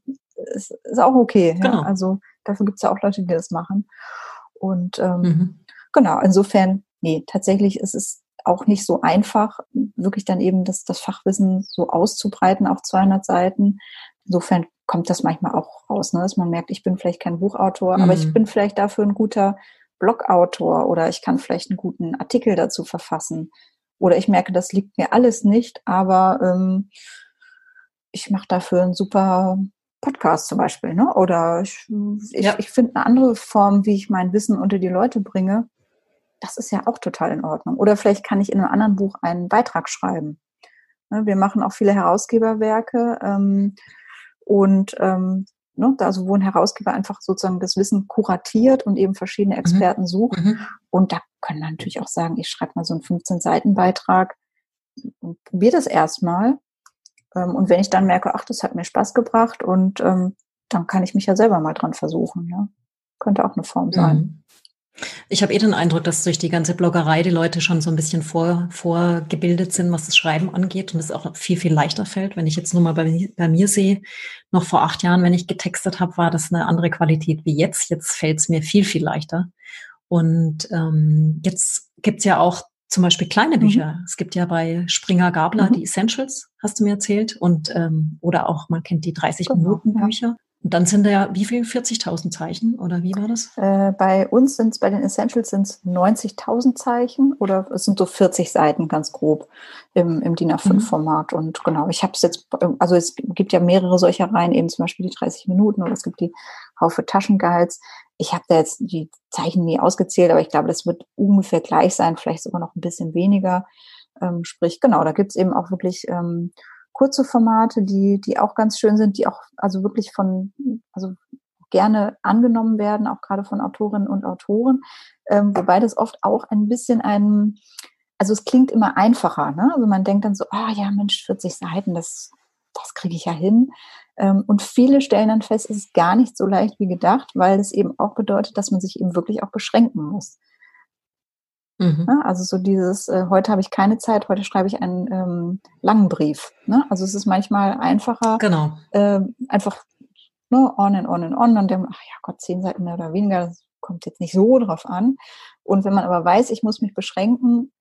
es 0.56 0.72
ist 0.84 1.00
auch 1.00 1.16
okay. 1.16 1.54
Genau. 1.54 1.82
Ja? 1.82 1.82
Also 1.82 2.20
dafür 2.44 2.66
gibt 2.66 2.78
es 2.78 2.82
ja 2.82 2.92
auch 2.92 3.02
Leute, 3.02 3.22
die 3.22 3.34
das 3.34 3.52
machen. 3.52 3.88
Und 4.54 5.00
ähm, 5.00 5.22
mhm. 5.22 5.60
genau, 5.92 6.20
insofern, 6.22 6.84
nee, 7.02 7.24
tatsächlich 7.28 7.80
ist 7.80 7.96
es 7.96 8.24
auch 8.46 8.66
nicht 8.66 8.86
so 8.86 9.02
einfach, 9.02 9.60
wirklich 9.96 10.26
dann 10.26 10.42
eben 10.42 10.66
das, 10.66 10.84
das 10.84 11.00
Fachwissen 11.00 11.66
so 11.68 11.88
auszubreiten 11.88 12.68
auf 12.68 12.82
200 12.82 13.26
Seiten. 13.26 13.80
Insofern 14.26 14.66
kommt 14.86 15.10
das 15.10 15.24
manchmal 15.24 15.54
auch 15.54 15.90
raus, 15.90 16.14
ne? 16.14 16.22
dass 16.22 16.38
man 16.38 16.50
merkt, 16.50 16.72
ich 16.72 16.84
bin 16.84 16.98
vielleicht 16.98 17.22
kein 17.22 17.40
Buchautor, 17.40 17.98
mhm. 17.98 18.04
aber 18.04 18.14
ich 18.14 18.28
mhm. 18.28 18.34
bin 18.34 18.46
vielleicht 18.46 18.78
dafür 18.78 19.06
ein 19.06 19.14
guter 19.14 19.58
Blogautor 20.00 20.88
oder 20.88 21.08
ich 21.08 21.22
kann 21.22 21.40
vielleicht 21.40 21.70
einen 21.70 21.78
guten 21.78 22.16
Artikel 22.16 22.56
dazu 22.56 22.84
verfassen. 22.84 23.52
Oder 24.00 24.18
ich 24.18 24.28
merke, 24.28 24.52
das 24.52 24.74
liegt 24.74 24.98
mir 24.98 25.14
alles 25.14 25.46
nicht, 25.46 25.82
aber 25.86 26.40
ähm, 26.42 26.90
ich 28.14 28.30
mache 28.30 28.46
dafür 28.48 28.84
einen 28.84 28.94
super 28.94 29.58
Podcast 30.00 30.48
zum 30.48 30.58
Beispiel. 30.58 30.94
Ne? 30.94 31.14
Oder 31.14 31.62
ich, 31.62 31.88
ich, 32.32 32.46
ja. 32.46 32.56
ich 32.58 32.70
finde 32.70 32.96
eine 32.96 33.06
andere 33.06 33.36
Form, 33.36 33.86
wie 33.86 33.96
ich 33.96 34.10
mein 34.10 34.32
Wissen 34.32 34.58
unter 34.58 34.80
die 34.80 34.90
Leute 34.90 35.20
bringe. 35.20 35.68
Das 36.40 36.58
ist 36.58 36.72
ja 36.72 36.86
auch 36.86 37.00
total 37.00 37.32
in 37.32 37.44
Ordnung. 37.44 37.78
Oder 37.78 37.98
vielleicht 37.98 38.24
kann 38.24 38.40
ich 38.40 38.52
in 38.52 38.60
einem 38.60 38.72
anderen 38.72 38.96
Buch 38.96 39.16
einen 39.22 39.50
Beitrag 39.50 39.90
schreiben. 39.90 40.40
Ne? 41.10 41.26
Wir 41.26 41.36
machen 41.36 41.64
auch 41.64 41.74
viele 41.74 41.94
Herausgeberwerke. 41.94 43.18
Ähm, 43.22 43.76
und 44.46 44.96
ähm, 45.00 45.46
ne, 45.76 45.96
also 46.00 46.28
wo 46.28 46.36
ein 46.36 46.42
Herausgeber 46.42 46.94
einfach 46.94 47.22
sozusagen 47.22 47.60
das 47.60 47.78
Wissen 47.78 48.08
kuratiert 48.08 48.84
und 48.84 48.98
eben 48.98 49.16
verschiedene 49.16 49.56
mhm. 49.56 49.60
Experten 49.60 50.02
mhm. 50.02 50.08
sucht. 50.08 50.40
Mhm. 50.40 50.60
Und 50.90 51.12
da 51.12 51.22
können 51.42 51.60
wir 51.60 51.72
natürlich 51.72 52.00
auch 52.00 52.08
sagen, 52.08 52.38
ich 52.38 52.50
schreibe 52.50 52.74
mal 52.76 52.86
so 52.86 52.94
einen 52.94 53.04
15-Seiten-Beitrag 53.04 54.36
und 55.20 55.44
probiere 55.46 55.72
das 55.72 55.88
erstmal. 55.88 56.60
Ähm, 57.36 57.56
und 57.56 57.70
wenn 57.70 57.80
ich 57.80 57.90
dann 57.90 58.06
merke, 58.06 58.34
ach, 58.36 58.46
das 58.46 58.64
hat 58.64 58.76
mir 58.76 58.86
Spaß 58.86 59.14
gebracht 59.14 59.64
und 59.64 60.00
ähm, 60.02 60.36
dann 60.70 60.88
kann 60.88 61.04
ich 61.04 61.14
mich 61.14 61.26
ja 61.26 61.36
selber 61.36 61.60
mal 61.60 61.74
dran 61.74 61.94
versuchen. 61.94 62.48
Ja? 62.50 62.68
Könnte 63.20 63.46
auch 63.46 63.56
eine 63.56 63.64
Form 63.64 63.92
sein. 63.92 64.18
Mhm. 64.18 64.44
Ich 65.28 65.42
habe 65.42 65.54
eh 65.54 65.58
den 65.58 65.74
Eindruck, 65.74 66.04
dass 66.04 66.24
durch 66.24 66.38
die 66.38 66.50
ganze 66.50 66.76
Bloggerei 66.76 67.24
die 67.24 67.32
Leute 67.32 67.62
schon 67.62 67.82
so 67.82 67.90
ein 67.90 67.96
bisschen 67.96 68.22
vor, 68.22 68.68
vorgebildet 68.72 69.74
sind, 69.74 69.92
was 69.92 70.06
das 70.06 70.16
Schreiben 70.16 70.54
angeht 70.54 70.94
und 70.94 71.00
es 71.00 71.12
auch 71.12 71.36
viel, 71.36 71.58
viel 71.58 71.74
leichter 71.74 72.06
fällt. 72.06 72.38
Wenn 72.38 72.46
ich 72.46 72.56
jetzt 72.56 72.74
nur 72.74 72.84
mal 72.84 72.94
bei, 72.94 73.30
bei 73.36 73.48
mir 73.48 73.68
sehe, 73.68 74.04
noch 74.52 74.64
vor 74.64 74.84
acht 74.84 75.02
Jahren, 75.02 75.24
wenn 75.24 75.34
ich 75.34 75.48
getextet 75.48 76.00
habe, 76.00 76.16
war 76.18 76.30
das 76.30 76.54
eine 76.54 76.68
andere 76.68 76.92
Qualität 76.92 77.44
wie 77.44 77.58
jetzt. 77.58 77.90
Jetzt 77.90 78.12
fällt 78.12 78.40
es 78.40 78.50
mir 78.50 78.62
viel, 78.62 78.86
viel 78.86 79.04
leichter. 79.04 79.48
Und 80.10 80.70
ähm, 80.72 81.42
jetzt 81.44 81.90
gibt's 82.04 82.24
ja 82.24 82.38
auch 82.38 82.62
zum 82.94 83.04
Beispiel 83.04 83.28
kleine 83.28 83.58
mhm. 83.58 83.62
Bücher. 83.62 83.86
Mhm. 83.98 84.04
Es 84.06 84.18
gibt 84.18 84.36
ja 84.36 84.46
bei 84.46 84.84
Springer 84.88 85.32
Gabler 85.32 85.70
mhm. 85.70 85.74
die 85.74 85.84
Essentials, 85.84 86.50
hast 86.62 86.80
du 86.80 86.84
mir 86.84 86.92
erzählt, 86.92 87.36
und 87.38 87.74
ähm, 87.76 88.20
oder 88.22 88.48
auch 88.48 88.70
man 88.70 88.84
kennt 88.84 89.04
die 89.06 89.14
30 89.14 89.48
genau, 89.48 89.60
Minuten 89.60 89.94
Bücher. 89.94 90.28
Ja. 90.28 90.36
Und 90.64 90.74
dann 90.74 90.86
sind 90.86 91.06
da 91.06 91.10
ja 91.10 91.30
wie 91.34 91.44
viel? 91.44 91.64
40.000 91.64 92.30
Zeichen 92.30 92.80
oder 92.80 93.04
wie 93.04 93.14
war 93.16 93.28
das? 93.28 93.52
Äh, 93.58 93.92
bei 93.98 94.28
uns 94.30 94.56
sind 94.56 94.70
es, 94.70 94.80
bei 94.80 94.90
den 94.90 95.04
Essentials 95.04 95.50
sind 95.50 95.64
es 95.64 95.84
90.000 95.84 96.76
Zeichen 96.76 97.34
oder 97.34 97.68
es 97.74 97.84
sind 97.84 98.00
so 98.00 98.06
40 98.06 98.50
Seiten 98.50 98.88
ganz 98.88 99.12
grob 99.12 99.50
im, 99.94 100.22
im 100.22 100.36
DIN 100.36 100.54
A5-Format. 100.54 101.34
Mhm. 101.34 101.38
Und 101.38 101.64
genau, 101.66 101.90
ich 101.90 102.02
habe 102.04 102.14
es 102.14 102.22
jetzt, 102.22 102.48
also 102.80 102.96
es 102.96 103.16
gibt 103.16 103.52
ja 103.52 103.60
mehrere 103.60 104.00
solcher 104.00 104.32
Reihen, 104.32 104.54
eben 104.54 104.70
zum 104.70 104.84
Beispiel 104.84 105.10
die 105.10 105.16
30 105.16 105.50
Minuten 105.50 105.84
oder 105.84 105.92
es 105.92 106.04
gibt 106.04 106.22
die 106.22 106.32
Haufe 106.80 107.06
Taschenguides. 107.06 107.82
Ich 108.18 108.34
habe 108.34 108.44
da 108.48 108.58
jetzt 108.58 108.80
die 108.80 109.10
Zeichen 109.30 109.66
nie 109.66 109.80
ausgezählt, 109.80 110.32
aber 110.32 110.42
ich 110.42 110.50
glaube, 110.50 110.68
das 110.68 110.86
wird 110.86 111.04
ungefähr 111.16 111.62
gleich 111.62 111.96
sein, 111.96 112.18
vielleicht 112.18 112.44
sogar 112.44 112.62
noch 112.62 112.76
ein 112.76 112.82
bisschen 112.82 113.14
weniger. 113.14 113.66
Ähm, 114.22 114.44
sprich, 114.44 114.80
genau, 114.80 115.04
da 115.04 115.12
gibt 115.12 115.32
es 115.32 115.36
eben 115.36 115.54
auch 115.54 115.72
wirklich 115.72 116.06
ähm, 116.08 116.52
kurze 116.94 117.24
Formate, 117.24 117.84
die, 117.84 118.22
die 118.22 118.40
auch 118.40 118.56
ganz 118.56 118.80
schön 118.80 118.98
sind, 118.98 119.18
die 119.18 119.28
auch 119.28 119.42
also 119.58 119.84
wirklich 119.84 120.14
von, 120.14 120.54
also 120.94 121.14
gerne 121.72 122.18
angenommen 122.22 122.78
werden, 122.78 123.08
auch 123.08 123.20
gerade 123.22 123.44
von 123.44 123.60
Autorinnen 123.60 124.08
und 124.08 124.26
Autoren, 124.26 124.82
ähm, 125.28 125.58
wobei 125.58 125.80
das 125.80 125.98
oft 125.98 126.20
auch 126.22 126.44
ein 126.46 126.70
bisschen 126.70 127.02
ein, 127.02 127.56
also 128.20 128.32
es 128.32 128.46
klingt 128.46 128.70
immer 128.70 128.96
einfacher, 128.96 129.52
ne? 129.52 129.72
Also 129.74 129.88
man 129.88 130.04
denkt 130.04 130.24
dann 130.24 130.36
so, 130.36 130.46
ah 130.52 130.68
oh, 130.70 130.74
ja, 130.74 130.92
Mensch, 130.92 131.26
40 131.26 131.56
Seiten, 131.56 131.96
das 131.96 132.30
das 132.74 132.94
kriege 132.94 133.16
ich 133.16 133.26
ja 133.26 133.32
hin. 133.32 133.72
Ähm, 134.18 134.44
und 134.46 134.62
viele 134.62 135.02
stellen 135.02 135.30
dann 135.30 135.42
fest, 135.42 135.70
es 135.70 135.78
ist 135.78 135.94
gar 135.94 136.16
nicht 136.16 136.38
so 136.38 136.46
leicht 136.46 136.80
wie 136.80 136.88
gedacht, 136.88 137.32
weil 137.34 137.60
es 137.60 137.72
eben 137.72 137.98
auch 137.98 138.16
bedeutet, 138.16 138.58
dass 138.58 138.72
man 138.72 138.80
sich 138.80 139.00
eben 139.00 139.16
wirklich 139.16 139.42
auch 139.42 139.52
beschränken 139.52 140.04
muss. 140.04 140.38
Mhm. 141.80 142.06
Ne? 142.08 142.22
Also 142.24 142.44
so 142.44 142.58
dieses, 142.62 143.08
äh, 143.08 143.26
heute 143.30 143.52
habe 143.52 143.62
ich 143.62 143.72
keine 143.72 143.98
Zeit, 143.98 144.30
heute 144.30 144.44
schreibe 144.44 144.68
ich 144.68 144.82
einen 144.82 145.12
ähm, 145.12 145.62
langen 145.82 146.10
Brief. 146.10 146.52
Ne? 146.68 146.86
Also 146.90 147.04
es 147.04 147.16
ist 147.16 147.26
manchmal 147.26 147.80
einfacher, 147.80 148.38
genau. 148.38 148.78
äh, 148.92 149.20
einfach 149.48 149.84
ne, 150.50 150.72
on 150.78 150.96
and 150.96 151.08
on 151.08 151.24
and 151.24 151.36
on 151.36 151.58
und 151.58 151.72
dann, 151.72 151.88
ach 151.90 152.02
ja 152.02 152.16
Gott, 152.22 152.40
zehn 152.40 152.62
Seiten 152.62 152.84
mehr 152.84 152.94
oder 152.94 153.14
weniger, 153.14 153.48
das 153.48 153.66
kommt 153.80 154.06
jetzt 154.06 154.22
nicht 154.22 154.34
so 154.34 154.60
drauf 154.60 154.86
an. 154.86 155.16
Und 155.64 155.84
wenn 155.84 155.94
man 155.94 156.06
aber 156.06 156.24
weiß, 156.24 156.52
ich 156.52 156.64
muss 156.64 156.82
mich 156.82 156.94
beschränken, 156.94 157.72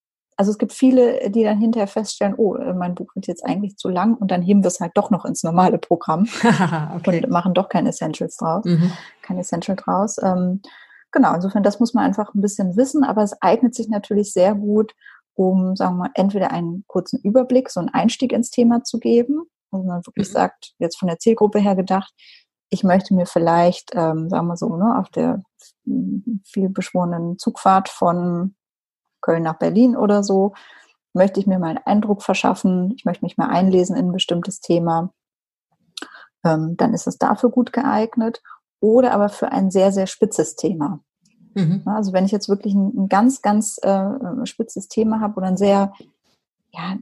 also 0.43 0.51
es 0.51 0.59
gibt 0.59 0.73
viele, 0.73 1.31
die 1.31 1.45
dann 1.45 1.61
hinterher 1.61 1.87
feststellen, 1.87 2.35
oh, 2.37 2.57
äh, 2.57 2.75
mein 2.75 2.97
Buch 2.97 3.15
wird 3.15 3.29
jetzt 3.29 3.47
eigentlich 3.47 3.77
zu 3.77 3.89
lang 3.89 4.17
und 4.17 4.33
dann 4.33 4.43
heben 4.43 4.65
wir 4.65 4.67
es 4.67 4.81
halt 4.81 4.91
doch 4.97 5.09
noch 5.13 5.25
ins 5.25 5.45
normale 5.45 5.79
Programm 5.79 6.27
okay. 6.97 7.23
und 7.23 7.31
machen 7.31 7.55
doch 7.55 7.69
kein 7.69 7.87
Essentials 7.87 8.39
draus, 8.39 8.65
mhm. 8.65 8.91
kein 9.23 9.39
Essential 9.39 9.77
draus. 9.77 10.17
Ähm, 10.21 10.61
genau, 11.13 11.33
insofern, 11.33 11.63
das 11.63 11.79
muss 11.79 11.95
man 11.95 12.05
einfach 12.05 12.35
ein 12.35 12.41
bisschen 12.41 12.77
wissen, 12.77 13.05
aber 13.05 13.23
es 13.23 13.41
eignet 13.41 13.77
sich 13.77 13.89
natürlich 13.89 14.33
sehr 14.33 14.57
gut, 14.57 14.97
um, 15.35 15.77
sagen 15.77 15.95
wir 15.95 16.07
mal, 16.07 16.11
entweder 16.15 16.51
einen 16.51 16.83
kurzen 16.89 17.21
Überblick, 17.21 17.71
so 17.71 17.79
einen 17.79 17.91
Einstieg 17.91 18.33
ins 18.33 18.51
Thema 18.51 18.83
zu 18.83 18.99
geben, 18.99 19.43
wo 19.71 19.85
man 19.85 20.05
wirklich 20.05 20.29
mhm. 20.29 20.33
sagt, 20.33 20.73
jetzt 20.81 20.99
von 20.99 21.07
der 21.07 21.21
Zielgruppe 21.21 21.61
her 21.61 21.77
gedacht, 21.77 22.13
ich 22.69 22.83
möchte 22.83 23.15
mir 23.15 23.27
vielleicht, 23.27 23.93
ähm, 23.95 24.29
sagen 24.29 24.49
wir 24.49 24.57
so, 24.57 24.75
ne, 24.77 24.99
auf 24.99 25.09
der 25.11 25.41
viel 26.45 26.69
beschworenen 26.69 27.39
Zugfahrt 27.39 27.89
von 27.89 28.57
Köln 29.23 29.43
nach 29.43 29.59
Berlin 29.59 29.97
oder 29.97 30.23
so, 30.23 30.53
möchte 31.15 31.41
ich 31.41 31.47
mir 31.47 31.59
mal 31.59 31.69
einen 31.69 31.87
Eindruck 31.87 32.23
verschaffen, 32.23 32.93
ich 32.97 33.05
möchte 33.05 33.25
mich 33.25 33.39
mal 33.39 33.49
einlesen 33.49 33.97
in 33.97 34.09
ein 34.09 34.13
bestimmtes 34.13 34.61
Thema, 34.61 35.13
ähm, 36.45 36.77
dann 36.77 36.95
ist 36.95 37.07
es 37.07 37.19
dafür 37.19 37.51
gut 37.51 37.73
geeignet 37.73 38.43
oder 38.81 39.13
aber 39.13 39.29
für 39.29 39.53
ein 39.53 39.71
sehr, 39.71 39.93
sehr 39.93 40.07
spitzes 40.07 40.57
Thema. 40.57 41.01
Mhm. 41.55 41.83
Also 41.85 42.13
wenn 42.13 42.25
ich 42.25 42.33
jetzt 42.33 42.49
wirklich 42.49 42.75
ein, 42.75 42.93
ein 42.97 43.09
ganz, 43.09 43.43
ganz 43.43 43.79
äh, 43.83 44.45
spitzes 44.45 44.89
Thema 44.89 45.21
habe 45.21 45.37
oder 45.37 45.47
ein 45.49 45.57
sehr, 45.57 45.93
ja, 46.71 46.97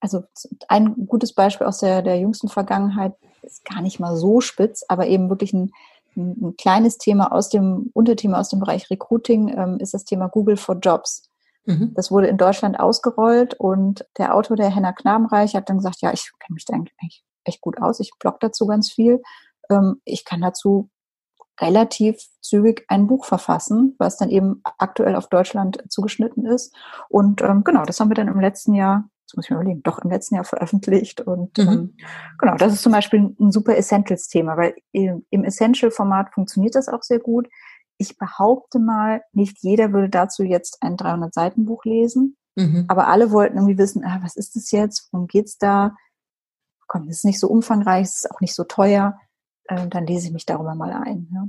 also 0.00 0.24
ein 0.68 1.06
gutes 1.06 1.32
Beispiel 1.34 1.66
aus 1.66 1.78
der, 1.78 2.02
der 2.02 2.18
jüngsten 2.18 2.48
Vergangenheit 2.48 3.14
ist 3.42 3.64
gar 3.64 3.82
nicht 3.82 4.00
mal 4.00 4.16
so 4.16 4.40
spitz, 4.40 4.84
aber 4.88 5.06
eben 5.06 5.28
wirklich 5.28 5.52
ein, 5.52 5.72
ein, 6.16 6.36
ein 6.42 6.56
kleines 6.56 6.98
Thema 6.98 7.32
aus 7.32 7.48
dem 7.48 7.90
Unterthema 7.92 8.40
aus 8.40 8.48
dem 8.48 8.60
Bereich 8.60 8.90
Recruiting 8.90 9.48
ähm, 9.56 9.78
ist 9.78 9.94
das 9.94 10.04
Thema 10.04 10.28
Google 10.28 10.56
for 10.56 10.76
Jobs. 10.76 11.28
Mhm. 11.66 11.92
Das 11.94 12.10
wurde 12.10 12.28
in 12.28 12.38
Deutschland 12.38 12.80
ausgerollt 12.80 13.54
und 13.54 14.06
der 14.18 14.34
Autor, 14.34 14.56
der 14.56 14.74
Henna 14.74 14.92
Knabenreich, 14.92 15.54
hat 15.54 15.68
dann 15.68 15.78
gesagt, 15.78 16.00
ja, 16.00 16.12
ich 16.12 16.30
kenne 16.38 16.54
mich 16.54 16.64
da 16.64 16.74
eigentlich 16.74 17.24
echt 17.44 17.60
gut 17.60 17.80
aus, 17.80 18.00
ich 18.00 18.12
blog 18.18 18.40
dazu 18.40 18.66
ganz 18.66 18.90
viel. 18.90 19.22
Ähm, 19.70 20.00
ich 20.04 20.24
kann 20.24 20.40
dazu 20.40 20.90
relativ 21.60 22.18
zügig 22.40 22.84
ein 22.88 23.06
Buch 23.06 23.24
verfassen, 23.24 23.94
was 23.98 24.16
dann 24.16 24.30
eben 24.30 24.62
aktuell 24.78 25.16
auf 25.16 25.28
Deutschland 25.28 25.82
zugeschnitten 25.88 26.46
ist. 26.46 26.74
Und 27.08 27.42
ähm, 27.42 27.64
genau, 27.64 27.84
das 27.84 27.98
haben 27.98 28.10
wir 28.10 28.14
dann 28.14 28.28
im 28.28 28.40
letzten 28.40 28.74
Jahr, 28.74 29.08
das 29.26 29.36
muss 29.36 29.46
ich 29.46 29.50
mir 29.50 29.56
überlegen, 29.56 29.82
doch 29.82 29.98
im 29.98 30.10
letzten 30.10 30.34
Jahr 30.34 30.44
veröffentlicht. 30.44 31.22
Und 31.22 31.56
mhm. 31.58 31.68
ähm, 31.68 31.96
genau, 32.38 32.56
das 32.56 32.74
ist 32.74 32.82
zum 32.82 32.92
Beispiel 32.92 33.34
ein 33.40 33.52
super 33.52 33.76
Essentials-Thema, 33.76 34.56
weil 34.56 34.74
im, 34.92 35.24
im 35.30 35.44
Essential-Format 35.44 36.34
funktioniert 36.34 36.74
das 36.74 36.88
auch 36.88 37.02
sehr 37.02 37.18
gut. 37.18 37.48
Ich 37.98 38.18
behaupte 38.18 38.78
mal, 38.78 39.22
nicht 39.32 39.58
jeder 39.60 39.92
würde 39.92 40.08
dazu 40.08 40.42
jetzt 40.42 40.78
ein 40.82 40.96
300-Seiten-Buch 40.96 41.84
lesen, 41.84 42.36
mhm. 42.56 42.84
aber 42.88 43.08
alle 43.08 43.30
wollten 43.30 43.56
irgendwie 43.56 43.78
wissen, 43.78 44.04
ah, 44.04 44.20
was 44.22 44.36
ist 44.36 44.56
das 44.56 44.70
jetzt, 44.70 45.08
worum 45.12 45.26
geht's 45.26 45.58
da? 45.58 45.94
Komm, 46.88 47.06
das 47.06 47.18
ist 47.18 47.24
nicht 47.24 47.40
so 47.40 47.48
umfangreich, 47.48 48.04
es 48.04 48.24
ist 48.24 48.30
auch 48.30 48.40
nicht 48.40 48.54
so 48.54 48.64
teuer 48.64 49.18
äh, 49.68 49.86
dann 49.88 50.06
lese 50.06 50.28
ich 50.28 50.32
mich 50.32 50.46
darüber 50.46 50.74
mal 50.74 50.92
ein. 50.92 51.28
Ja. 51.32 51.48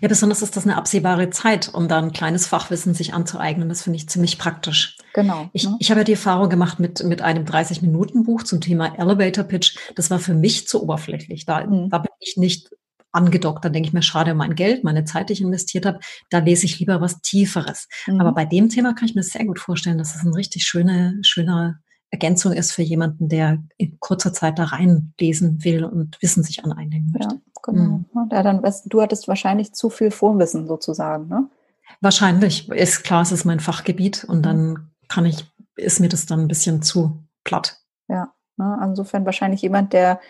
Ja, 0.00 0.08
besonders 0.08 0.42
ist 0.42 0.56
das 0.56 0.64
eine 0.64 0.76
absehbare 0.76 1.30
Zeit, 1.30 1.72
um 1.72 1.86
da 1.86 1.98
ein 1.98 2.12
kleines 2.12 2.48
Fachwissen 2.48 2.92
sich 2.92 3.14
anzueignen. 3.14 3.68
Das 3.68 3.82
finde 3.82 3.98
ich 3.98 4.08
ziemlich 4.08 4.36
praktisch. 4.36 4.98
Genau. 5.14 5.48
Ich, 5.52 5.64
ne? 5.64 5.76
ich 5.78 5.90
habe 5.90 6.00
ja 6.00 6.04
die 6.04 6.12
Erfahrung 6.12 6.48
gemacht 6.48 6.80
mit, 6.80 7.04
mit 7.04 7.22
einem 7.22 7.44
30-Minuten-Buch 7.44 8.42
zum 8.42 8.60
Thema 8.60 8.98
Elevator 8.98 9.44
Pitch. 9.44 9.78
Das 9.94 10.10
war 10.10 10.18
für 10.18 10.34
mich 10.34 10.66
zu 10.66 10.82
oberflächlich. 10.82 11.46
Da, 11.46 11.64
mhm. 11.64 11.88
da 11.88 11.98
bin 11.98 12.10
ich 12.18 12.36
nicht 12.36 12.70
angedockt. 13.16 13.64
Da 13.64 13.68
denke 13.68 13.88
ich 13.88 13.92
mir, 13.92 14.02
schade 14.02 14.32
um 14.32 14.38
mein 14.38 14.54
Geld, 14.54 14.84
meine 14.84 15.04
Zeit, 15.04 15.28
die 15.28 15.32
ich 15.32 15.40
investiert 15.40 15.86
habe. 15.86 15.98
Da 16.30 16.38
lese 16.38 16.66
ich 16.66 16.78
lieber 16.78 17.00
was 17.00 17.20
Tieferes. 17.22 17.88
Mhm. 18.06 18.20
Aber 18.20 18.32
bei 18.32 18.44
dem 18.44 18.68
Thema 18.68 18.94
kann 18.94 19.08
ich 19.08 19.14
mir 19.14 19.22
sehr 19.22 19.44
gut 19.44 19.58
vorstellen, 19.58 19.98
dass 19.98 20.14
es 20.14 20.22
ein 20.22 20.34
richtig 20.34 20.64
schöner, 20.64 21.14
schöner 21.22 21.80
Ergänzung 22.10 22.52
ist 22.52 22.72
für 22.72 22.82
jemanden, 22.82 23.28
der 23.28 23.62
in 23.78 23.98
kurzer 23.98 24.32
Zeit 24.32 24.58
da 24.58 24.64
reinlesen 24.64 25.64
will 25.64 25.84
und 25.84 26.22
Wissen 26.22 26.44
sich 26.44 26.64
aneignen 26.64 27.12
möchte. 27.12 27.34
Ja, 27.34 27.40
genau. 27.62 27.82
Mhm. 27.82 28.28
Ja, 28.30 28.42
dann, 28.42 28.62
du 28.86 29.02
hattest 29.02 29.26
wahrscheinlich 29.26 29.72
zu 29.72 29.90
viel 29.90 30.10
Vorwissen 30.10 30.68
sozusagen, 30.68 31.28
ne? 31.28 31.48
Wahrscheinlich. 32.00 32.68
Ist 32.68 33.04
klar, 33.04 33.22
es 33.22 33.32
ist 33.32 33.44
mein 33.44 33.60
Fachgebiet 33.60 34.24
und 34.24 34.42
dann 34.42 34.90
kann 35.08 35.24
ich, 35.24 35.46
ist 35.76 36.00
mir 36.00 36.08
das 36.08 36.26
dann 36.26 36.40
ein 36.40 36.48
bisschen 36.48 36.82
zu 36.82 37.22
platt. 37.44 37.78
Ja, 38.08 38.32
ne? 38.56 38.78
insofern 38.84 39.24
wahrscheinlich 39.24 39.62
jemand, 39.62 39.92
der 39.92 40.20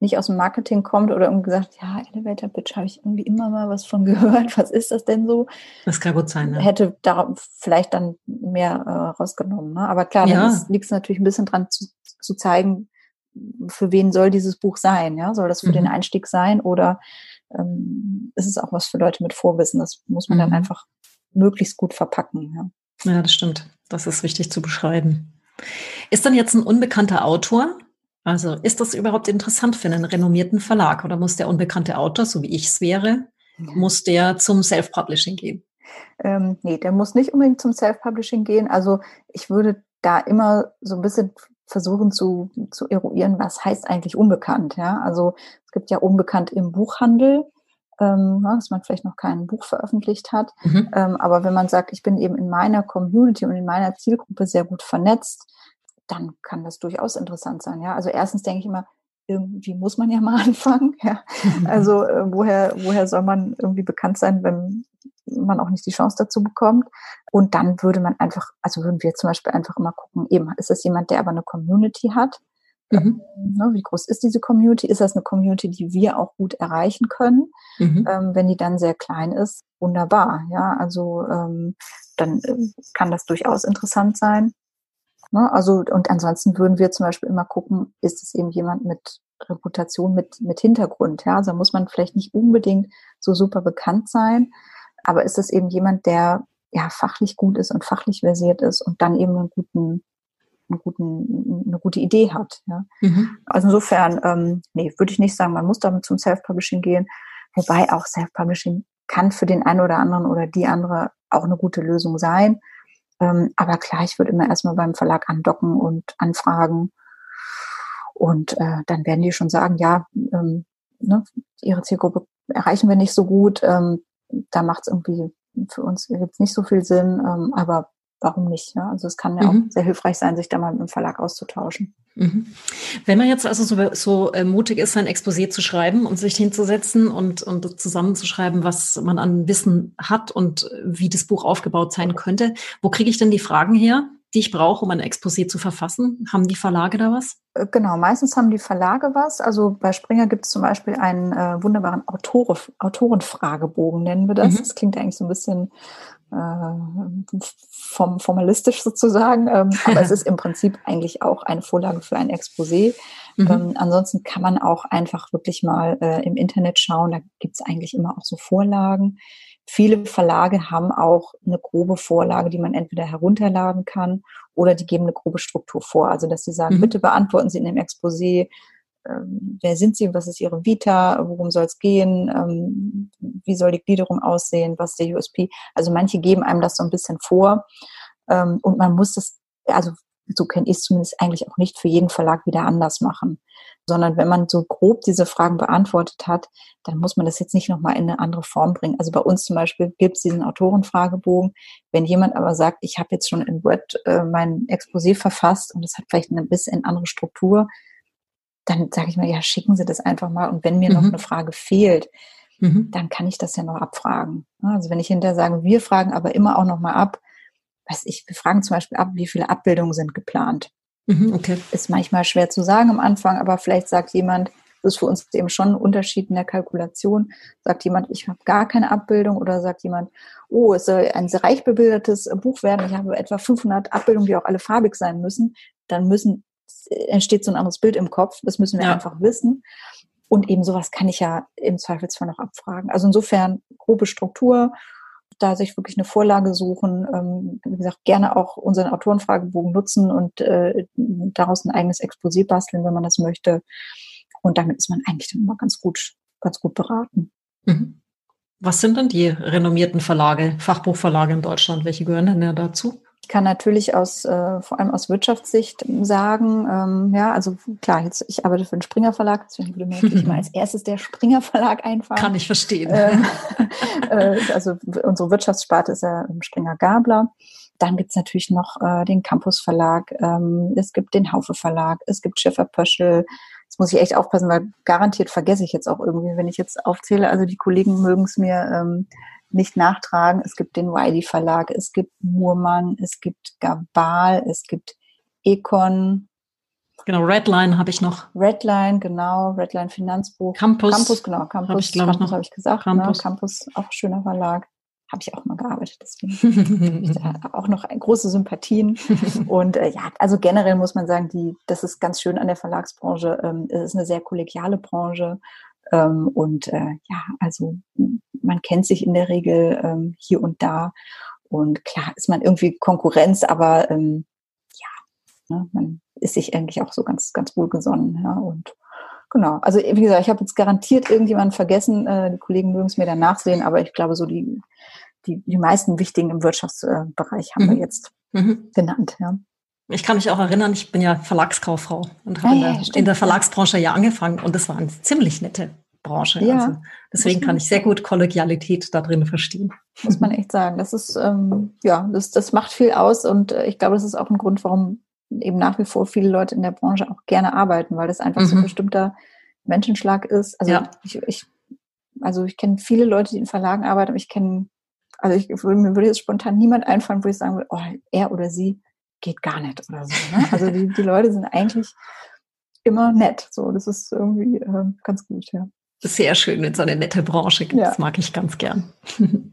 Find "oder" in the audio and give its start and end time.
1.10-1.26, 16.60-17.00, 31.04-31.16, 109.80-109.98, 110.24-110.46, 174.54-174.74, 229.36-229.60, 368.32-368.50, 369.88-370.04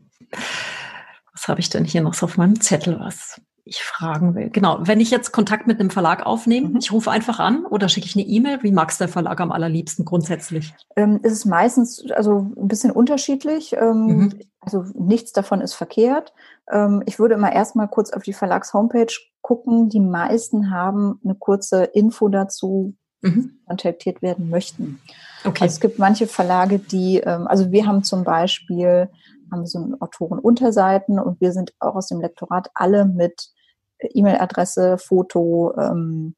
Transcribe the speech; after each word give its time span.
was 1.33 1.47
habe 1.47 1.59
ich 1.59 1.69
denn 1.69 1.85
hier 1.85 2.01
noch 2.01 2.13
so 2.13 2.25
auf 2.25 2.37
meinem 2.37 2.59
Zettel, 2.61 2.99
was 2.99 3.41
ich 3.65 3.81
fragen 3.81 4.35
will? 4.35 4.49
Genau, 4.49 4.79
wenn 4.81 4.99
ich 4.99 5.09
jetzt 5.09 5.31
Kontakt 5.31 5.67
mit 5.67 5.79
einem 5.79 5.89
Verlag 5.89 6.25
aufnehme, 6.25 6.69
mhm. 6.69 6.77
ich 6.77 6.91
rufe 6.91 7.09
einfach 7.11 7.39
an 7.39 7.65
oder 7.65 7.87
schicke 7.87 8.07
ich 8.07 8.15
eine 8.15 8.25
E-Mail. 8.25 8.61
Wie 8.61 8.71
magst 8.71 8.99
der 8.99 9.07
Verlag 9.07 9.39
am 9.39 9.51
allerliebsten 9.51 10.05
grundsätzlich? 10.05 10.73
Ähm, 10.95 11.19
es 11.23 11.31
ist 11.31 11.45
meistens 11.45 12.11
also 12.11 12.51
ein 12.57 12.67
bisschen 12.67 12.91
unterschiedlich. 12.91 13.73
Ähm, 13.73 14.05
mhm. 14.05 14.39
Also 14.59 14.85
nichts 14.93 15.31
davon 15.31 15.61
ist 15.61 15.73
verkehrt. 15.73 16.33
Ähm, 16.69 17.03
ich 17.05 17.19
würde 17.19 17.35
immer 17.35 17.53
erstmal 17.53 17.87
kurz 17.87 18.11
auf 18.11 18.23
die 18.23 18.33
Verlags-Homepage 18.33 19.13
gucken. 19.43 19.89
Die 19.89 19.99
meisten 19.99 20.71
haben 20.71 21.19
eine 21.23 21.35
kurze 21.35 21.83
Info 21.83 22.29
dazu, 22.29 22.95
mhm. 23.21 23.59
kontaktiert 23.67 24.23
werden 24.23 24.49
möchten. 24.49 24.99
Okay. 25.45 25.63
Also 25.63 25.73
es 25.73 25.79
gibt 25.79 25.99
manche 25.99 26.25
Verlage, 26.25 26.79
die, 26.79 27.19
ähm, 27.19 27.47
also 27.47 27.71
wir 27.71 27.85
haben 27.85 28.03
zum 28.03 28.23
Beispiel, 28.23 29.09
haben 29.51 29.67
so 29.67 29.95
Autorenunterseiten 29.99 31.19
und 31.19 31.39
wir 31.39 31.51
sind 31.51 31.73
auch 31.79 31.95
aus 31.95 32.07
dem 32.07 32.21
Lektorat 32.21 32.69
alle 32.73 33.05
mit 33.05 33.49
E-Mail-Adresse, 33.99 34.97
Foto 34.97 35.73
ähm, 35.77 36.35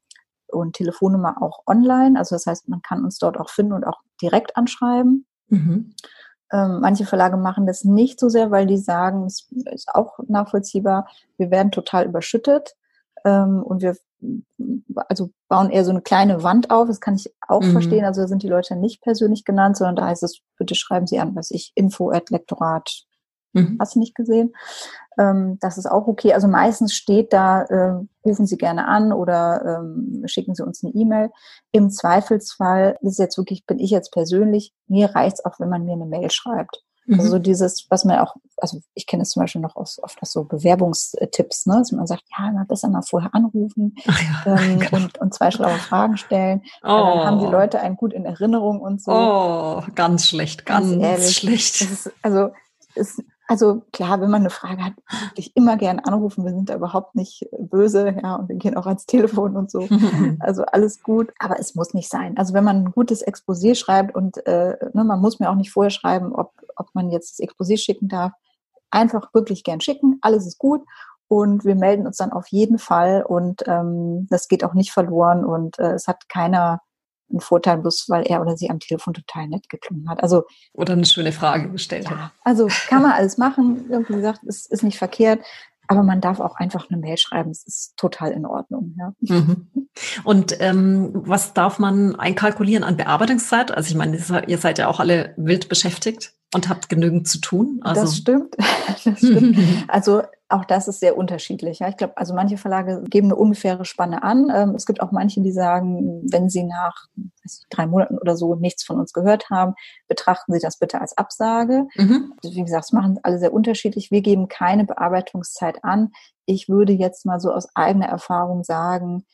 und 0.48 0.74
Telefonnummer 0.74 1.42
auch 1.42 1.60
online. 1.66 2.18
Also 2.18 2.34
das 2.34 2.46
heißt, 2.46 2.68
man 2.68 2.82
kann 2.82 3.04
uns 3.04 3.18
dort 3.18 3.38
auch 3.38 3.48
finden 3.48 3.72
und 3.72 3.84
auch 3.84 4.00
direkt 4.20 4.56
anschreiben. 4.56 5.26
Mhm. 5.48 5.94
Ähm, 6.52 6.80
manche 6.80 7.06
Verlage 7.06 7.36
machen 7.36 7.66
das 7.66 7.84
nicht 7.84 8.20
so 8.20 8.28
sehr, 8.28 8.50
weil 8.50 8.66
die 8.66 8.78
sagen, 8.78 9.24
es 9.26 9.48
ist 9.72 9.88
auch 9.92 10.18
nachvollziehbar, 10.28 11.08
wir 11.38 11.50
werden 11.50 11.72
total 11.72 12.06
überschüttet 12.06 12.76
ähm, 13.26 13.62
und 13.62 13.82
wir 13.82 13.96
also 15.08 15.30
bauen 15.48 15.68
eher 15.68 15.84
so 15.84 15.90
eine 15.90 16.00
kleine 16.00 16.42
Wand 16.42 16.70
auf, 16.70 16.88
das 16.88 17.00
kann 17.00 17.16
ich 17.16 17.30
auch 17.46 17.60
mhm. 17.60 17.72
verstehen. 17.72 18.04
Also 18.04 18.22
da 18.22 18.28
sind 18.28 18.42
die 18.42 18.48
Leute 18.48 18.76
nicht 18.76 19.02
persönlich 19.02 19.44
genannt, 19.44 19.76
sondern 19.76 19.96
da 19.96 20.06
heißt 20.06 20.22
es, 20.22 20.40
bitte 20.56 20.74
schreiben 20.74 21.06
Sie 21.06 21.18
an, 21.18 21.36
was 21.36 21.50
ich, 21.50 21.72
Info 21.74 22.10
at 22.10 22.30
Lektorat 22.30 23.06
Mhm. 23.56 23.78
Hast 23.80 23.94
du 23.94 24.00
nicht 24.00 24.14
gesehen? 24.14 24.52
Ähm, 25.18 25.58
das 25.60 25.78
ist 25.78 25.86
auch 25.86 26.06
okay. 26.06 26.34
Also 26.34 26.46
meistens 26.46 26.94
steht 26.94 27.32
da, 27.32 27.62
äh, 27.62 28.04
rufen 28.24 28.46
Sie 28.46 28.58
gerne 28.58 28.86
an 28.86 29.12
oder 29.12 29.80
ähm, 29.80 30.22
schicken 30.26 30.54
Sie 30.54 30.62
uns 30.62 30.84
eine 30.84 30.92
E-Mail. 30.94 31.30
Im 31.72 31.90
Zweifelsfall, 31.90 32.98
das 33.00 33.12
ist 33.12 33.18
jetzt 33.18 33.38
wirklich, 33.38 33.64
bin 33.66 33.78
ich 33.78 33.90
jetzt 33.90 34.12
persönlich, 34.12 34.74
mir 34.88 35.14
reicht 35.14 35.38
es 35.38 35.44
auch, 35.44 35.58
wenn 35.58 35.70
man 35.70 35.84
mir 35.84 35.94
eine 35.94 36.06
Mail 36.06 36.30
schreibt. 36.30 36.82
Mhm. 37.06 37.20
Also 37.20 37.38
dieses, 37.38 37.86
was 37.90 38.04
man 38.04 38.18
auch, 38.18 38.36
also 38.56 38.80
ich 38.94 39.06
kenne 39.06 39.22
es 39.22 39.30
zum 39.30 39.42
Beispiel 39.42 39.60
noch 39.60 39.76
aus 39.76 40.02
oft 40.02 40.20
aus 40.20 40.32
so 40.32 40.44
Bewerbungstipps, 40.44 41.66
ne, 41.66 41.76
dass 41.78 41.92
man 41.92 42.06
sagt, 42.06 42.24
ja, 42.36 42.50
mal 42.50 42.64
besser 42.64 42.88
mal 42.88 43.02
vorher 43.02 43.34
anrufen 43.34 43.94
ja, 44.04 44.56
ähm, 44.58 44.78
genau. 44.80 44.96
und, 44.96 45.18
und 45.18 45.34
zwei 45.34 45.50
schlaue 45.50 45.78
Fragen 45.78 46.16
stellen. 46.16 46.62
Oh. 46.82 46.88
Dann 46.88 47.26
haben 47.26 47.38
die 47.40 47.46
Leute 47.46 47.80
einen 47.80 47.96
gut 47.96 48.12
in 48.12 48.24
Erinnerung 48.24 48.80
und 48.80 49.02
so. 49.02 49.12
Oh, 49.12 49.82
ganz 49.94 50.26
schlecht, 50.26 50.66
ganz, 50.66 50.90
ganz 50.90 51.02
ehrlich, 51.02 51.36
schlecht. 51.36 51.80
Ist, 51.80 52.12
also 52.22 52.50
ist 52.94 53.22
also 53.48 53.82
klar, 53.92 54.20
wenn 54.20 54.30
man 54.30 54.42
eine 54.42 54.50
Frage 54.50 54.84
hat, 54.84 54.94
würde 55.08 55.36
ich 55.36 55.56
immer 55.56 55.76
gerne 55.76 56.04
anrufen. 56.04 56.44
Wir 56.44 56.52
sind 56.52 56.68
da 56.68 56.74
überhaupt 56.74 57.14
nicht 57.14 57.46
böse, 57.58 58.16
ja, 58.20 58.34
und 58.34 58.48
wir 58.48 58.56
gehen 58.56 58.76
auch 58.76 58.86
ans 58.86 59.06
Telefon 59.06 59.56
und 59.56 59.70
so. 59.70 59.88
Also 60.40 60.64
alles 60.64 61.02
gut, 61.02 61.32
aber 61.38 61.58
es 61.58 61.74
muss 61.74 61.94
nicht 61.94 62.10
sein. 62.10 62.36
Also 62.36 62.52
wenn 62.54 62.64
man 62.64 62.84
ein 62.84 62.92
gutes 62.92 63.26
Exposé 63.26 63.74
schreibt 63.74 64.14
und 64.14 64.44
äh, 64.46 64.76
ne, 64.92 65.04
man 65.04 65.20
muss 65.20 65.38
mir 65.38 65.50
auch 65.50 65.54
nicht 65.54 65.70
vorher 65.70 65.90
schreiben, 65.90 66.32
ob, 66.34 66.52
ob 66.76 66.88
man 66.94 67.10
jetzt 67.10 67.38
das 67.38 67.48
Exposé 67.48 67.78
schicken 67.78 68.08
darf, 68.08 68.32
einfach 68.90 69.32
wirklich 69.34 69.64
gern 69.64 69.80
schicken. 69.80 70.18
Alles 70.20 70.46
ist 70.46 70.58
gut 70.58 70.82
und 71.28 71.64
wir 71.64 71.74
melden 71.74 72.06
uns 72.06 72.16
dann 72.16 72.32
auf 72.32 72.48
jeden 72.48 72.78
Fall 72.78 73.22
und 73.22 73.62
ähm, 73.66 74.26
das 74.30 74.48
geht 74.48 74.64
auch 74.64 74.74
nicht 74.74 74.92
verloren 74.92 75.44
und 75.44 75.78
äh, 75.78 75.92
es 75.92 76.06
hat 76.06 76.28
keiner 76.28 76.80
ein 77.32 77.40
Vorteil, 77.40 77.78
bloß 77.78 78.06
weil 78.08 78.24
er 78.24 78.40
oder 78.40 78.56
sie 78.56 78.70
am 78.70 78.78
Telefon 78.78 79.14
total 79.14 79.48
nett 79.48 79.68
geklungen 79.68 80.08
hat. 80.08 80.22
Also 80.22 80.44
oder 80.72 80.92
eine 80.92 81.04
schöne 81.04 81.32
Frage 81.32 81.70
gestellt 81.70 82.04
ja, 82.04 82.10
hat. 82.10 82.32
Also 82.44 82.68
kann 82.88 83.02
man 83.02 83.12
alles 83.12 83.36
machen. 83.36 83.88
Wie 83.88 84.14
gesagt, 84.14 84.42
es 84.46 84.66
ist 84.66 84.84
nicht 84.84 84.98
verkehrt. 84.98 85.40
Aber 85.88 86.02
man 86.02 86.20
darf 86.20 86.40
auch 86.40 86.56
einfach 86.56 86.88
eine 86.90 86.98
Mail 86.98 87.16
schreiben. 87.16 87.50
Es 87.50 87.66
ist 87.66 87.96
total 87.96 88.32
in 88.32 88.46
Ordnung. 88.46 88.96
Ja. 88.98 89.12
Mhm. 89.20 89.68
Und 90.24 90.56
ähm, 90.60 91.10
was 91.12 91.54
darf 91.54 91.78
man 91.78 92.16
einkalkulieren 92.16 92.84
an 92.84 92.96
Bearbeitungszeit? 92.96 93.70
Also 93.70 93.90
ich 93.90 93.96
meine, 93.96 94.16
ihr 94.46 94.58
seid 94.58 94.78
ja 94.78 94.88
auch 94.88 95.00
alle 95.00 95.34
wild 95.36 95.68
beschäftigt 95.68 96.34
und 96.54 96.68
habt 96.68 96.88
genügend 96.88 97.28
zu 97.28 97.38
tun. 97.38 97.80
Also. 97.82 98.02
Das 98.06 98.16
stimmt. 98.16 98.56
Das 99.04 99.18
stimmt. 99.18 99.58
also 99.88 100.22
auch 100.48 100.64
das 100.64 100.86
ist 100.86 101.00
sehr 101.00 101.16
unterschiedlich. 101.16 101.80
Ja. 101.80 101.88
Ich 101.88 101.96
glaube, 101.96 102.16
also 102.16 102.34
manche 102.34 102.56
Verlage 102.56 103.02
geben 103.08 103.28
eine 103.28 103.36
ungefähre 103.36 103.84
Spanne 103.84 104.22
an. 104.22 104.50
Ähm, 104.54 104.74
es 104.76 104.86
gibt 104.86 105.00
auch 105.00 105.10
manche, 105.10 105.40
die 105.40 105.50
sagen, 105.50 106.22
wenn 106.30 106.48
sie 106.48 106.62
nach 106.62 107.06
nicht, 107.42 107.64
drei 107.70 107.86
Monaten 107.86 108.18
oder 108.18 108.36
so 108.36 108.54
nichts 108.54 108.84
von 108.84 108.98
uns 108.98 109.12
gehört 109.12 109.50
haben, 109.50 109.74
betrachten 110.08 110.52
Sie 110.52 110.60
das 110.60 110.78
bitte 110.78 111.00
als 111.00 111.18
Absage. 111.18 111.86
Mhm. 111.96 112.34
Wie 112.42 112.62
gesagt, 112.62 112.84
es 112.84 112.92
machen 112.92 113.18
alle 113.22 113.38
sehr 113.38 113.52
unterschiedlich. 113.52 114.10
Wir 114.10 114.22
geben 114.22 114.48
keine 114.48 114.84
Bearbeitungszeit 114.84 115.82
an. 115.82 116.12
Ich 116.44 116.68
würde 116.68 116.92
jetzt 116.92 117.26
mal 117.26 117.40
so 117.40 117.52
aus 117.52 117.68
eigener 117.74 118.06
Erfahrung 118.06 118.62
sagen, 118.62 119.24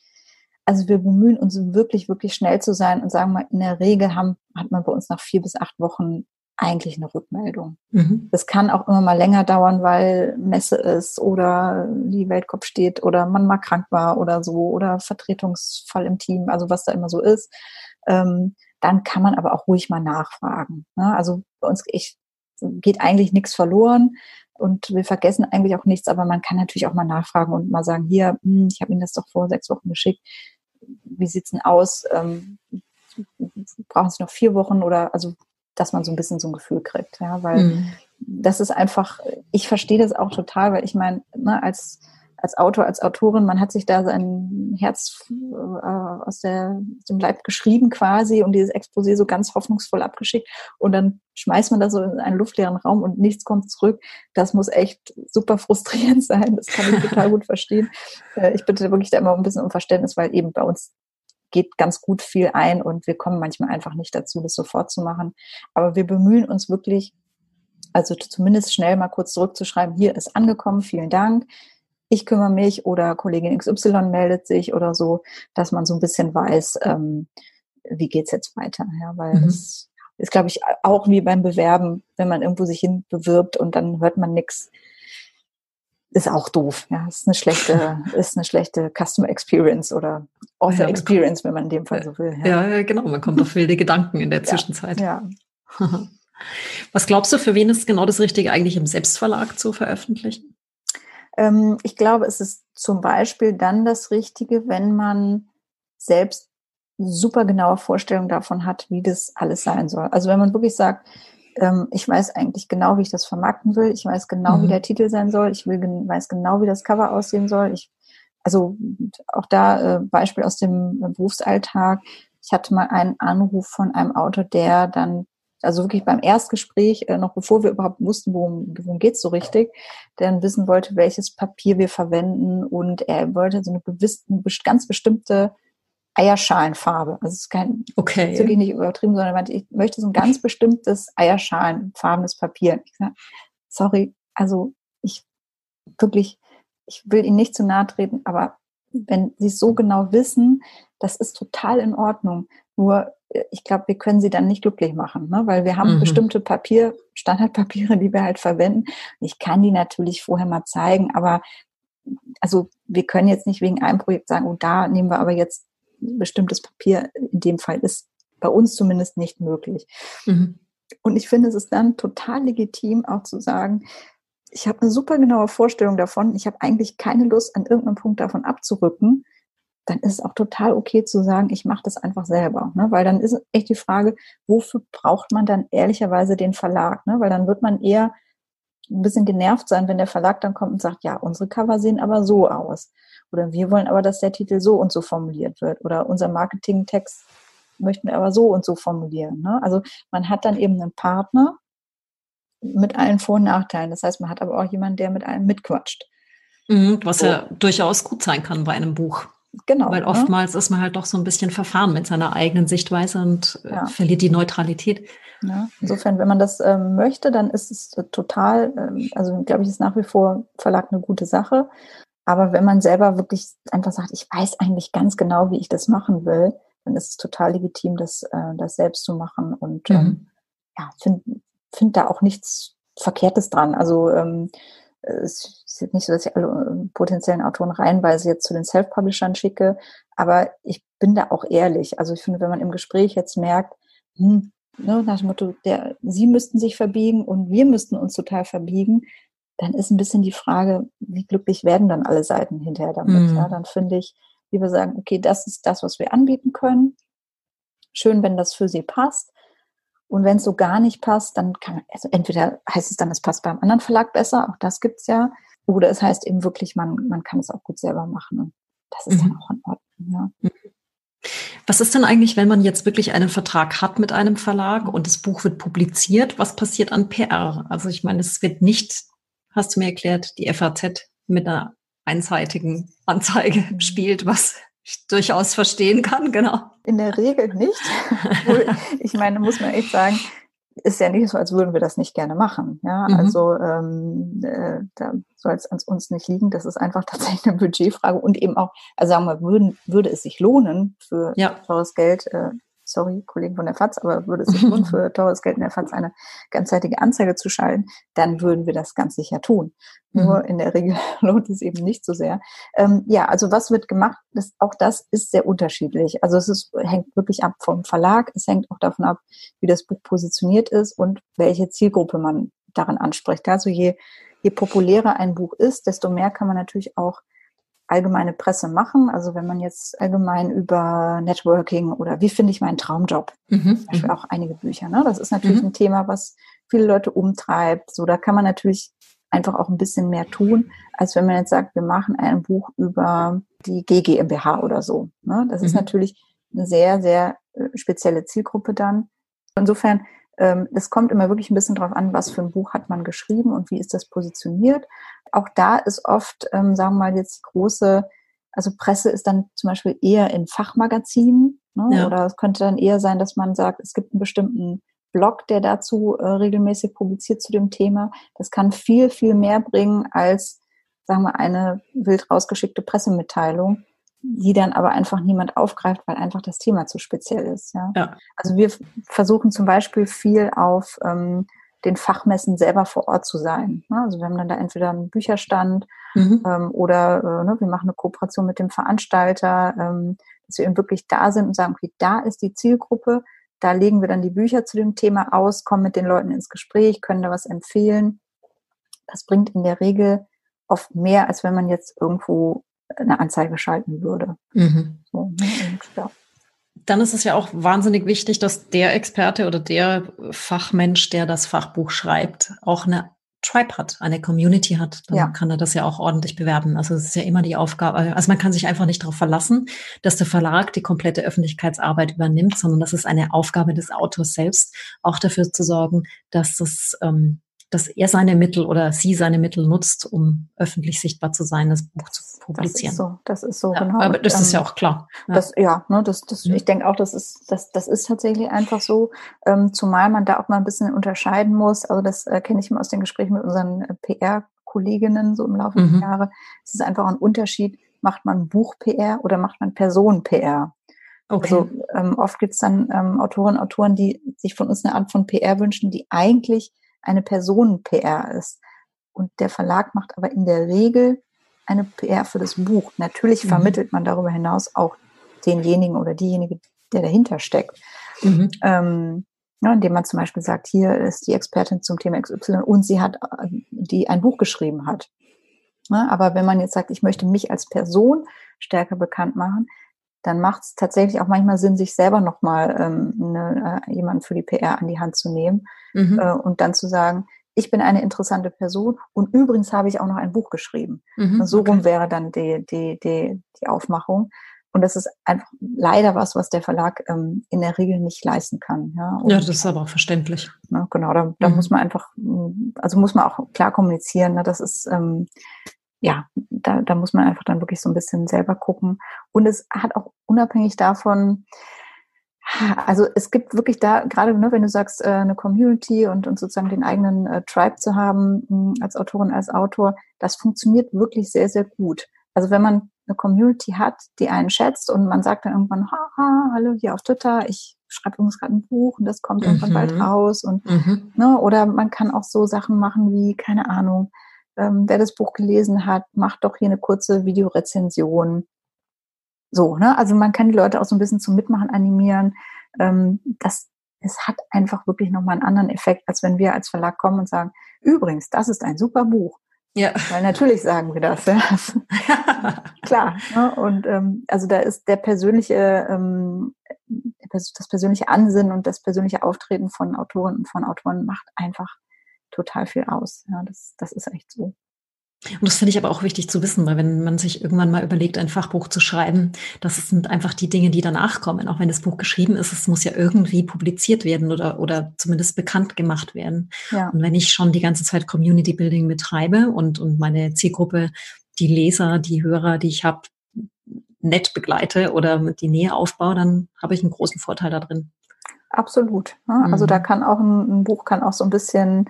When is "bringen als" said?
369.60-370.60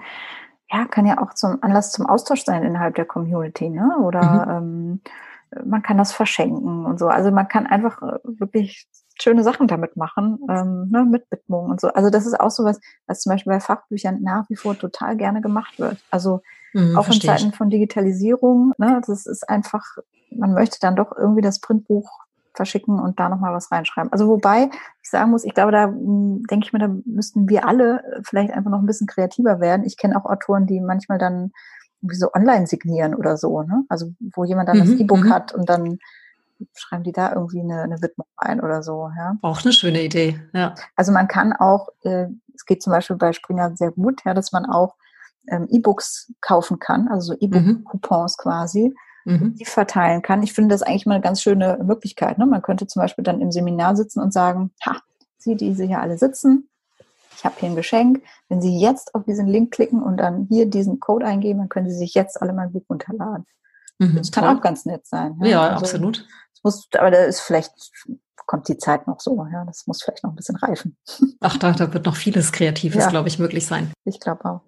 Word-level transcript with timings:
ja, 0.72 0.86
kann 0.86 1.06
ja 1.06 1.20
auch 1.20 1.34
zum 1.34 1.58
Anlass 1.62 1.92
zum 1.92 2.06
Austausch 2.06 2.44
sein 2.44 2.62
innerhalb 2.62 2.94
der 2.94 3.04
Community, 3.04 3.68
ne? 3.68 3.98
Oder 3.98 4.46
mhm. 4.46 5.00
ähm, 5.60 5.66
man 5.66 5.82
kann 5.82 5.98
das 5.98 6.12
verschenken 6.12 6.86
und 6.86 6.98
so. 6.98 7.08
Also 7.08 7.30
man 7.30 7.46
kann 7.46 7.66
einfach 7.66 8.00
äh, 8.00 8.18
wirklich 8.24 8.88
schöne 9.20 9.42
Sachen 9.42 9.68
damit 9.68 9.96
machen, 9.96 10.38
ähm, 10.48 10.88
ne, 10.90 11.04
mit 11.04 11.30
Widmung 11.30 11.66
und 11.66 11.80
so. 11.80 11.88
Also 11.88 12.08
das 12.08 12.24
ist 12.24 12.40
auch 12.40 12.50
so 12.50 12.64
was, 12.64 12.80
was 13.06 13.20
zum 13.20 13.30
Beispiel 13.32 13.52
bei 13.52 13.60
Fachbüchern 13.60 14.22
nach 14.22 14.48
wie 14.48 14.56
vor 14.56 14.78
total 14.78 15.16
gerne 15.18 15.42
gemacht 15.42 15.78
wird. 15.78 15.98
Also 16.10 16.40
mhm, 16.72 16.96
auch 16.96 17.06
in 17.08 17.20
Zeiten 17.20 17.52
von 17.52 17.68
Digitalisierung, 17.68 18.72
ne, 18.78 19.02
das 19.06 19.26
ist 19.26 19.46
einfach, 19.48 19.84
man 20.30 20.54
möchte 20.54 20.78
dann 20.80 20.96
doch 20.96 21.12
irgendwie 21.14 21.42
das 21.42 21.60
Printbuch 21.60 22.22
verschicken 22.55 23.00
und 23.00 23.18
da 23.18 23.28
nochmal 23.28 23.53
was 23.53 23.70
reinschreiben. 23.70 24.12
Also 24.12 24.28
wobei 24.28 24.70
ich 25.03 25.11
sagen 25.11 25.30
muss, 25.30 25.44
ich 25.44 25.55
glaube, 25.55 25.72
da 25.72 25.84
hm, 25.84 26.44
denke 26.50 26.66
ich 26.66 26.72
mir, 26.72 26.78
da 26.78 26.88
müssten 27.05 27.48
wir 27.48 27.66
alle 27.66 28.03
äh, 28.05 28.20
vielleicht 28.24 28.53
einfach 28.53 28.70
noch 28.70 28.80
ein 28.80 28.86
bisschen 28.86 29.07
kreativer 29.07 29.61
werden. 29.61 29.84
Ich 29.84 29.96
kenne 29.96 30.16
auch 30.16 30.26
Autoren, 30.28 30.66
die 30.66 30.80
manchmal 30.80 31.18
dann 31.18 31.53
irgendwie 32.03 32.16
so 32.16 32.32
online 32.34 32.66
signieren 32.66 33.14
oder 33.14 33.36
so, 33.36 33.62
ne? 33.62 33.84
Also 33.88 34.12
wo 34.34 34.44
jemand 34.44 34.68
dann 34.68 34.78
mhm, 34.78 34.80
das 34.80 34.90
E-Book 34.90 35.24
mhm. 35.24 35.32
hat 35.32 35.53
und 35.53 35.68
dann 35.68 35.98
schreiben 36.74 37.03
die 37.05 37.12
da 37.12 37.32
irgendwie 37.32 37.61
eine, 37.61 37.82
eine 37.82 38.03
Widmung 38.03 38.26
ein 38.36 38.61
oder 38.61 38.82
so, 38.82 39.11
ja. 39.16 39.36
Auch 39.42 39.62
eine 39.62 39.72
schöne 39.72 40.03
Idee, 40.03 40.40
ja. 40.53 40.74
Also 40.96 41.12
man 41.12 41.28
kann 41.28 41.53
auch, 41.53 41.88
äh, 42.03 42.26
es 42.55 42.66
geht 42.66 42.82
zum 42.82 42.92
Beispiel 42.92 43.16
bei 43.16 43.32
Springer 43.32 43.76
sehr 43.76 43.92
gut, 43.92 44.22
ja, 44.24 44.34
dass 44.34 44.53
man 44.53 44.66
auch 44.66 44.96
ähm, 45.48 45.66
E-Books 45.70 46.32
kaufen 46.40 46.78
kann, 46.78 47.09
also 47.09 47.32
so 47.32 47.38
E-Book-Coupons 47.40 48.36
mhm. 48.38 48.42
quasi 48.42 48.94
mhm. 49.25 49.55
die 49.55 49.64
verteilen 49.64 50.23
kann. 50.23 50.43
Ich 50.43 50.53
finde 50.53 50.75
das 50.75 50.83
eigentlich 50.83 51.07
mal 51.07 51.14
eine 51.14 51.23
ganz 51.23 51.43
schöne 51.43 51.79
Möglichkeit. 51.83 52.39
Ne? 52.39 52.47
Man 52.47 52.62
könnte 52.62 52.87
zum 52.87 53.01
Beispiel 53.01 53.25
dann 53.25 53.41
im 53.41 53.53
Seminar 53.53 53.97
sitzen 53.97 54.20
und 54.20 54.33
sagen, 54.33 54.73
ha, 54.85 54.97
Sie, 55.39 55.57
die 55.57 55.75
Sie 55.75 55.87
hier 55.87 56.01
alle 56.01 56.18
sitzen, 56.18 56.68
ich 57.43 57.45
habe 57.45 57.57
hier 57.59 57.70
ein 57.70 57.77
Geschenk. 57.77 58.23
Wenn 58.49 58.62
Sie 58.62 58.79
jetzt 58.79 59.16
auf 59.16 59.25
diesen 59.25 59.49
Link 59.49 59.73
klicken 59.73 60.01
und 60.01 60.18
dann 60.18 60.47
hier 60.49 60.66
diesen 60.66 61.01
Code 61.01 61.27
eingeben, 61.27 61.59
dann 61.59 61.68
können 61.68 61.91
Sie 61.91 61.97
sich 61.97 62.14
jetzt 62.14 62.41
alle 62.41 62.53
mein 62.53 62.70
Buch 62.70 62.85
runterladen. 62.89 63.47
Mhm, 63.99 64.16
das 64.16 64.31
kann 64.31 64.45
toll. 64.45 64.57
auch 64.57 64.61
ganz 64.61 64.85
nett 64.85 65.07
sein. 65.07 65.37
Ja, 65.41 65.49
ja 65.49 65.61
also, 65.62 65.85
absolut. 65.85 66.25
Muss, 66.62 66.89
aber 66.97 67.11
da 67.11 67.25
ist 67.25 67.41
vielleicht 67.41 67.73
kommt 68.47 68.68
die 68.68 68.79
Zeit 68.79 69.09
noch 69.09 69.18
so. 69.18 69.45
Ja, 69.53 69.64
das 69.64 69.87
muss 69.87 70.03
vielleicht 70.03 70.23
noch 70.23 70.31
ein 70.31 70.37
bisschen 70.37 70.57
reifen. 70.57 70.97
Ach, 71.41 71.57
da, 71.57 71.73
da 71.73 71.93
wird 71.93 72.07
noch 72.07 72.16
vieles 72.16 72.53
Kreatives, 72.53 73.05
ja. 73.05 73.11
glaube 73.11 73.29
ich, 73.29 73.39
möglich 73.39 73.66
sein. 73.66 73.93
Ich 74.05 74.20
glaube 74.20 74.45
auch. 74.45 74.61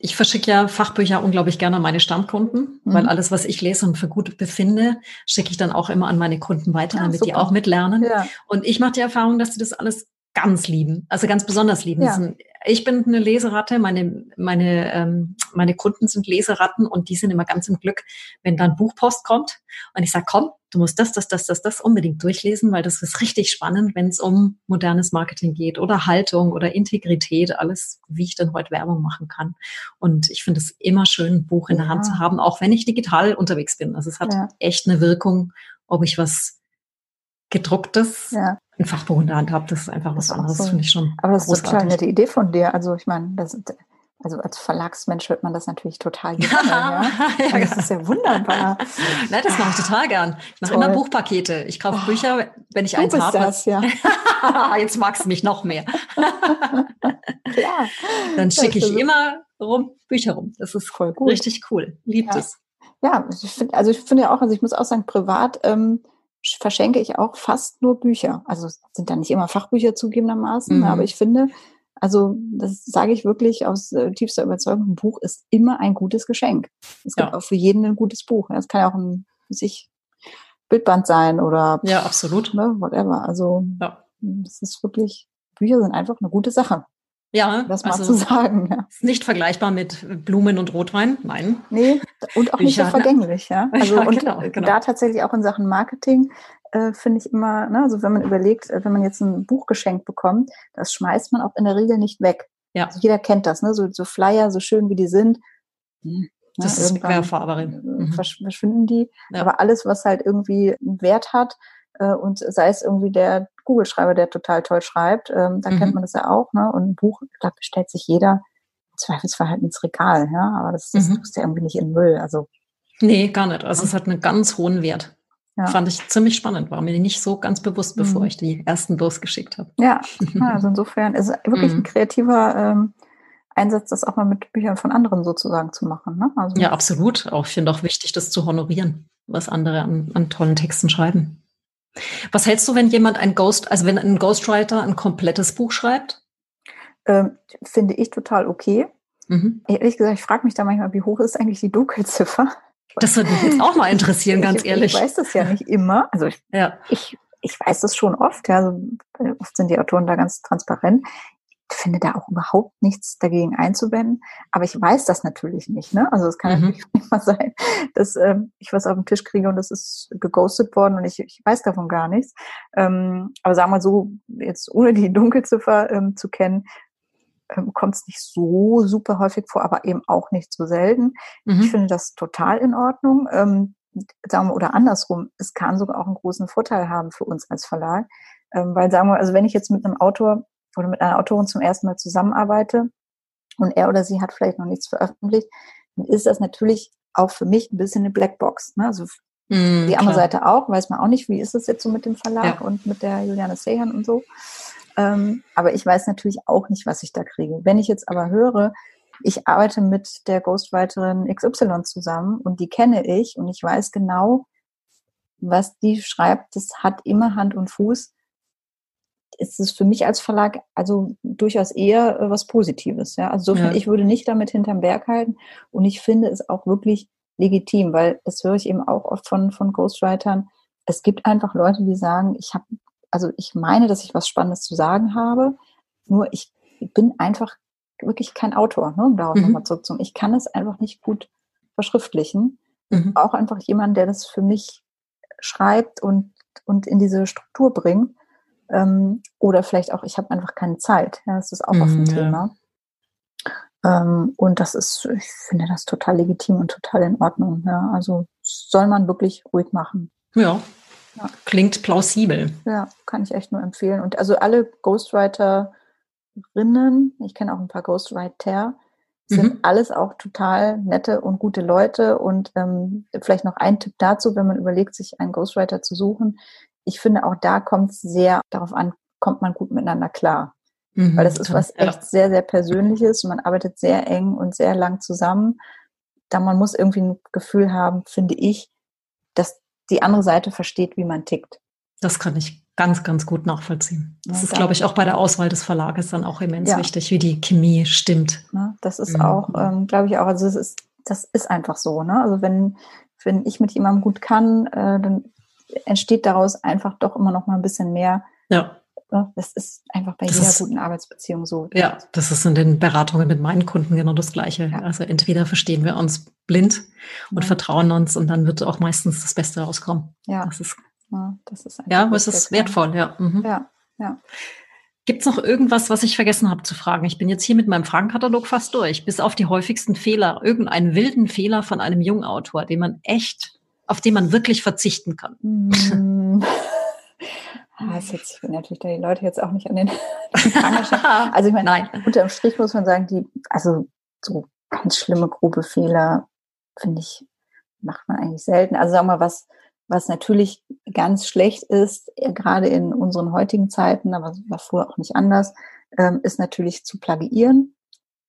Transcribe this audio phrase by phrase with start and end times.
[0.00, 2.92] Ich verschicke ja Fachbücher unglaublich gerne an meine Stammkunden, mhm.
[2.92, 4.96] weil alles, was ich lese und für gut befinde,
[5.26, 7.30] schicke ich dann auch immer an meine Kunden weiter, ja, damit super.
[7.30, 8.04] die auch mitlernen.
[8.04, 8.26] Ja.
[8.46, 10.06] Und ich mache die Erfahrung, dass sie das alles
[10.42, 12.02] ganz lieben, also ganz besonders lieben.
[12.02, 12.32] Ja.
[12.64, 17.44] Ich bin eine Leseratte, meine, meine, ähm, meine Kunden sind Leseratten und die sind immer
[17.44, 18.04] ganz im Glück,
[18.42, 19.58] wenn dann Buchpost kommt
[19.94, 23.00] und ich sage, komm, du musst das, das, das, das, das unbedingt durchlesen, weil das
[23.02, 28.24] ist richtig spannend, wenn es um modernes Marketing geht oder Haltung oder Integrität, alles, wie
[28.24, 29.54] ich dann heute Werbung machen kann.
[29.98, 32.72] Und ich finde es immer schön, ein Buch in der Hand zu haben, auch wenn
[32.72, 33.96] ich digital unterwegs bin.
[33.96, 34.48] Also es hat ja.
[34.58, 35.52] echt eine Wirkung,
[35.86, 36.60] ob ich was
[37.50, 39.66] gedrucktes ja ein Fachbuch in der Hand habe.
[39.68, 40.64] Das ist einfach was anderes, so.
[40.64, 41.14] finde ich schon.
[41.22, 41.64] Aber das großartig.
[41.64, 42.74] ist total nette Idee von dir.
[42.74, 43.56] Also ich meine, das,
[44.22, 46.68] also als Verlagsmensch hört man das natürlich total gerne.
[46.68, 47.10] ja?
[47.38, 48.78] ja, das ist ja wunderbar.
[49.30, 50.36] Nein, das mache ich total gern.
[50.56, 51.64] Ich mache immer Buchpakete.
[51.68, 53.38] Ich kaufe oh, Bücher, wenn ich eins habe.
[53.38, 53.80] Das, ja.
[54.78, 55.84] Jetzt magst du mich noch mehr.
[56.14, 57.88] Klar.
[58.36, 60.52] Dann schicke ich immer rum Bücher rum.
[60.58, 61.30] Das ist voll gut.
[61.30, 61.98] richtig cool.
[62.04, 62.40] Liebt ja.
[62.40, 62.58] es.
[63.02, 66.02] Ja, ich find, also ich finde ja auch, also ich muss auch sagen, privat ähm,
[66.60, 68.42] verschenke ich auch fast nur Bücher.
[68.46, 70.84] Also sind da nicht immer Fachbücher zugegebenermaßen, mhm.
[70.84, 71.48] aber ich finde,
[72.00, 76.26] also das sage ich wirklich aus äh, tiefster Überzeugung, ein Buch ist immer ein gutes
[76.26, 76.68] Geschenk.
[77.04, 77.34] Es gibt ja.
[77.34, 78.50] auch für jeden ein gutes Buch.
[78.50, 79.90] Es kann ja auch ein sich
[80.68, 83.26] Bildband sein oder ja absolut ne, whatever.
[83.26, 84.04] Also ja.
[84.44, 85.28] es ist wirklich
[85.58, 86.84] Bücher sind einfach eine gute Sache.
[87.32, 88.68] Ja, das mal also zu sagen.
[88.70, 88.86] Ja.
[88.88, 91.62] Ist nicht vergleichbar mit Blumen und Rotwein, nein.
[91.70, 92.00] Nee,
[92.34, 93.68] und auch nicht so vergänglich, ja.
[93.72, 94.66] Also ja, und genau, genau.
[94.66, 96.30] da tatsächlich auch in Sachen Marketing
[96.72, 99.66] äh, finde ich immer, ne, also wenn man überlegt, äh, wenn man jetzt ein Buch
[99.66, 102.48] geschenkt bekommt, das schmeißt man auch in der Regel nicht weg.
[102.74, 102.86] Ja.
[102.86, 103.72] Also jeder kennt das, ne?
[103.74, 105.38] So, so Flyer, so schön wie die sind,
[106.02, 106.84] hm, Das ne?
[106.84, 107.80] ist Irgendwann Querfahrerin.
[107.84, 108.12] Mhm.
[108.12, 109.10] versch- verschwinden die.
[109.30, 109.40] Ja.
[109.40, 111.56] Aber alles, was halt irgendwie einen Wert hat,
[112.00, 115.78] äh, und sei es irgendwie der Google-Schreiber, der total toll schreibt, ähm, da Mhm.
[115.78, 116.70] kennt man das ja auch, ne?
[116.72, 118.42] Und ein Buch, glaube, bestellt sich jeder
[118.98, 120.58] Zweifelsfall halt ins Regal, ja.
[120.60, 121.16] Aber das, das Mhm.
[121.16, 122.18] tust du ja irgendwie nicht in den Müll.
[122.18, 122.48] Also
[123.00, 123.64] Nee, gar nicht.
[123.64, 125.14] Also es hat einen ganz hohen Wert.
[125.56, 125.66] Ja.
[125.66, 128.26] Fand ich ziemlich spannend, war mir nicht so ganz bewusst, bevor Mhm.
[128.28, 129.70] ich die ersten losgeschickt habe.
[129.78, 130.00] ja,
[130.34, 131.78] ja, also insofern ist es wirklich Mhm.
[131.78, 132.94] ein kreativer ähm,
[133.56, 136.16] Einsatz, das auch mal mit Büchern von anderen sozusagen zu machen.
[136.18, 136.30] Ne?
[136.36, 137.32] Also Ja, absolut.
[137.32, 141.42] Auch ich finde auch wichtig, das zu honorieren, was andere an, an tollen Texten schreiben.
[142.30, 146.22] Was hältst du, wenn jemand ein Ghost, also wenn ein Ghostwriter ein komplettes Buch schreibt?
[147.08, 148.86] Ähm, finde ich total okay.
[149.28, 149.62] Mhm.
[149.68, 152.48] Ehrlich gesagt, ich frage mich da manchmal, wie hoch ist eigentlich die Dunkelziffer?
[152.96, 154.94] Das würde mich jetzt auch mal interessieren, ganz ich, ehrlich.
[154.94, 156.08] Ich weiß das ja nicht immer.
[156.12, 156.78] Also ich, Ja.
[156.88, 158.48] ich, ich weiß das schon oft.
[158.48, 158.80] Ja, also
[159.18, 161.06] äh, oft sind die Autoren da ganz transparent.
[161.70, 164.22] Ich finde da auch überhaupt nichts dagegen einzuwenden.
[164.52, 165.92] Aber ich weiß das natürlich nicht.
[165.92, 166.10] Ne?
[166.10, 166.60] Also es kann Mhm.
[166.68, 167.52] natürlich nicht mal sein,
[167.94, 171.18] dass ähm, ich was auf den Tisch kriege und das ist geghostet worden und ich,
[171.20, 172.32] ich weiß davon gar nichts.
[172.74, 176.64] Ähm, aber sagen wir so, jetzt ohne die Dunkelziffer ähm, zu kennen,
[177.56, 181.14] ähm, kommt es nicht so super häufig vor, aber eben auch nicht so selten.
[181.44, 181.62] Ich Mhm.
[181.62, 183.28] finde das total in Ordnung.
[183.30, 183.74] Ähm,
[184.28, 187.66] sagen wir, oder andersrum, es kann sogar auch einen großen Vorteil haben für uns als
[187.66, 188.06] Verlag.
[188.52, 190.44] Ähm, weil sagen wir, also wenn ich jetzt mit einem Autor
[190.76, 192.90] oder mit einer Autorin zum ersten Mal zusammenarbeite
[193.58, 195.48] und er oder sie hat vielleicht noch nichts veröffentlicht,
[195.96, 198.76] dann ist das natürlich auch für mich ein bisschen eine Blackbox.
[198.76, 198.86] Ne?
[198.86, 199.04] Also
[199.50, 200.24] Mhm, die andere klar.
[200.28, 202.60] Seite auch, weiß man auch nicht, wie ist es jetzt so mit dem Verlag Ja.
[202.60, 204.22] und mit der Juliane Sehan und so.
[204.98, 207.60] Ähm, aber ich weiß natürlich auch nicht, was ich da kriege.
[207.62, 208.72] Wenn ich jetzt aber höre,
[209.22, 214.46] ich arbeite mit der Ghostwriterin XY zusammen und die kenne ich und ich weiß genau,
[215.40, 218.12] was die schreibt, das hat immer Hand und Fuß,
[219.38, 223.14] ist es für mich als Verlag also durchaus eher äh, was Positives.
[223.14, 223.30] Ja?
[223.30, 223.70] Also Ja.
[223.72, 225.36] ich würde nicht damit hinterm Berg halten
[225.70, 229.52] und ich finde es auch wirklich legitim, weil das höre ich eben auch oft von,
[229.52, 230.48] von Ghostwritern.
[230.86, 232.64] Es gibt einfach Leute, die sagen, ich habe,
[233.10, 235.56] also ich meine, dass ich was Spannendes zu sagen habe,
[236.06, 236.52] nur ich
[236.94, 237.56] bin einfach
[238.00, 239.42] wirklich kein Autor, ne, um darauf Mhm.
[239.42, 240.00] nochmal zurückzukommen.
[240.00, 241.28] Ich kann es einfach nicht gut
[241.74, 242.58] verschriftlichen.
[242.90, 243.12] Mhm.
[243.16, 244.82] Auch einfach jemand, der das für mich
[245.40, 246.32] schreibt und,
[246.64, 248.14] und in diese Struktur bringt.
[248.70, 251.20] Ähm, oder vielleicht auch, ich habe einfach keine Zeit.
[251.26, 252.14] Ja, das ist auch oft ein Mhm, ja.
[252.14, 252.50] Thema.
[253.84, 257.62] Ähm, und das ist, ich finde das total legitim und total in Ordnung.
[257.66, 260.10] Ja, also soll man wirklich ruhig machen.
[260.34, 260.60] Ja.
[261.18, 261.28] Ja.
[261.44, 262.50] Klingt plausibel.
[262.64, 264.00] Ja, kann ich echt nur empfehlen.
[264.00, 265.72] Und also alle Ghostwriterinnen,
[267.24, 268.74] ich kenne auch ein paar Ghostwriter,
[269.26, 269.58] sind Mhm.
[269.62, 272.18] alles auch total nette und gute Leute.
[272.18, 276.38] Und ähm, vielleicht noch ein Tipp dazu, wenn man überlegt, sich einen Ghostwriter zu suchen.
[276.84, 280.54] Ich finde, auch da kommt es sehr darauf an, kommt man gut miteinander klar.
[280.94, 281.86] Mhm, Weil das ist was ja.
[281.86, 283.24] echt sehr, sehr Persönliches.
[283.24, 285.60] Man arbeitet sehr eng und sehr lang zusammen.
[286.30, 288.70] Da man muss irgendwie ein Gefühl haben, finde ich,
[289.34, 289.60] dass
[289.90, 291.60] die andere Seite versteht, wie man tickt.
[292.00, 294.20] Das kann ich ganz, ganz gut nachvollziehen.
[294.24, 296.78] Das Ja, ist, glaube ich, auch bei der Auswahl des Verlages dann auch immens Ja.
[296.78, 298.44] wichtig, wie die Chemie stimmt.
[298.52, 298.76] Ne?
[298.80, 299.20] Das ist Mhm.
[299.22, 302.02] auch, ähm, glaube ich auch, also es ist, das ist einfach so.
[302.04, 302.20] Ne?
[302.22, 302.76] Also wenn,
[303.24, 305.24] wenn ich mit jemandem gut kann, äh, dann
[305.86, 308.22] entsteht daraus einfach doch immer noch mal ein bisschen mehr.
[308.48, 308.76] Ja?
[309.10, 311.70] Das ist einfach bei Das jeder ist- guten Arbeitsbeziehung so.
[311.72, 314.66] ja, das ist in den Beratungen mit meinen Kunden genau das Gleiche.
[314.66, 314.80] Ja.
[314.80, 316.82] Also entweder verstehen wir uns blind
[317.30, 317.46] und Ja.
[317.46, 320.14] vertrauen uns und dann wird auch meistens das Beste rauskommen.
[320.26, 320.76] Ja, Das ist,
[321.10, 321.38] ne?
[321.46, 323.14] das ist ja, aber es ist wertvoll, ja.
[323.18, 323.42] Mhm.
[323.44, 324.18] Ja, ja.
[325.06, 327.06] Gibt es noch irgendwas, was ich vergessen habe zu fragen?
[327.06, 330.94] Ich bin jetzt hier mit meinem Fragenkatalog fast durch, bis auf die häufigsten Fehler, irgendeinen
[330.94, 335.36] wilden Fehler von einem jungen Autor, den man echt, auf den man wirklich verzichten kann.
[335.40, 336.44] Mm.
[337.80, 339.88] Ah, ist jetzt, ich will natürlich da die Leute jetzt auch nicht an den.
[341.32, 341.88] Also ich meine, Nein.
[342.04, 343.86] unterm Strich muss man sagen, die, also
[344.24, 346.28] so ganz schlimme, grobe Fehler,
[346.78, 347.24] finde ich,
[347.80, 348.76] macht man eigentlich selten.
[348.76, 349.46] Also sagen wir mal, was,
[349.86, 350.62] was natürlich
[350.92, 355.14] ganz schlecht ist, äh, gerade in unseren heutigen Zeiten, aber es war früher auch nicht
[355.16, 355.54] anders,
[355.98, 357.74] ähm, ist natürlich zu plagiieren.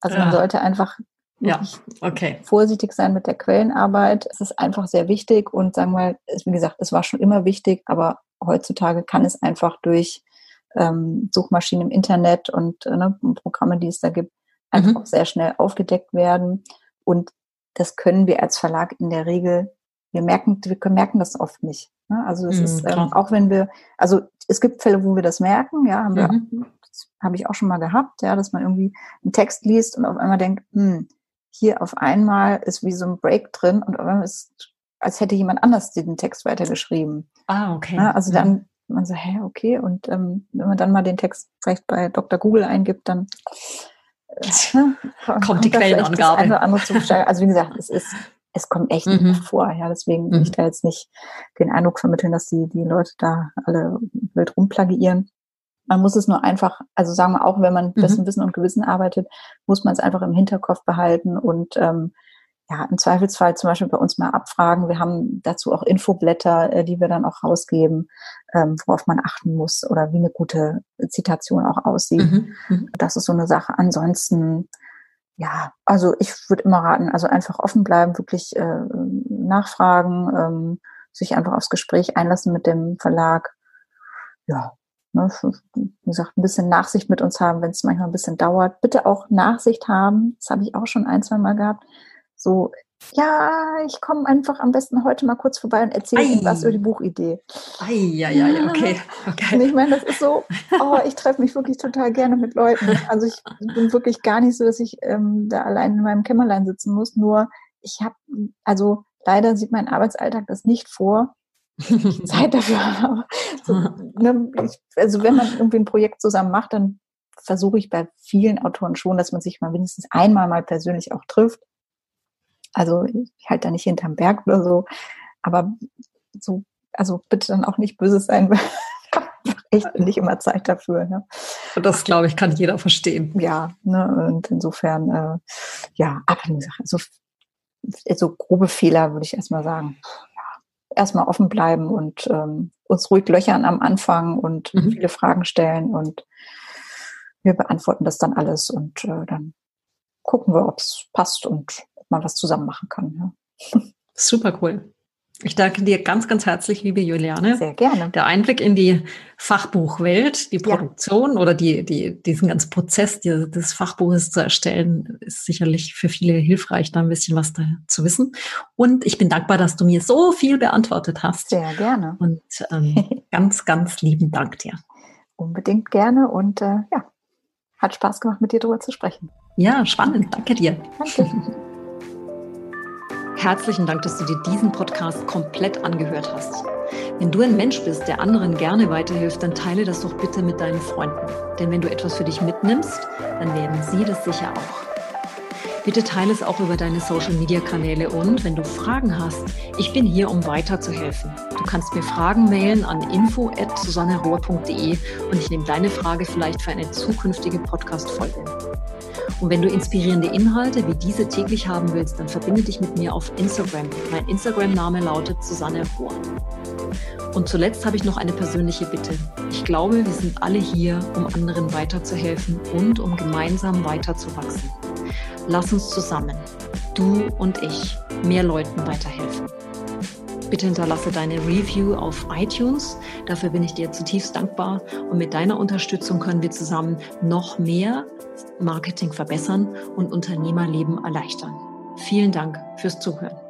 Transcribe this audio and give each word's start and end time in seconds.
Also 0.02 0.18
man 0.18 0.28
Ja. 0.32 0.38
sollte 0.38 0.62
einfach 0.62 0.98
Ja, 1.42 1.62
okay. 2.02 2.40
vorsichtig 2.44 2.94
sein 2.94 3.14
mit 3.14 3.26
der 3.28 3.34
Quellenarbeit. 3.36 4.28
Es 4.30 4.42
ist 4.42 4.60
einfach 4.60 4.88
sehr 4.88 5.08
wichtig 5.08 5.54
und 5.54 5.74
sagen 5.76 5.92
wir 5.92 5.98
mal, 5.98 6.18
wie 6.46 6.52
gesagt, 6.52 6.76
es 6.80 6.92
war 6.92 7.04
schon 7.04 7.20
immer 7.20 7.46
wichtig, 7.46 7.82
aber 7.86 8.20
heutzutage 8.46 9.04
kann 9.04 9.26
es 9.26 9.42
einfach 9.42 9.80
durch 9.82 10.24
ähm, 10.76 11.30
Suchmaschinen 11.34 11.88
im 11.88 11.92
Internet 11.92 12.50
und 12.50 12.86
äh, 12.86 12.96
ne, 12.96 13.18
Programme, 13.42 13.78
die 13.78 13.88
es 13.88 14.00
da 14.00 14.10
gibt, 14.10 14.32
einfach 14.72 14.92
Mhm. 14.92 14.98
auch 14.98 15.06
sehr 15.06 15.26
schnell 15.26 15.56
aufgedeckt 15.58 16.14
werden. 16.14 16.64
Und 17.04 17.32
das 17.74 17.96
können 17.96 18.28
wir 18.28 18.42
als 18.44 18.58
Verlag 18.58 18.96
in 19.00 19.10
der 19.10 19.26
Regel, 19.26 19.74
wir 20.12 20.22
merken, 20.22 20.60
wir 20.64 20.78
merken 20.92 21.20
das 21.20 21.40
oft 21.40 21.64
nicht. 21.64 21.92
Ne? 22.08 22.24
Also 22.28 22.48
das 22.48 22.58
Mhm, 22.58 22.66
ist, 22.66 22.84
ähm, 22.86 23.14
auch 23.14 23.32
wenn 23.32 23.50
wir, 23.50 23.70
also 23.98 24.22
es 24.48 24.62
gibt 24.62 24.82
Fälle, 24.82 25.04
wo 25.04 25.16
wir 25.16 25.22
das 25.24 25.40
merken, 25.40 25.86
ja, 25.88 26.04
haben 26.04 26.16
wir, 26.16 26.28
Mhm. 26.28 26.66
das 26.88 27.12
habe 27.22 27.36
ich 27.36 27.48
auch 27.48 27.54
schon 27.54 27.68
mal 27.68 27.78
gehabt, 27.78 28.22
ja, 28.22 28.36
dass 28.36 28.52
man 28.52 28.64
irgendwie 28.64 28.94
einen 29.24 29.32
Text 29.34 29.66
liest 29.66 29.98
und 29.98 30.06
auf 30.06 30.18
einmal 30.18 30.38
denkt, 30.38 30.64
hm, 30.74 31.08
hier 31.52 31.82
auf 31.82 31.98
einmal 31.98 32.62
ist 32.66 32.84
wie 32.84 32.92
so 32.92 33.06
ein 33.06 33.18
Break 33.18 33.52
drin 33.54 33.82
und 33.84 34.00
auf 34.00 34.06
einmal 34.06 34.24
ist, 34.24 34.72
als 35.00 35.20
hätte 35.20 35.36
jemand 35.36 35.64
anders 35.64 35.92
den 35.92 36.18
Text 36.18 36.46
weitergeschrieben. 36.46 37.30
Ah, 37.48 37.76
okay. 37.76 37.96
Ja, 37.96 38.12
also 38.12 38.32
Mhm. 38.32 38.36
dann, 38.36 38.66
man 38.88 39.06
so, 39.06 39.14
hä, 39.14 39.40
okay, 39.44 39.80
und 39.80 40.08
ähm, 40.10 40.48
wenn 40.52 40.68
man 40.68 40.78
dann 40.78 40.92
mal 40.92 41.04
den 41.04 41.18
Text 41.18 41.50
vielleicht 41.64 41.86
bei 41.88 42.10
Dr. 42.10 42.40
Google 42.40 42.64
eingibt, 42.64 43.08
dann 43.08 43.28
ne, 44.74 44.96
kommt 45.46 45.64
die 45.64 45.70
Quellenangabe. 45.70 46.60
Also 46.62 47.42
wie 47.44 47.48
gesagt, 47.48 47.76
es 47.78 47.90
ist 47.90 48.08
es 48.54 48.70
kommt 48.70 48.92
echt 48.92 49.08
mhm. 49.08 49.30
nicht 49.30 49.44
vor. 49.44 49.72
Ja, 49.72 49.90
deswegen 49.90 50.32
will 50.32 50.42
ich 50.42 50.50
mhm. 50.50 50.54
da 50.54 50.66
jetzt 50.66 50.84
nicht 50.84 51.10
den 51.60 51.72
Eindruck 51.72 52.00
vermitteln, 52.00 52.32
dass 52.32 52.48
die, 52.48 52.68
die 52.68 52.84
Leute 52.84 53.12
da 53.18 53.50
alle 53.66 54.00
wild 54.34 54.56
rumplagiieren. 54.58 55.30
Man 55.86 56.02
muss 56.02 56.16
es 56.16 56.28
nur 56.28 56.44
einfach, 56.44 56.82
also 56.96 57.14
sagen 57.14 57.34
wir 57.34 57.46
auch, 57.46 57.62
wenn 57.62 57.74
man 57.74 57.88
mhm. 57.88 58.02
besten 58.02 58.26
Wissen 58.26 58.44
und 58.44 58.54
Gewissen 58.54 58.84
arbeitet, 58.84 59.28
muss 59.66 59.84
man 59.84 59.94
es 59.94 60.00
einfach 60.00 60.22
im 60.22 60.34
Hinterkopf 60.34 60.84
behalten 60.86 61.38
und 61.38 61.76
ähm, 61.78 62.14
ja, 62.70 62.86
im 62.90 63.00
Zweifelsfall 63.00 63.58
zum 63.58 63.70
Beispiel 63.70 63.88
bei 63.88 63.98
uns 63.98 64.20
mal 64.20 64.30
abfragen. 64.30 64.90
Wir 64.90 65.00
haben 65.00 65.42
dazu 65.42 65.74
auch 65.74 65.82
Infoblätter, 65.82 66.72
äh, 66.72 66.84
die 66.86 67.00
wir 67.00 67.08
dann 67.08 67.26
auch 67.26 67.44
rausgeben, 67.44 68.10
ähm, 68.54 68.76
worauf 68.86 69.08
man 69.08 69.20
achten 69.20 69.56
muss 69.56 69.84
oder 69.90 70.12
wie 70.12 70.18
eine 70.18 70.30
gute 70.30 70.82
Zitation 71.10 71.66
auch 71.66 71.84
aussieht. 71.84 72.32
Mhm. 72.32 72.54
mhm. 72.70 72.90
Das 72.98 73.16
ist 73.16 73.26
so 73.26 73.34
eine 73.34 73.48
Sache. 73.48 73.74
Ansonsten, 73.78 74.70
ja, 75.36 75.74
also 75.84 76.14
ich 76.20 76.32
würde 76.48 76.64
immer 76.64 76.84
raten, 76.84 77.10
also 77.10 77.26
einfach 77.26 77.58
offen 77.58 77.84
bleiben, 77.84 78.16
wirklich 78.20 78.56
äh, 78.56 78.84
nachfragen, 79.30 80.30
ähm, 80.38 80.80
sich 81.12 81.36
einfach 81.36 81.54
aufs 81.54 81.70
Gespräch 81.70 82.18
einlassen 82.18 82.54
mit 82.54 82.68
dem 82.68 82.98
Verlag. 83.00 83.56
Ja, 84.46 84.74
ne, 85.14 85.28
wie 85.74 85.92
gesagt, 86.06 86.38
ein 86.38 86.44
bisschen 86.44 86.70
Nachsicht 86.70 87.10
mit 87.10 87.24
uns 87.24 87.40
haben, 87.40 87.64
wenn 87.64 87.72
es 87.72 87.84
manchmal 87.84 88.10
ein 88.10 88.12
bisschen 88.12 88.38
dauert. 88.38 88.80
Bitte 88.82 89.08
auch 89.08 89.28
Nachsicht 89.32 89.88
haben. 89.88 90.36
Das 90.40 90.52
habe 90.52 90.62
ich 90.62 90.76
auch 90.76 90.86
schon 90.86 91.08
ein, 91.08 91.24
zwei 91.24 91.40
Mal 91.40 91.56
gehabt 91.56 91.84
so, 92.40 92.72
ja, 93.14 93.78
ich 93.86 94.02
komme 94.02 94.28
einfach 94.28 94.60
am 94.60 94.72
besten 94.72 95.04
heute 95.04 95.26
mal 95.26 95.36
kurz 95.36 95.58
vorbei 95.60 95.84
und 95.84 95.92
erzähle 95.92 96.24
Ihnen 96.24 96.46
was 96.46 96.64
über 96.64 96.72
die 96.72 96.78
Buchidee. 96.78 97.40
Ei, 97.80 97.94
ja, 97.94 98.30
ja, 98.30 98.48
okay. 98.68 99.00
okay. 99.28 99.56
Und 99.56 99.62
ich 99.62 99.74
meine, 99.74 99.92
das 99.92 100.04
ist 100.04 100.20
so, 100.20 100.44
oh, 100.80 100.98
ich 101.06 101.16
treffe 101.16 101.42
mich 101.42 101.56
wirklich 101.56 101.78
total 101.78 102.12
gerne 102.12 102.38
mit 102.38 102.56
Leuten. 102.56 102.98
Also 103.08 103.28
ich 103.28 103.36
bin 103.60 103.92
wirklich 103.92 104.22
gar 104.22 104.42
nicht 104.42 104.58
so, 104.58 104.66
dass 104.66 104.80
ich 104.80 104.98
ähm, 105.02 105.50
da 105.50 105.64
allein 105.64 105.94
in 105.94 106.04
meinem 106.04 106.24
Kämmerlein 106.24 106.66
sitzen 106.66 106.94
muss. 106.94 107.16
Nur 107.16 107.50
ich 107.82 108.00
habe, 108.02 108.16
also 108.64 109.04
leider 109.26 109.56
sieht 109.56 109.72
mein 109.72 109.88
Arbeitsalltag 109.88 110.46
das 110.48 110.66
nicht 110.66 110.90
vor. 110.90 111.36
Zeit 112.26 112.54
dafür 112.54 113.02
habe. 113.02 113.26
So, 113.64 113.74
ne, 113.74 114.52
also 114.98 115.24
wenn 115.24 115.36
man 115.36 115.48
irgendwie 115.58 115.78
ein 115.78 115.86
Projekt 115.86 116.22
zusammen 116.22 116.52
macht, 116.52 116.74
dann 116.74 117.00
versuche 117.42 117.78
ich 117.78 117.90
bei 117.90 118.10
vielen 118.18 118.60
Autoren 118.60 118.98
schon, 118.98 119.18
dass 119.18 119.32
man 119.32 119.42
sich 119.42 119.62
mal 119.62 119.72
mindestens 119.72 120.06
einmal 120.10 120.50
mal 120.50 120.64
persönlich 120.64 121.14
auch 121.14 121.22
trifft 121.28 121.62
also 122.74 123.06
ich 123.06 123.32
halte 123.50 123.68
da 123.68 123.72
nicht 123.72 123.84
hinterm 123.84 124.16
Berg 124.16 124.46
oder 124.46 124.64
so. 124.64 124.86
Aber 125.42 125.72
so, 126.40 126.64
also 126.94 127.22
bitte 127.30 127.48
dann 127.48 127.66
auch 127.66 127.78
nicht 127.78 127.98
böse 127.98 128.20
sein, 128.20 128.50
weil 128.50 128.60
echt 129.72 129.96
nicht 129.96 130.18
immer 130.18 130.40
Zeit 130.40 130.68
dafür. 130.68 131.06
Ne? 131.06 131.26
Und 131.76 131.86
das, 131.86 132.04
glaube 132.04 132.28
ich, 132.28 132.36
kann 132.36 132.52
jeder 132.52 132.78
verstehen. 132.78 133.34
Ja, 133.40 133.72
ne, 133.84 134.28
und 134.28 134.50
insofern, 134.52 135.10
äh, 135.10 135.38
ja, 135.94 136.22
aber 136.26 136.42
so, 136.84 136.98
so 138.16 138.36
grobe 138.36 138.68
Fehler 138.68 139.14
würde 139.14 139.26
ich 139.26 139.36
erstmal 139.36 139.64
sagen. 139.64 139.98
Ja, 140.36 140.62
erstmal 140.96 141.28
offen 141.28 141.50
bleiben 141.50 141.88
und 141.88 142.28
ähm, 142.28 142.72
uns 142.86 143.10
ruhig 143.12 143.28
löchern 143.30 143.66
am 143.66 143.82
Anfang 143.82 144.38
und 144.38 144.74
mhm. 144.74 144.92
viele 144.92 145.10
Fragen 145.10 145.46
stellen 145.46 145.94
und 145.96 146.26
wir 147.44 147.54
beantworten 147.54 148.04
das 148.04 148.18
dann 148.18 148.34
alles 148.34 148.70
und 148.70 149.04
äh, 149.06 149.26
dann 149.26 149.54
gucken 150.24 150.54
wir, 150.54 150.68
ob 150.68 150.80
es 150.80 151.08
passt 151.14 151.46
und 151.46 151.84
man 152.10 152.24
was 152.24 152.36
zusammen 152.36 152.66
machen 152.66 152.90
kann. 152.90 153.16
Ja. 153.18 153.82
Super 154.14 154.60
cool. 154.62 154.94
Ich 155.42 155.56
danke 155.56 155.84
dir 155.84 156.04
ganz, 156.04 156.28
ganz 156.28 156.46
herzlich, 156.46 156.84
liebe 156.84 157.00
Juliane. 157.00 157.56
Sehr 157.56 157.74
gerne. 157.74 158.10
Der 158.10 158.26
Einblick 158.26 158.60
in 158.60 158.76
die 158.76 159.04
Fachbuchwelt, 159.38 160.52
die 160.52 160.58
Produktion 160.58 161.36
ja. 161.36 161.40
oder 161.40 161.54
die, 161.54 161.86
die, 161.86 162.22
diesen 162.22 162.50
ganzen 162.50 162.70
Prozess 162.70 163.22
die, 163.22 163.50
des 163.50 163.72
Fachbuches 163.72 164.32
zu 164.32 164.42
erstellen, 164.42 165.18
ist 165.22 165.46
sicherlich 165.46 165.96
für 165.96 166.10
viele 166.10 166.34
hilfreich, 166.34 166.92
da 166.92 167.00
ein 167.00 167.08
bisschen 167.08 167.38
was 167.38 167.54
da 167.54 167.64
zu 167.88 168.04
wissen. 168.04 168.34
Und 168.76 169.06
ich 169.06 169.18
bin 169.18 169.30
dankbar, 169.30 169.58
dass 169.58 169.78
du 169.78 169.86
mir 169.86 170.02
so 170.02 170.34
viel 170.34 170.58
beantwortet 170.58 171.24
hast. 171.24 171.52
Sehr 171.52 171.74
gerne. 171.76 172.18
Und 172.20 172.42
ähm, 172.70 173.22
ganz, 173.32 173.64
ganz 173.64 174.02
lieben 174.02 174.32
Dank 174.32 174.60
dir. 174.60 174.74
Unbedingt 175.38 175.90
gerne 175.90 176.28
und 176.28 176.62
äh, 176.62 176.80
ja, 176.92 177.06
hat 177.78 177.96
Spaß 177.96 178.20
gemacht, 178.20 178.42
mit 178.42 178.52
dir 178.52 178.60
darüber 178.60 178.82
zu 178.82 178.92
sprechen. 178.92 179.30
Ja, 179.56 179.86
spannend. 179.86 180.34
Danke 180.34 180.56
dir. 180.56 180.76
Danke. 180.98 181.56
Herzlichen 183.40 183.86
Dank, 183.86 184.02
dass 184.02 184.18
du 184.18 184.26
dir 184.26 184.36
diesen 184.52 184.70
Podcast 184.74 185.26
komplett 185.26 185.82
angehört 185.86 186.30
hast. 186.36 186.66
Wenn 187.20 187.32
du 187.32 187.42
ein 187.42 187.56
Mensch 187.56 187.80
bist, 187.86 188.06
der 188.06 188.20
anderen 188.20 188.58
gerne 188.58 188.90
weiterhilft, 188.90 189.42
dann 189.42 189.56
teile 189.56 189.86
das 189.86 190.02
doch 190.02 190.12
bitte 190.12 190.44
mit 190.44 190.60
deinen 190.60 190.82
Freunden. 190.82 191.26
Denn 191.58 191.72
wenn 191.72 191.80
du 191.80 191.90
etwas 191.90 192.18
für 192.18 192.26
dich 192.26 192.42
mitnimmst, 192.42 193.00
dann 193.40 193.56
werden 193.56 193.82
sie 193.90 194.04
das 194.04 194.26
sicher 194.26 194.52
auch. 194.52 195.86
Bitte 195.86 196.04
teile 196.04 196.34
es 196.34 196.44
auch 196.44 196.60
über 196.60 196.76
deine 196.76 197.00
Social-Media-Kanäle 197.00 198.10
und 198.10 198.44
wenn 198.44 198.58
du 198.58 198.66
Fragen 198.66 199.18
hast, 199.18 199.46
ich 199.78 199.94
bin 199.94 200.06
hier, 200.06 200.30
um 200.30 200.46
weiterzuhelfen. 200.46 201.32
Du 201.58 201.64
kannst 201.64 201.96
mir 201.96 202.04
Fragen 202.04 202.44
mailen 202.50 202.84
an 202.84 203.10
info.susannerohr.de 203.10 204.98
und 205.32 205.38
ich 205.40 205.50
nehme 205.50 205.64
deine 205.64 205.90
Frage 205.90 206.26
vielleicht 206.26 206.62
für 206.62 206.72
eine 206.72 206.92
zukünftige 206.92 207.60
Podcast-Folge. 207.60 208.44
Und 209.40 209.50
wenn 209.50 209.62
du 209.62 209.70
inspirierende 209.70 210.28
Inhalte 210.28 210.86
wie 210.88 210.96
diese 210.96 211.28
täglich 211.28 211.68
haben 211.68 211.94
willst, 211.94 212.20
dann 212.20 212.28
verbinde 212.28 212.62
dich 212.62 212.82
mit 212.82 212.98
mir 212.98 213.14
auf 213.14 213.32
Instagram. 213.38 213.88
Mein 214.12 214.28
Instagram-Name 214.28 215.02
lautet 215.02 215.44
Susanne 215.44 215.84
Rohr. 215.98 216.12
Und 217.34 217.48
zuletzt 217.48 217.86
habe 217.86 217.96
ich 217.96 218.04
noch 218.04 218.18
eine 218.18 218.34
persönliche 218.34 218.86
Bitte. 218.86 219.12
Ich 219.52 219.64
glaube, 219.64 220.06
wir 220.06 220.14
sind 220.14 220.42
alle 220.42 220.60
hier, 220.60 221.00
um 221.16 221.28
anderen 221.28 221.72
weiterzuhelfen 221.74 222.60
und 222.74 223.00
um 223.00 223.16
gemeinsam 223.16 223.86
weiterzuwachsen. 223.86 224.70
Lass 225.48 225.72
uns 225.72 225.90
zusammen, 225.90 226.36
du 226.96 227.28
und 227.38 227.62
ich, 227.62 227.98
mehr 228.24 228.44
Leuten 228.44 228.86
weiterhelfen. 228.86 229.46
Bitte 230.50 230.66
hinterlasse 230.66 231.12
deine 231.12 231.36
Review 231.46 231.94
auf 231.94 232.26
iTunes. 232.36 232.98
Dafür 233.26 233.50
bin 233.50 233.64
ich 233.64 233.74
dir 233.74 233.92
zutiefst 233.92 234.36
dankbar. 234.36 234.82
Und 235.10 235.18
mit 235.18 235.34
deiner 235.34 235.60
Unterstützung 235.60 236.20
können 236.20 236.42
wir 236.42 236.52
zusammen 236.52 236.98
noch 237.22 237.60
mehr 237.60 238.06
Marketing 238.60 239.14
verbessern 239.14 239.68
und 239.96 240.12
Unternehmerleben 240.12 241.04
erleichtern. 241.04 241.54
Vielen 241.98 242.32
Dank 242.32 242.58
fürs 242.78 243.00
Zuhören. 243.00 243.49